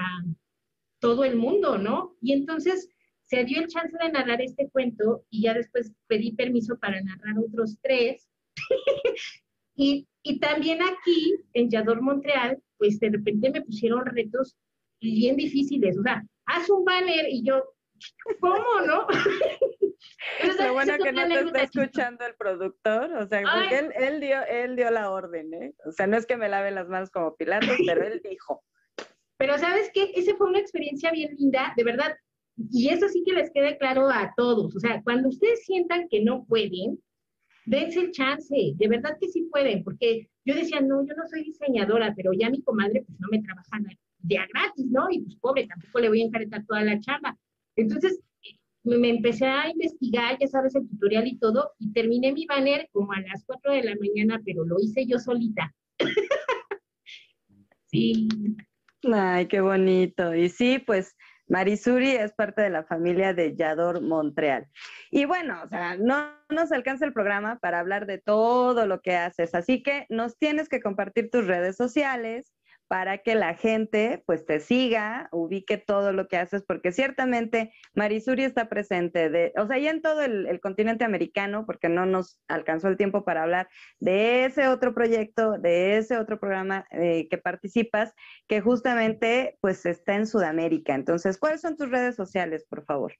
todo 1.00 1.24
el 1.24 1.36
mundo, 1.36 1.78
¿no? 1.78 2.16
Y 2.22 2.34
entonces 2.34 2.90
se 3.24 3.44
dio 3.44 3.60
el 3.60 3.68
chance 3.68 3.96
de 4.02 4.12
narrar 4.12 4.42
este 4.42 4.70
cuento 4.70 5.26
y 5.30 5.44
ya 5.44 5.54
después 5.54 5.92
pedí 6.08 6.32
permiso 6.32 6.78
para 6.80 7.02
narrar 7.02 7.38
otros 7.38 7.78
tres. 7.82 8.28
y, 9.76 10.08
y 10.24 10.40
también 10.40 10.80
aquí, 10.82 11.36
en 11.54 11.70
Yador 11.70 12.02
Montreal, 12.02 12.58
pues 12.78 13.00
de 13.00 13.10
repente 13.10 13.52
me 13.52 13.62
pusieron 13.62 14.06
retos 14.06 14.56
bien 15.00 15.36
difíciles, 15.36 15.98
o 15.98 16.02
sea, 16.02 16.26
haz 16.48 16.70
un 16.70 16.84
banner 16.84 17.28
y 17.30 17.44
yo, 17.44 17.64
¿cómo, 18.40 18.82
no? 18.86 19.08
Es 20.42 20.58
lo 20.60 20.74
bueno 20.74 20.94
que 20.98 21.12
no 21.12 21.28
te 21.28 21.40
está 21.40 21.64
escuchando 21.64 22.26
el 22.26 22.36
productor, 22.36 23.12
o 23.14 23.28
sea, 23.28 23.42
porque 23.42 23.80
él, 23.80 23.92
él, 23.96 24.20
dio, 24.20 24.46
él 24.46 24.76
dio 24.76 24.92
la 24.92 25.10
orden, 25.10 25.54
¿eh? 25.54 25.74
O 25.86 25.92
sea, 25.92 26.08
no 26.08 26.18
es 26.18 26.26
que 26.26 26.38
me 26.38 26.50
lave 26.50 26.72
las 26.72 26.88
manos 26.88 27.10
como 27.10 27.36
Pilatos, 27.36 27.78
pero 27.86 28.06
él 28.06 28.22
dijo. 28.24 28.64
Pero 29.40 29.56
¿sabes 29.60 29.92
qué? 29.94 30.12
Esa 30.16 30.36
fue 30.36 30.48
una 30.48 30.60
experiencia 30.60 31.12
bien 31.12 31.36
linda, 31.38 31.72
de 31.78 31.84
verdad, 31.84 32.16
y 32.72 32.90
eso 32.90 33.08
sí 33.08 33.24
que 33.24 33.34
les 33.34 33.52
quede 33.52 33.78
claro 33.78 34.10
a 34.10 34.34
todos, 34.36 34.76
o 34.76 34.80
sea, 34.80 35.02
cuando 35.04 35.30
ustedes 35.30 35.64
sientan 35.64 36.08
que 36.10 36.24
no 36.24 36.44
pueden, 36.46 37.00
dense 37.66 38.00
el 38.00 38.12
chance, 38.12 38.74
de 38.76 38.88
verdad 38.88 39.16
que 39.22 39.28
sí 39.28 39.48
pueden, 39.52 39.84
porque 39.84 40.28
yo 40.44 40.56
decía, 40.56 40.82
no, 40.82 41.06
yo 41.06 41.14
no 41.14 41.28
soy 41.28 41.44
diseñadora, 41.44 42.14
pero 42.16 42.32
ya 42.34 42.50
mi 42.50 42.64
comadre 42.64 43.04
pues 43.06 43.20
no 43.20 43.28
me 43.30 43.44
trabaja 43.44 43.78
de 43.80 43.96
a 44.38 44.48
gratis, 44.54 44.86
¿no? 44.90 45.08
Y 45.12 45.22
pues 45.22 45.36
pobre, 45.38 45.68
tampoco 45.68 46.00
le 46.00 46.10
voy 46.10 46.22
a 46.22 46.26
encaretar 46.26 46.66
toda 46.66 46.84
la 46.84 47.00
chamba. 47.00 47.38
Entonces, 47.76 48.20
me 48.84 49.10
empecé 49.10 49.46
a 49.46 49.70
investigar, 49.70 50.38
ya 50.40 50.48
sabes, 50.48 50.76
el 50.76 50.88
tutorial 50.88 51.28
y 51.28 51.38
todo, 51.38 51.72
y 51.80 51.92
terminé 51.92 52.32
mi 52.32 52.46
banner 52.46 52.88
como 52.92 53.12
a 53.12 53.22
las 53.22 53.44
4 53.46 53.74
de 53.74 53.84
la 53.84 53.96
mañana, 54.00 54.42
pero 54.46 54.64
lo 54.64 54.78
hice 54.80 55.06
yo 55.06 55.20
solita. 55.20 55.74
sí. 57.92 58.28
Ay, 59.04 59.48
qué 59.48 59.62
bonito. 59.62 60.34
Y 60.34 60.50
sí, 60.50 60.80
pues 60.80 61.16
Marisuri 61.48 62.12
es 62.12 62.34
parte 62.34 62.62
de 62.62 62.70
la 62.70 62.84
familia 62.84 63.34
de 63.34 63.56
Yador 63.56 64.02
Montreal. 64.02 64.68
Y 65.12 65.26
bueno, 65.26 65.62
o 65.64 65.68
sea, 65.68 65.96
no 65.98 66.34
nos 66.50 66.72
alcanza 66.72 67.06
el 67.06 67.14
programa 67.14 67.58
para 67.60 67.80
hablar 67.80 68.06
de 68.06 68.18
todo 68.18 68.86
lo 68.86 69.02
que 69.02 69.16
haces, 69.16 69.56
así 69.56 69.82
que 69.82 70.06
nos 70.10 70.38
tienes 70.38 70.68
que 70.70 70.82
compartir 70.82 71.30
tus 71.30 71.46
redes 71.46 71.76
sociales 71.76 72.54
para 72.88 73.20
que 73.20 73.36
la 73.36 73.54
gente 73.56 74.24
pues 74.26 74.46
te 74.46 74.60
siga, 74.60 75.28
ubique 75.32 75.78
todo 75.78 76.14
lo 76.14 76.28
que 76.28 76.38
haces, 76.38 76.64
porque 76.66 76.92
ciertamente 76.92 77.74
Marisuri 77.94 78.44
está 78.44 78.70
presente, 78.70 79.30
de, 79.30 79.54
o 79.58 79.68
sea, 79.68 79.78
ya 79.78 79.92
en 79.92 80.02
todo 80.02 80.22
el, 80.22 80.60
continente 80.62 81.04
americano, 81.04 81.66
porque 81.66 81.90
no 81.90 82.06
nos 82.06 82.40
alcanzó 82.48 82.88
el 82.88 82.98
tiempo 82.98 83.24
para 83.24 83.44
hablar 83.44 83.70
de 84.00 84.46
ese 84.46 84.68
otro 84.68 84.94
proyecto, 84.94 85.58
de 85.58 85.98
ese 85.98 86.18
otro 86.18 86.40
programa 86.40 86.88
eh, 86.92 87.28
que 87.30 87.38
participas, 87.38 88.14
que 88.48 88.62
justamente 88.62 89.58
pues 89.62 89.86
está 89.86 90.16
en 90.16 90.28
Sudamérica. 90.28 90.96
Entonces, 90.96 91.38
¿cuáles 91.38 91.62
son 91.62 91.76
tus 91.76 91.90
redes 91.90 92.16
sociales, 92.16 92.66
por 92.70 92.86
favor? 92.86 93.14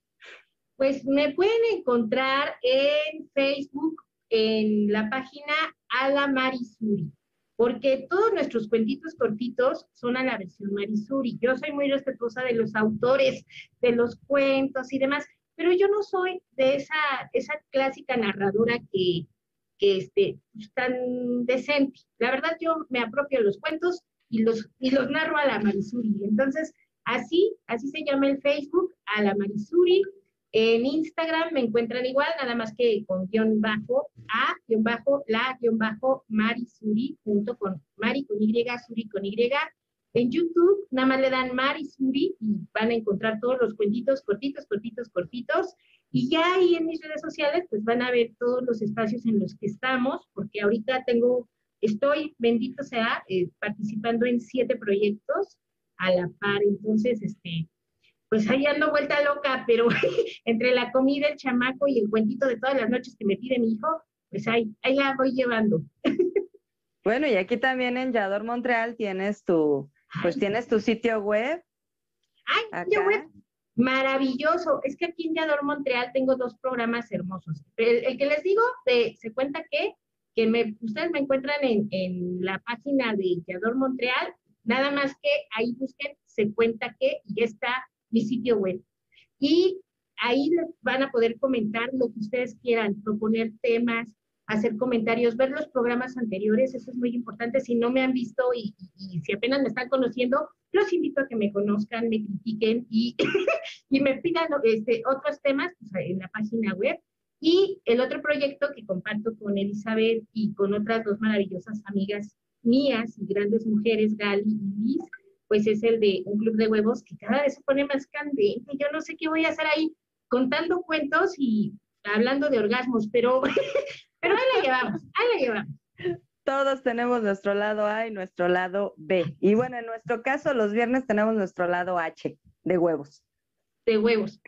Pues 0.78 1.04
me 1.06 1.34
pueden 1.34 1.62
encontrar 1.76 2.56
en 2.62 3.30
Facebook, 3.34 4.04
en 4.30 4.92
la 4.92 5.10
página 5.10 5.54
Ala 5.90 6.28
Marisuri 6.28 7.12
porque 7.58 8.06
todos 8.10 8.34
nuestros 8.34 8.70
cuentitos 8.70 9.16
cortitos 9.16 9.88
son 9.94 10.16
a 10.16 10.24
la 10.24 10.38
versión 10.38 10.72
Marisuri. 10.74 11.38
Yo 11.42 11.58
soy 11.58 11.72
muy 11.72 11.90
respetuosa 11.90 12.44
de 12.44 12.54
los 12.54 12.76
autores, 12.76 13.44
de 13.82 13.92
los 13.94 14.16
cuentos 14.28 14.94
y 14.94 15.00
demás, 15.00 15.26
pero 15.56 15.74
yo 15.74 15.88
no 15.88 16.04
soy 16.04 16.40
de 16.52 16.76
esa, 16.76 16.94
clásica 17.72 18.16
narradora 18.16 18.78
que, 18.92 19.26
que 19.80 19.98
este, 19.98 20.40
pues, 20.54 20.72
tan 20.74 21.46
decente. 21.46 22.00
La 22.20 22.30
verdad, 22.30 22.56
yo 22.62 22.86
me 22.90 23.00
apropio 23.00 23.42
los 23.42 23.58
cuentos 23.58 24.04
y 24.30 24.44
los, 24.44 24.70
y 24.78 24.92
narro 24.92 25.38
a 25.38 25.46
la 25.46 25.60
Marisuri. 25.60 26.16
Entonces, 26.22 26.72
así, 27.06 27.56
así 27.66 27.88
se 27.88 28.04
llama 28.06 28.30
el 28.30 28.40
Facebook, 28.40 28.94
a 29.16 29.24
la 29.24 29.36
Marisuri. 29.36 30.04
En 30.54 30.86
Instagram 30.86 31.54
me 31.54 31.60
encuentran 31.60 32.06
igual, 32.06 32.30
nada 32.40 32.56
más 32.56 32.74
que 32.76 33.04
con 33.06 33.28
guion 33.28 33.60
bajo, 33.60 34.10
a 34.30 34.56
guion 34.68 34.84
bajo, 34.84 35.24
la 35.28 35.58
guion 35.62 35.78
bajo, 35.78 36.24
marisuri, 36.30 37.18
junto 37.24 37.58
con 37.58 37.82
Mari 37.98 38.26
con 38.26 38.42
Y, 38.42 38.66
Suri 38.88 39.10
con 39.10 39.26
Y. 39.26 39.52
En 40.14 40.32
YouTube 40.32 40.88
nada 40.90 41.08
más 41.08 41.22
le 41.22 41.30
dan 41.30 41.54
Marisuri 41.54 42.36
y 42.40 42.56
van 42.74 42.90
a 42.90 42.94
encontrar 42.94 43.40
todos 43.40 43.58
los 43.62 43.74
cuentitos 43.76 44.24
cortitos, 44.24 44.66
cortitos, 44.66 45.10
cortitos. 45.10 45.76
Y 46.12 46.30
ya 46.30 46.56
ahí 46.56 46.76
en 46.76 46.86
mis 46.86 47.02
redes 47.02 47.22
sociales 47.22 47.66
pues 47.70 47.84
van 47.84 48.02
a 48.02 48.10
ver 48.10 48.32
todos 48.40 48.64
los 48.64 48.82
espacios 48.82 49.26
en 49.26 49.40
los 49.40 49.56
que 49.56 49.68
estamos, 49.68 50.26
porque 50.34 50.62
ahorita 50.62 51.04
tengo, 51.06 51.50
estoy, 51.82 52.36
bendito 52.40 52.84
sea, 52.84 53.24
eh, 53.28 53.50
participando 53.60 54.26
en 54.26 54.40
siete 54.40 54.78
proyectos 54.78 55.58
a 55.98 56.12
la 56.12 56.30
par. 56.40 56.64
Entonces, 56.64 57.22
este, 57.22 57.68
pues 58.30 58.50
ahí 58.50 58.66
ando 58.66 58.92
vuelta 58.92 59.22
loca, 59.24 59.64
pero 59.66 59.88
entre 60.46 60.74
la 60.74 60.92
comida, 60.92 61.28
el 61.28 61.38
chamaco 61.38 61.88
y 61.88 62.00
el 62.00 62.10
cuentito 62.10 62.48
de 62.48 62.58
todas 62.58 62.80
las 62.80 62.90
noches 62.90 63.16
que 63.18 63.26
me 63.26 63.38
pide 63.38 63.60
mi 63.60 63.74
hijo, 63.74 63.88
pues 64.30 64.48
ahí, 64.48 64.74
ahí 64.82 64.96
la 64.96 65.16
voy 65.18 65.32
llevando. 65.32 65.82
Bueno, 67.04 67.26
y 67.26 67.36
aquí 67.36 67.56
también 67.56 67.96
en 67.96 68.12
Yador 68.12 68.44
Montreal 68.44 68.98
tienes 68.98 69.46
tu, 69.46 69.90
pues 70.22 70.38
tienes 70.38 70.68
tu 70.68 70.82
sitio 70.82 71.22
web. 71.22 71.64
Ay, 72.46 72.84
sitio 72.84 73.06
web 73.06 73.30
maravilloso. 73.78 74.82
Es 74.84 74.98
que 74.98 75.06
aquí 75.06 75.28
en 75.28 75.36
Yador 75.36 75.64
Montreal 75.64 76.12
tengo 76.14 76.36
dos 76.36 76.58
programas 76.58 77.10
hermosos. 77.12 77.64
El, 77.78 78.18
que 78.18 78.26
les 78.26 78.44
digo, 78.44 78.62
de, 78.86 79.16
se 79.18 79.32
cuenta 79.32 79.64
que, 79.72 79.94
que 80.36 80.48
me, 80.48 80.76
ustedes 80.82 81.12
me 81.12 81.20
encuentran 81.20 81.64
en, 81.64 81.88
en 81.92 82.42
la 82.42 82.60
página 82.60 83.14
de 83.16 83.38
Yador 83.48 83.76
Montreal, 83.76 84.36
nada 84.64 84.92
más 84.92 85.16
que 85.22 85.30
ahí 85.56 85.74
busquen, 85.78 86.18
se 86.26 86.52
cuenta 86.54 86.96
que, 87.00 87.22
y 87.24 87.44
está 87.44 87.88
mi 88.10 88.22
sitio 88.22 88.58
web. 88.58 88.82
Y 89.40 89.80
ahí 90.22 90.52
van 90.82 91.04
a 91.04 91.12
poder 91.12 91.38
comentar 91.40 91.90
lo 91.94 92.12
que 92.12 92.20
ustedes 92.20 92.56
quieran, 92.62 93.02
proponer 93.04 93.52
temas, 93.62 94.18
hacer 94.48 94.78
comentarios, 94.78 95.36
ver 95.36 95.52
los 95.52 95.68
programas 95.68 96.18
anteriores, 96.18 96.74
eso 96.74 96.92
es 96.92 96.98
muy 96.98 97.10
importante. 97.10 97.60
Si 97.60 97.76
no 97.76 97.92
me 97.92 98.02
han 98.02 98.14
visto 98.14 98.44
y, 98.56 98.74
si 99.24 99.34
apenas 99.34 99.62
me 99.62 99.68
están 99.68 99.90
conociendo, 99.90 100.50
los 100.72 100.92
invito 100.94 101.22
a 101.22 101.28
que 101.28 101.36
me 101.36 101.52
conozcan, 101.52 102.10
me 102.10 102.24
critiquen 102.24 102.88
y, 102.90 103.16
y 103.90 104.00
me 104.00 104.20
pidan 104.22 104.48
este, 104.64 105.04
otros 105.06 105.42
temas 105.42 105.74
pues, 105.80 105.92
en 106.10 106.20
la 106.20 106.30
página 106.30 106.74
web. 106.76 106.98
Y 107.40 107.82
el 107.86 108.02
otro 108.02 108.22
proyecto 108.22 108.70
que 108.76 108.86
comparto 108.86 109.38
con 109.38 109.58
Elizabeth 109.58 110.24
y 110.34 110.54
con 110.56 110.74
otras 110.74 111.04
dos 111.04 111.20
maravillosas 111.20 111.84
amigas 111.86 112.36
mías 112.64 113.18
y 113.20 113.28
grandes 113.28 113.66
mujeres, 113.68 114.16
Gali 114.18 114.44
y 114.44 114.84
Liz, 114.84 115.04
pues 115.48 115.68
es 115.68 115.84
el 115.84 116.00
de 116.00 116.24
un 116.26 116.40
club 116.40 116.56
de 116.56 116.68
huevos 116.68 117.04
que 117.04 117.18
cada 117.18 117.44
vez 117.44 117.56
se 117.56 117.62
pone 117.62 117.86
más 117.86 118.08
candente. 118.08 118.72
Yo 118.80 118.88
no 118.92 119.02
sé 119.02 119.16
qué 119.18 119.28
voy 119.28 119.46
a 119.46 119.50
hacer 119.50 119.66
ahí 119.68 119.96
contando 120.30 120.82
cuentos 120.82 121.34
y 121.38 121.74
hablando 122.04 122.50
de 122.50 122.60
orgasmos, 122.60 123.08
pero, 123.12 123.42
pero 124.22 124.36
ahí 124.36 124.44
la 124.56 124.64
llevamos, 124.64 125.02
ahí 125.14 125.28
la 125.34 125.40
llevamos. 125.40 125.74
Todos 126.44 126.82
tenemos 126.82 127.22
nuestro 127.22 127.54
lado 127.54 127.86
A 127.86 128.08
y 128.08 128.12
nuestro 128.12 128.48
lado 128.48 128.94
B. 128.96 129.36
Y 129.40 129.56
bueno, 129.56 129.78
en 129.78 129.86
nuestro 129.86 130.22
caso, 130.22 130.54
los 130.54 130.72
viernes 130.72 131.06
tenemos 131.06 131.36
nuestro 131.36 131.68
lado 131.68 132.00
H 132.00 132.38
de 132.64 132.78
huevos 132.78 133.24
de 133.88 133.98
huevos. 133.98 134.40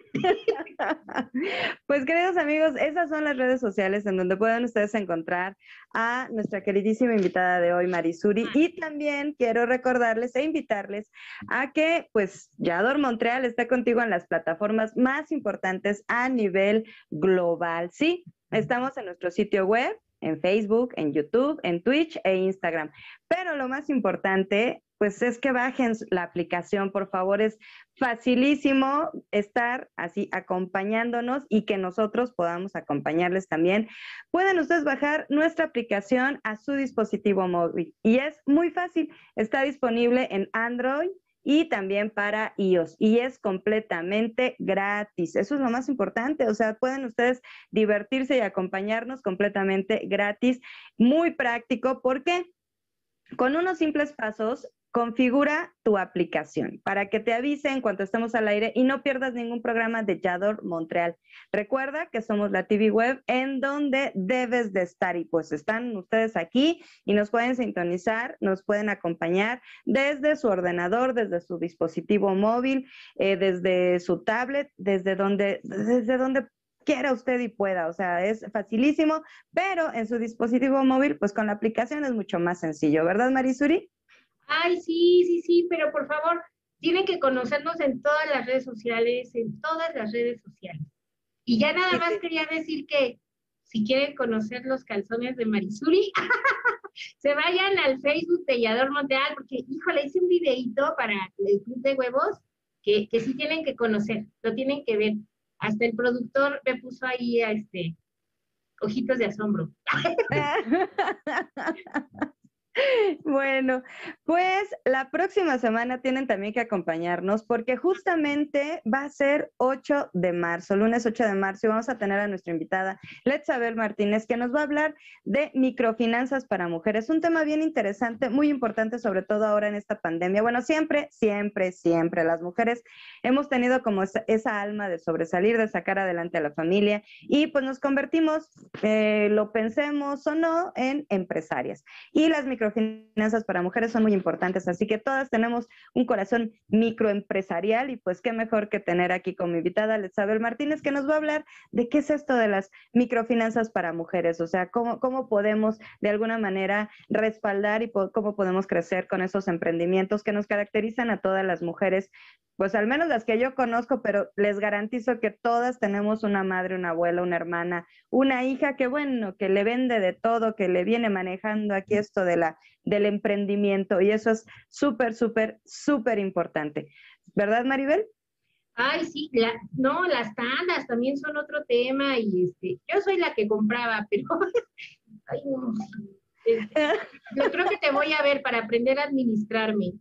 pues 1.87 2.05
queridos 2.05 2.37
amigos, 2.37 2.73
esas 2.79 3.09
son 3.09 3.23
las 3.23 3.37
redes 3.37 3.61
sociales 3.61 4.05
en 4.05 4.17
donde 4.17 4.35
pueden 4.35 4.65
ustedes 4.65 4.93
encontrar 4.93 5.55
a 5.93 6.27
nuestra 6.31 6.61
queridísima 6.61 7.15
invitada 7.15 7.61
de 7.61 7.73
hoy, 7.73 7.87
Marisuri. 7.87 8.47
Y 8.53 8.75
también 8.79 9.33
quiero 9.37 9.65
recordarles 9.65 10.35
e 10.35 10.43
invitarles 10.43 11.09
a 11.49 11.71
que, 11.71 12.09
pues, 12.11 12.51
Yador 12.57 12.99
Montreal 12.99 13.45
está 13.45 13.67
contigo 13.67 14.01
en 14.01 14.09
las 14.09 14.27
plataformas 14.27 14.95
más 14.97 15.31
importantes 15.31 16.03
a 16.07 16.27
nivel 16.27 16.83
global. 17.09 17.89
Sí, 17.93 18.25
estamos 18.51 18.97
en 18.97 19.05
nuestro 19.05 19.31
sitio 19.31 19.65
web, 19.65 19.97
en 20.21 20.41
Facebook, 20.41 20.93
en 20.97 21.13
YouTube, 21.13 21.61
en 21.63 21.81
Twitch 21.81 22.19
e 22.25 22.35
Instagram. 22.35 22.91
Pero 23.29 23.55
lo 23.55 23.69
más 23.69 23.89
importante 23.89 24.83
pues 24.99 25.21
es 25.21 25.39
que 25.39 25.53
bajen 25.53 25.93
la 26.11 26.23
aplicación, 26.23 26.91
por 26.91 27.09
favor, 27.09 27.41
es 27.41 27.57
facilísimo 27.99 29.11
estar 29.31 29.89
así 29.97 30.29
acompañándonos 30.31 31.43
y 31.49 31.65
que 31.65 31.77
nosotros 31.77 32.31
podamos 32.31 32.75
acompañarles 32.75 33.47
también. 33.47 33.87
Pueden 34.31 34.57
ustedes 34.59 34.83
bajar 34.83 35.27
nuestra 35.29 35.65
aplicación 35.65 36.39
a 36.43 36.55
su 36.55 36.73
dispositivo 36.73 37.47
móvil 37.47 37.93
y 38.01 38.17
es 38.17 38.39
muy 38.45 38.71
fácil, 38.71 39.13
está 39.35 39.63
disponible 39.63 40.27
en 40.31 40.49
Android 40.53 41.09
y 41.43 41.65
también 41.69 42.09
para 42.09 42.53
iOS 42.57 42.95
y 42.99 43.19
es 43.19 43.39
completamente 43.39 44.55
gratis. 44.59 45.35
Eso 45.35 45.55
es 45.55 45.61
lo 45.61 45.69
más 45.69 45.89
importante, 45.89 46.47
o 46.47 46.53
sea, 46.53 46.75
pueden 46.75 47.05
ustedes 47.05 47.41
divertirse 47.71 48.37
y 48.37 48.41
acompañarnos 48.41 49.21
completamente 49.21 50.01
gratis, 50.05 50.59
muy 50.97 51.31
práctico, 51.31 52.01
porque 52.01 52.45
con 53.37 53.55
unos 53.55 53.77
simples 53.77 54.13
pasos 54.13 54.67
Configura 54.91 55.71
tu 55.83 55.99
aplicación 55.99 56.81
para 56.83 57.09
que 57.09 57.19
te 57.19 57.33
avise 57.33 57.69
en 57.69 57.81
cuanto 57.81 58.01
estemos 58.01 58.33
al 58.33 58.47
aire 58.47 58.71
y 58.73 58.83
no 58.83 59.03
pierdas 59.03 59.35
ningún 59.35 59.61
programa 59.61 60.01
de 60.01 60.19
Yador 60.19 60.63
Montreal. 60.63 61.15
Recuerda 61.51 62.07
que 62.07 62.23
somos 62.23 62.49
la 62.49 62.65
TV 62.65 62.89
web 62.89 63.21
en 63.27 63.61
donde 63.61 64.11
debes 64.15 64.73
de 64.73 64.81
estar 64.81 65.15
y 65.15 65.25
pues 65.25 65.51
están 65.51 65.95
ustedes 65.95 66.35
aquí 66.35 66.83
y 67.05 67.13
nos 67.13 67.29
pueden 67.29 67.55
sintonizar, 67.55 68.35
nos 68.39 68.63
pueden 68.63 68.89
acompañar 68.89 69.61
desde 69.85 70.35
su 70.35 70.47
ordenador, 70.47 71.13
desde 71.13 71.39
su 71.41 71.59
dispositivo 71.59 72.33
móvil, 72.33 72.89
eh, 73.15 73.37
desde 73.37 73.99
su 73.99 74.23
tablet, 74.23 74.71
desde 74.77 75.15
donde, 75.15 75.59
desde 75.61 76.17
donde 76.17 76.47
quiera 76.83 77.13
usted 77.13 77.39
y 77.41 77.49
pueda, 77.49 77.87
o 77.87 77.93
sea, 77.93 78.25
es 78.25 78.43
facilísimo, 78.51 79.21
pero 79.53 79.93
en 79.93 80.07
su 80.07 80.17
dispositivo 80.17 80.83
móvil, 80.83 81.19
pues 81.19 81.33
con 81.33 81.45
la 81.45 81.53
aplicación 81.53 82.03
es 82.05 82.13
mucho 82.13 82.39
más 82.39 82.61
sencillo, 82.61 83.05
¿verdad, 83.05 83.29
Marisuri? 83.29 83.91
Ay, 84.49 84.81
sí, 84.81 85.23
sí, 85.25 85.41
sí, 85.41 85.67
pero 85.69 85.91
por 85.91 86.07
favor, 86.07 86.43
tienen 86.79 87.05
que 87.05 87.19
conocernos 87.19 87.79
en 87.79 88.01
todas 88.01 88.27
las 88.29 88.47
redes 88.47 88.65
sociales, 88.65 89.33
en 89.35 89.61
todas 89.61 89.93
las 89.93 90.11
redes 90.11 90.41
sociales. 90.41 90.87
Y 91.45 91.59
ya 91.59 91.71
nada 91.71 91.97
más 91.99 92.17
quería 92.19 92.45
decir 92.45 92.87
que 92.87 93.19
si 93.63 93.85
quieren 93.85 94.15
conocer 94.15 94.65
los 94.65 94.83
calzones 94.83 95.35
de 95.35 95.45
Marisuri, 95.45 96.11
se 97.17 97.35
vayan 97.35 97.77
al 97.77 98.01
Facebook 98.01 98.45
de 98.47 98.61
Yador 98.61 98.91
Monteal, 98.91 99.35
porque, 99.35 99.63
híjole, 99.67 100.05
hice 100.05 100.19
un 100.19 100.27
videito 100.27 100.95
para 100.97 101.13
el 101.37 101.61
Club 101.63 101.81
de 101.81 101.93
Huevos 101.93 102.39
que, 102.81 103.07
que 103.07 103.19
sí 103.19 103.35
tienen 103.35 103.63
que 103.63 103.75
conocer, 103.75 104.25
lo 104.41 104.55
tienen 104.55 104.83
que 104.83 104.97
ver. 104.97 105.13
Hasta 105.59 105.85
el 105.85 105.95
productor 105.95 106.59
me 106.65 106.79
puso 106.79 107.05
ahí 107.05 107.41
a 107.41 107.51
este 107.51 107.95
ojitos 108.81 109.19
de 109.19 109.25
asombro. 109.25 109.71
Bueno, 113.23 113.83
pues 114.25 114.69
la 114.85 115.09
próxima 115.11 115.57
semana 115.57 116.01
tienen 116.01 116.27
también 116.27 116.53
que 116.53 116.59
acompañarnos 116.59 117.43
porque 117.43 117.77
justamente 117.77 118.81
va 118.91 119.03
a 119.03 119.09
ser 119.09 119.51
8 119.57 120.09
de 120.13 120.33
marzo, 120.33 120.75
lunes 120.75 121.05
8 121.05 121.25
de 121.25 121.35
marzo, 121.35 121.67
y 121.67 121.69
vamos 121.69 121.89
a 121.89 121.97
tener 121.97 122.19
a 122.19 122.27
nuestra 122.27 122.53
invitada, 122.53 122.99
Letzabel 123.23 123.75
Martínez, 123.75 124.25
que 124.25 124.37
nos 124.37 124.53
va 124.53 124.61
a 124.61 124.63
hablar 124.63 124.95
de 125.23 125.51
microfinanzas 125.53 126.45
para 126.45 126.67
mujeres. 126.67 127.09
Un 127.09 127.21
tema 127.21 127.43
bien 127.43 127.61
interesante, 127.61 128.29
muy 128.29 128.49
importante, 128.49 128.99
sobre 128.99 129.21
todo 129.21 129.45
ahora 129.45 129.67
en 129.67 129.75
esta 129.75 129.99
pandemia. 129.99 130.41
Bueno, 130.41 130.61
siempre, 130.61 131.09
siempre, 131.11 131.71
siempre 131.71 132.23
las 132.23 132.41
mujeres 132.41 132.83
hemos 133.23 133.49
tenido 133.49 133.81
como 133.81 134.03
esa, 134.03 134.61
alma 134.61 134.89
de 134.89 134.99
sobresalir, 134.99 135.57
de 135.57 135.67
sacar 135.67 135.99
adelante 135.99 136.37
a 136.37 136.41
la 136.41 136.51
familia 136.51 137.03
y 137.21 137.47
pues 137.47 137.63
nos 137.63 137.79
convertimos, 137.79 138.49
eh, 138.81 139.27
lo 139.31 139.51
pensemos 139.51 140.25
o 140.27 140.35
no, 140.35 140.71
en 140.75 141.05
empresarias. 141.09 141.83
Y 142.11 142.27
las 142.29 142.45
microfinanzas 142.45 142.68
para 143.45 143.61
mujeres 143.61 143.91
son 143.91 144.03
muy 144.03 144.13
importantes, 144.13 144.67
así 144.67 144.87
que 144.87 144.97
todas 144.97 145.29
tenemos 145.29 145.67
un 145.93 146.05
corazón 146.05 146.51
microempresarial 146.67 147.89
y 147.89 147.97
pues 147.97 148.21
qué 148.21 148.33
mejor 148.33 148.69
que 148.69 148.79
tener 148.79 149.11
aquí 149.11 149.35
con 149.35 149.51
mi 149.51 149.57
invitada 149.57 149.97
Isabel 149.99 150.39
Martínez 150.39 150.81
que 150.81 150.91
nos 150.91 151.07
va 151.07 151.13
a 151.13 151.17
hablar 151.17 151.45
de 151.71 151.89
qué 151.89 151.99
es 151.99 152.09
esto 152.09 152.35
de 152.35 152.47
las 152.47 152.71
microfinanzas 152.93 153.71
para 153.71 153.93
mujeres, 153.93 154.41
o 154.41 154.47
sea, 154.47 154.69
cómo, 154.69 154.99
cómo 154.99 155.29
podemos 155.29 155.79
de 156.01 156.09
alguna 156.09 156.37
manera 156.37 156.89
respaldar 157.09 157.83
y 157.83 157.91
cómo 157.91 158.35
podemos 158.35 158.67
crecer 158.67 159.07
con 159.07 159.21
esos 159.21 159.47
emprendimientos 159.47 160.23
que 160.23 160.31
nos 160.31 160.47
caracterizan 160.47 161.09
a 161.09 161.21
todas 161.21 161.45
las 161.45 161.61
mujeres 161.61 162.09
pues 162.59 162.75
al 162.75 162.87
menos 162.87 163.07
las 163.07 163.23
que 163.23 163.39
yo 163.39 163.55
conozco, 163.55 164.01
pero 164.01 164.31
les 164.35 164.59
garantizo 164.59 165.21
que 165.21 165.31
todas 165.31 165.79
tenemos 165.79 166.25
una 166.25 166.43
madre, 166.43 166.75
una 166.75 166.89
abuela, 166.89 167.21
una 167.21 167.37
hermana, 167.37 167.87
una 168.09 168.43
hija 168.43 168.75
que 168.75 168.87
bueno, 168.87 169.37
que 169.37 169.47
le 169.47 169.63
vende 169.63 170.01
de 170.01 170.11
todo, 170.11 170.57
que 170.57 170.67
le 170.67 170.83
viene 170.83 171.09
manejando 171.09 171.73
aquí 171.73 171.95
esto 171.95 172.25
de 172.25 172.35
la 172.35 172.58
del 172.83 173.05
emprendimiento 173.05 174.01
y 174.01 174.11
eso 174.11 174.31
es 174.31 174.45
súper 174.69 175.13
súper 175.13 175.59
súper 175.65 176.19
importante. 176.19 176.91
¿Verdad, 177.35 177.65
Maribel? 177.65 178.05
Ay, 178.75 179.05
sí, 179.05 179.29
no, 179.73 180.05
las 180.05 180.33
tandas 180.35 180.87
también 180.87 181.17
son 181.17 181.35
otro 181.35 181.65
tema 181.65 182.17
y 182.17 182.45
este, 182.45 182.79
yo 182.87 183.01
soy 183.01 183.17
la 183.17 183.33
que 183.33 183.47
compraba, 183.47 184.07
pero 184.11 184.23
ay, 185.27 185.41
no, 185.45 185.73
este, 186.45 186.87
yo 187.35 187.51
creo 187.51 187.67
que 187.67 187.77
te 187.77 187.91
voy 187.91 188.13
a 188.13 188.23
ver 188.23 188.41
para 188.41 188.59
aprender 188.59 188.99
a 188.99 189.03
administrarme. 189.03 189.93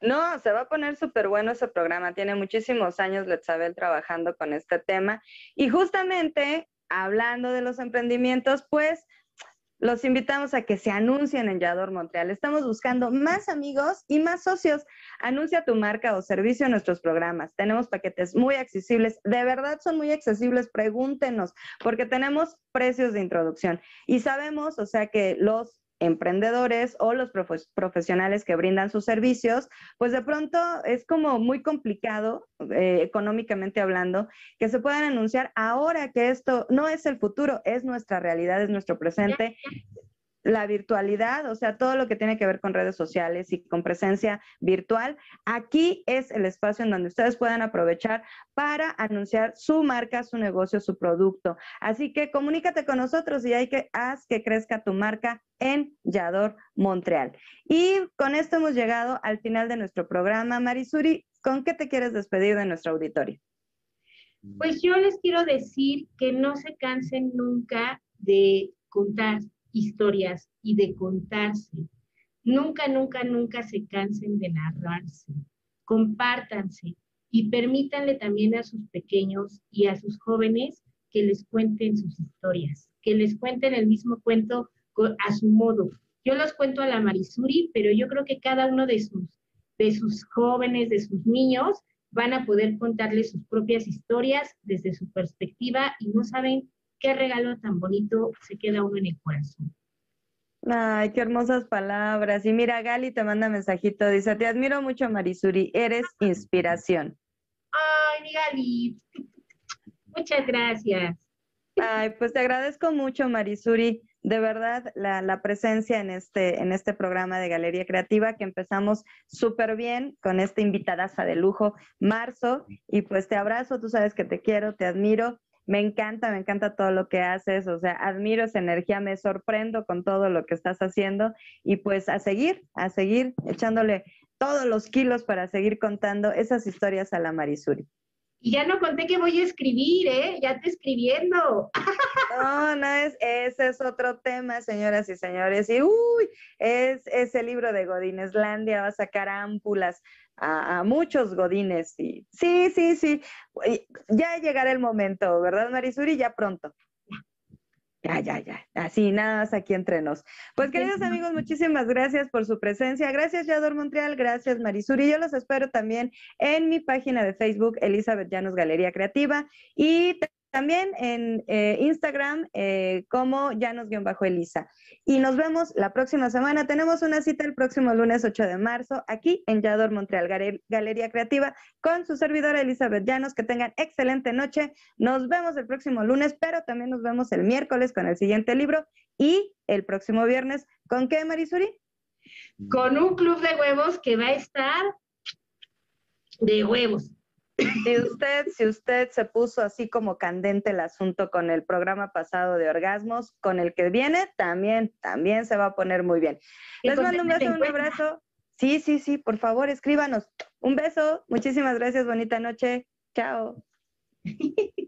No, 0.00 0.38
se 0.38 0.52
va 0.52 0.60
a 0.60 0.68
poner 0.68 0.96
súper 0.96 1.28
bueno 1.28 1.52
ese 1.52 1.66
programa. 1.68 2.14
Tiene 2.14 2.34
muchísimos 2.36 3.00
años 3.00 3.26
Letzabel 3.26 3.74
trabajando 3.74 4.36
con 4.36 4.52
este 4.52 4.78
tema. 4.78 5.22
Y 5.56 5.70
justamente 5.70 6.68
hablando 6.88 7.50
de 7.50 7.62
los 7.62 7.80
emprendimientos, 7.80 8.64
pues 8.70 9.04
los 9.78 10.04
invitamos 10.04 10.54
a 10.54 10.62
que 10.62 10.76
se 10.76 10.90
anuncien 10.90 11.48
en 11.48 11.60
Yador 11.60 11.92
Montreal. 11.92 12.30
Estamos 12.30 12.64
buscando 12.64 13.10
más 13.10 13.48
amigos 13.48 14.04
y 14.08 14.18
más 14.18 14.42
socios. 14.42 14.84
Anuncia 15.20 15.64
tu 15.64 15.74
marca 15.74 16.16
o 16.16 16.22
servicio 16.22 16.66
en 16.66 16.72
nuestros 16.72 17.00
programas. 17.00 17.54
Tenemos 17.56 17.88
paquetes 17.88 18.34
muy 18.34 18.56
accesibles. 18.56 19.20
De 19.24 19.44
verdad 19.44 19.78
son 19.82 19.96
muy 19.96 20.10
accesibles. 20.10 20.68
Pregúntenos, 20.68 21.54
porque 21.80 22.06
tenemos 22.06 22.56
precios 22.72 23.12
de 23.12 23.20
introducción. 23.20 23.80
Y 24.06 24.20
sabemos, 24.20 24.78
o 24.78 24.86
sea, 24.86 25.06
que 25.06 25.36
los 25.38 25.80
emprendedores 26.00 26.96
o 26.98 27.14
los 27.14 27.30
profesionales 27.74 28.44
que 28.44 28.56
brindan 28.56 28.90
sus 28.90 29.04
servicios, 29.04 29.68
pues 29.96 30.12
de 30.12 30.22
pronto 30.22 30.58
es 30.84 31.04
como 31.04 31.38
muy 31.38 31.62
complicado, 31.62 32.46
eh, 32.70 33.00
económicamente 33.02 33.80
hablando, 33.80 34.28
que 34.58 34.68
se 34.68 34.80
puedan 34.80 35.04
anunciar 35.04 35.52
ahora 35.54 36.12
que 36.12 36.30
esto 36.30 36.66
no 36.70 36.88
es 36.88 37.06
el 37.06 37.18
futuro, 37.18 37.60
es 37.64 37.84
nuestra 37.84 38.20
realidad, 38.20 38.62
es 38.62 38.70
nuestro 38.70 38.98
presente 38.98 39.56
la 40.42 40.66
virtualidad, 40.66 41.50
o 41.50 41.54
sea, 41.54 41.76
todo 41.76 41.96
lo 41.96 42.08
que 42.08 42.16
tiene 42.16 42.38
que 42.38 42.46
ver 42.46 42.60
con 42.60 42.74
redes 42.74 42.96
sociales 42.96 43.52
y 43.52 43.62
con 43.64 43.82
presencia 43.82 44.40
virtual, 44.60 45.16
aquí 45.44 46.04
es 46.06 46.30
el 46.30 46.44
espacio 46.46 46.84
en 46.84 46.90
donde 46.90 47.08
ustedes 47.08 47.36
puedan 47.36 47.62
aprovechar 47.62 48.22
para 48.54 48.94
anunciar 48.98 49.52
su 49.56 49.82
marca, 49.82 50.22
su 50.22 50.38
negocio, 50.38 50.80
su 50.80 50.98
producto. 50.98 51.56
Así 51.80 52.12
que 52.12 52.30
comunícate 52.30 52.84
con 52.84 52.98
nosotros 52.98 53.44
y 53.44 53.52
hay 53.52 53.68
que 53.68 53.90
haz 53.92 54.26
que 54.26 54.42
crezca 54.42 54.82
tu 54.82 54.92
marca 54.92 55.42
en 55.58 55.96
Yador 56.04 56.56
Montreal. 56.76 57.36
Y 57.64 57.98
con 58.16 58.34
esto 58.34 58.56
hemos 58.56 58.74
llegado 58.74 59.20
al 59.22 59.40
final 59.40 59.68
de 59.68 59.76
nuestro 59.76 60.08
programa. 60.08 60.60
Marisuri, 60.60 61.26
¿con 61.42 61.64
qué 61.64 61.74
te 61.74 61.88
quieres 61.88 62.12
despedir 62.12 62.56
de 62.56 62.66
nuestro 62.66 62.92
auditorio? 62.92 63.40
Pues 64.56 64.80
yo 64.82 64.96
les 64.96 65.18
quiero 65.20 65.44
decir 65.44 66.06
que 66.16 66.32
no 66.32 66.56
se 66.56 66.76
cansen 66.76 67.32
nunca 67.34 68.00
de 68.18 68.70
contar 68.88 69.40
historias 69.72 70.48
y 70.62 70.74
de 70.76 70.94
contarse. 70.94 71.76
Nunca, 72.44 72.88
nunca, 72.88 73.24
nunca 73.24 73.62
se 73.62 73.86
cansen 73.86 74.38
de 74.38 74.50
narrarse. 74.50 75.32
Compártanse 75.84 76.96
y 77.30 77.50
permítanle 77.50 78.14
también 78.14 78.54
a 78.54 78.62
sus 78.62 78.88
pequeños 78.88 79.60
y 79.70 79.86
a 79.86 79.96
sus 79.96 80.18
jóvenes 80.18 80.82
que 81.10 81.22
les 81.22 81.44
cuenten 81.46 81.96
sus 81.96 82.18
historias, 82.18 82.88
que 83.02 83.14
les 83.14 83.38
cuenten 83.38 83.74
el 83.74 83.86
mismo 83.86 84.20
cuento 84.22 84.70
a 85.26 85.32
su 85.32 85.48
modo. 85.48 85.90
Yo 86.24 86.34
los 86.34 86.52
cuento 86.52 86.82
a 86.82 86.86
la 86.86 87.00
Marisuri, 87.00 87.70
pero 87.72 87.90
yo 87.92 88.08
creo 88.08 88.24
que 88.24 88.40
cada 88.40 88.66
uno 88.66 88.86
de 88.86 88.98
sus, 88.98 89.28
de 89.78 89.92
sus 89.92 90.24
jóvenes, 90.24 90.88
de 90.88 91.00
sus 91.00 91.24
niños, 91.26 91.78
van 92.10 92.32
a 92.32 92.44
poder 92.46 92.78
contarles 92.78 93.30
sus 93.30 93.44
propias 93.44 93.86
historias 93.86 94.56
desde 94.62 94.94
su 94.94 95.10
perspectiva 95.12 95.94
y 96.00 96.08
no 96.08 96.24
saben 96.24 96.70
qué 96.98 97.14
regalo 97.14 97.58
tan 97.58 97.80
bonito 97.80 98.32
se 98.46 98.58
queda 98.58 98.82
uno 98.82 98.96
en 98.98 99.06
el 99.06 99.18
corazón. 99.22 99.74
Ay, 100.66 101.12
qué 101.12 101.20
hermosas 101.20 101.64
palabras. 101.64 102.44
Y 102.44 102.52
mira, 102.52 102.82
Gali 102.82 103.10
te 103.10 103.24
manda 103.24 103.48
mensajito, 103.48 104.08
dice, 104.08 104.34
te 104.36 104.46
admiro 104.46 104.82
mucho, 104.82 105.08
Marisuri, 105.08 105.70
eres 105.72 106.04
inspiración. 106.20 107.16
Ay, 107.72 108.32
Gali, 108.32 109.00
muchas 110.16 110.46
gracias. 110.46 111.16
Ay, 111.80 112.14
pues 112.18 112.32
te 112.32 112.40
agradezco 112.40 112.90
mucho, 112.90 113.28
Marisuri, 113.28 114.02
de 114.22 114.40
verdad, 114.40 114.92
la, 114.96 115.22
la 115.22 115.42
presencia 115.42 116.00
en 116.00 116.10
este, 116.10 116.60
en 116.60 116.72
este 116.72 116.92
programa 116.92 117.38
de 117.38 117.48
Galería 117.48 117.86
Creativa, 117.86 118.34
que 118.36 118.42
empezamos 118.42 119.04
súper 119.28 119.76
bien 119.76 120.18
con 120.20 120.40
esta 120.40 120.60
invitadaza 120.60 121.24
de 121.24 121.36
lujo, 121.36 121.74
Marzo, 122.00 122.66
y 122.88 123.02
pues 123.02 123.28
te 123.28 123.36
abrazo, 123.36 123.78
tú 123.78 123.88
sabes 123.88 124.12
que 124.12 124.24
te 124.24 124.42
quiero, 124.42 124.74
te 124.74 124.86
admiro 124.86 125.38
me 125.68 125.80
encanta, 125.80 126.30
me 126.30 126.38
encanta 126.38 126.74
todo 126.74 126.90
lo 126.90 127.10
que 127.10 127.20
haces, 127.20 127.68
o 127.68 127.78
sea, 127.78 127.92
admiro 127.92 128.42
esa 128.42 128.58
energía, 128.58 129.00
me 129.00 129.14
sorprendo 129.18 129.84
con 129.84 130.02
todo 130.02 130.30
lo 130.30 130.46
que 130.46 130.54
estás 130.54 130.78
haciendo 130.78 131.34
y 131.62 131.76
pues 131.76 132.08
a 132.08 132.18
seguir, 132.18 132.64
a 132.72 132.88
seguir 132.88 133.34
echándole 133.46 134.04
todos 134.38 134.64
los 134.64 134.86
kilos 134.86 135.24
para 135.24 135.46
seguir 135.46 135.78
contando 135.78 136.32
esas 136.32 136.66
historias 136.66 137.12
a 137.12 137.18
la 137.18 137.32
Marisuri. 137.32 137.86
Y 138.40 138.52
ya 138.52 138.64
no 138.64 138.78
conté 138.78 139.06
que 139.06 139.18
voy 139.18 139.40
a 139.40 139.44
escribir, 139.44 140.06
¿eh? 140.08 140.38
Ya 140.40 140.60
te 140.60 140.70
escribiendo. 140.70 141.70
No, 142.38 142.76
no 142.76 142.86
es, 142.86 143.16
ese 143.20 143.68
es 143.68 143.80
otro 143.80 144.18
tema, 144.20 144.60
señoras 144.60 145.08
y 145.08 145.16
señores. 145.16 145.68
Y 145.68 145.82
uy, 145.82 146.28
es 146.58 147.06
ese 147.06 147.42
libro 147.42 147.72
de 147.72 147.86
Godineslandia, 147.86 148.82
va 148.82 148.88
a 148.88 148.92
sacar 148.92 149.28
ámpulas 149.28 150.02
a, 150.36 150.84
muchos 150.84 151.34
godines. 151.34 151.94
Sí, 151.94 152.26
sí, 152.30 152.96
sí. 152.96 153.22
Ya 154.08 154.36
llegará 154.38 154.70
el 154.70 154.78
momento, 154.78 155.40
¿verdad, 155.40 155.70
Marisuri? 155.70 156.16
Ya 156.16 156.34
pronto. 156.34 156.74
Ya, 158.02 158.20
ya, 158.20 158.38
ya. 158.38 158.64
Así, 158.74 159.10
nada 159.10 159.38
más 159.38 159.52
aquí 159.52 159.74
entre 159.74 160.02
nos. 160.02 160.24
Pues, 160.54 160.70
queridos 160.70 161.02
amigos, 161.02 161.32
muchísimas 161.32 161.88
gracias 161.88 162.30
por 162.30 162.46
su 162.46 162.60
presencia. 162.60 163.10
Gracias, 163.10 163.46
Yador 163.46 163.74
Montreal. 163.74 164.14
Gracias, 164.14 164.60
Marisuri. 164.60 165.10
Yo 165.10 165.18
los 165.18 165.32
espero 165.32 165.70
también 165.70 166.12
en 166.38 166.68
mi 166.68 166.78
página 166.78 167.24
de 167.24 167.34
Facebook, 167.34 167.76
Elizabeth 167.80 168.30
Llanos 168.30 168.54
Galería 168.54 168.92
Creativa. 168.92 169.48
Y 169.74 170.20
también 170.50 170.92
en 170.98 171.44
eh, 171.46 171.78
Instagram 171.80 172.48
eh, 172.52 173.04
como 173.08 173.52
Llanos-Elisa. 173.52 174.70
Y 175.04 175.18
nos 175.18 175.36
vemos 175.36 175.72
la 175.76 175.92
próxima 175.92 176.30
semana. 176.30 176.66
Tenemos 176.66 177.02
una 177.02 177.20
cita 177.22 177.44
el 177.44 177.54
próximo 177.54 177.94
lunes 177.94 178.24
8 178.24 178.42
de 178.44 178.58
marzo 178.58 179.04
aquí 179.06 179.44
en 179.46 179.62
Yador 179.62 179.90
Montreal 179.90 180.60
Galería 180.68 181.10
Creativa 181.10 181.54
con 181.80 182.06
su 182.06 182.16
servidora 182.16 182.60
Elizabeth 182.60 183.04
Llanos. 183.04 183.34
Que 183.34 183.42
tengan 183.42 183.74
excelente 183.76 184.32
noche. 184.32 184.72
Nos 184.96 185.28
vemos 185.28 185.56
el 185.56 185.66
próximo 185.66 186.04
lunes, 186.04 186.36
pero 186.40 186.62
también 186.66 186.90
nos 186.90 187.02
vemos 187.02 187.30
el 187.32 187.44
miércoles 187.44 187.92
con 187.92 188.06
el 188.06 188.16
siguiente 188.16 188.54
libro 188.54 188.86
y 189.18 189.54
el 189.66 189.84
próximo 189.84 190.24
viernes. 190.24 190.66
¿Con 190.88 191.08
qué, 191.08 191.24
Marisuri? 191.24 191.78
Con 192.70 192.98
un 192.98 193.14
club 193.14 193.40
de 193.40 193.54
huevos 193.56 193.98
que 194.00 194.16
va 194.16 194.26
a 194.26 194.32
estar 194.32 194.94
de 196.40 196.64
huevos. 196.64 197.10
Si 197.58 197.98
usted, 197.98 198.46
si 198.54 198.66
usted 198.66 199.10
se 199.10 199.24
puso 199.24 199.62
así 199.62 199.88
como 199.88 200.16
candente 200.16 200.70
el 200.70 200.80
asunto 200.80 201.30
con 201.30 201.50
el 201.50 201.64
programa 201.64 202.12
pasado 202.12 202.56
de 202.56 202.70
orgasmos, 202.70 203.32
con 203.40 203.58
el 203.58 203.74
que 203.74 203.90
viene 203.90 204.28
también, 204.36 204.94
también 205.00 205.44
se 205.44 205.56
va 205.56 205.66
a 205.66 205.74
poner 205.74 206.04
muy 206.04 206.20
bien. 206.20 206.38
Les 206.84 207.00
mando 207.00 207.22
un 207.22 207.28
beso, 207.28 207.50
un 207.50 207.64
abrazo. 207.64 208.22
Sí, 208.58 208.80
sí, 208.80 208.98
sí, 208.98 209.18
por 209.18 209.38
favor, 209.38 209.70
escríbanos. 209.70 210.28
Un 210.60 210.76
beso, 210.76 211.24
muchísimas 211.28 211.78
gracias, 211.78 212.06
bonita 212.06 212.38
noche. 212.38 212.86
Chao. 213.14 213.64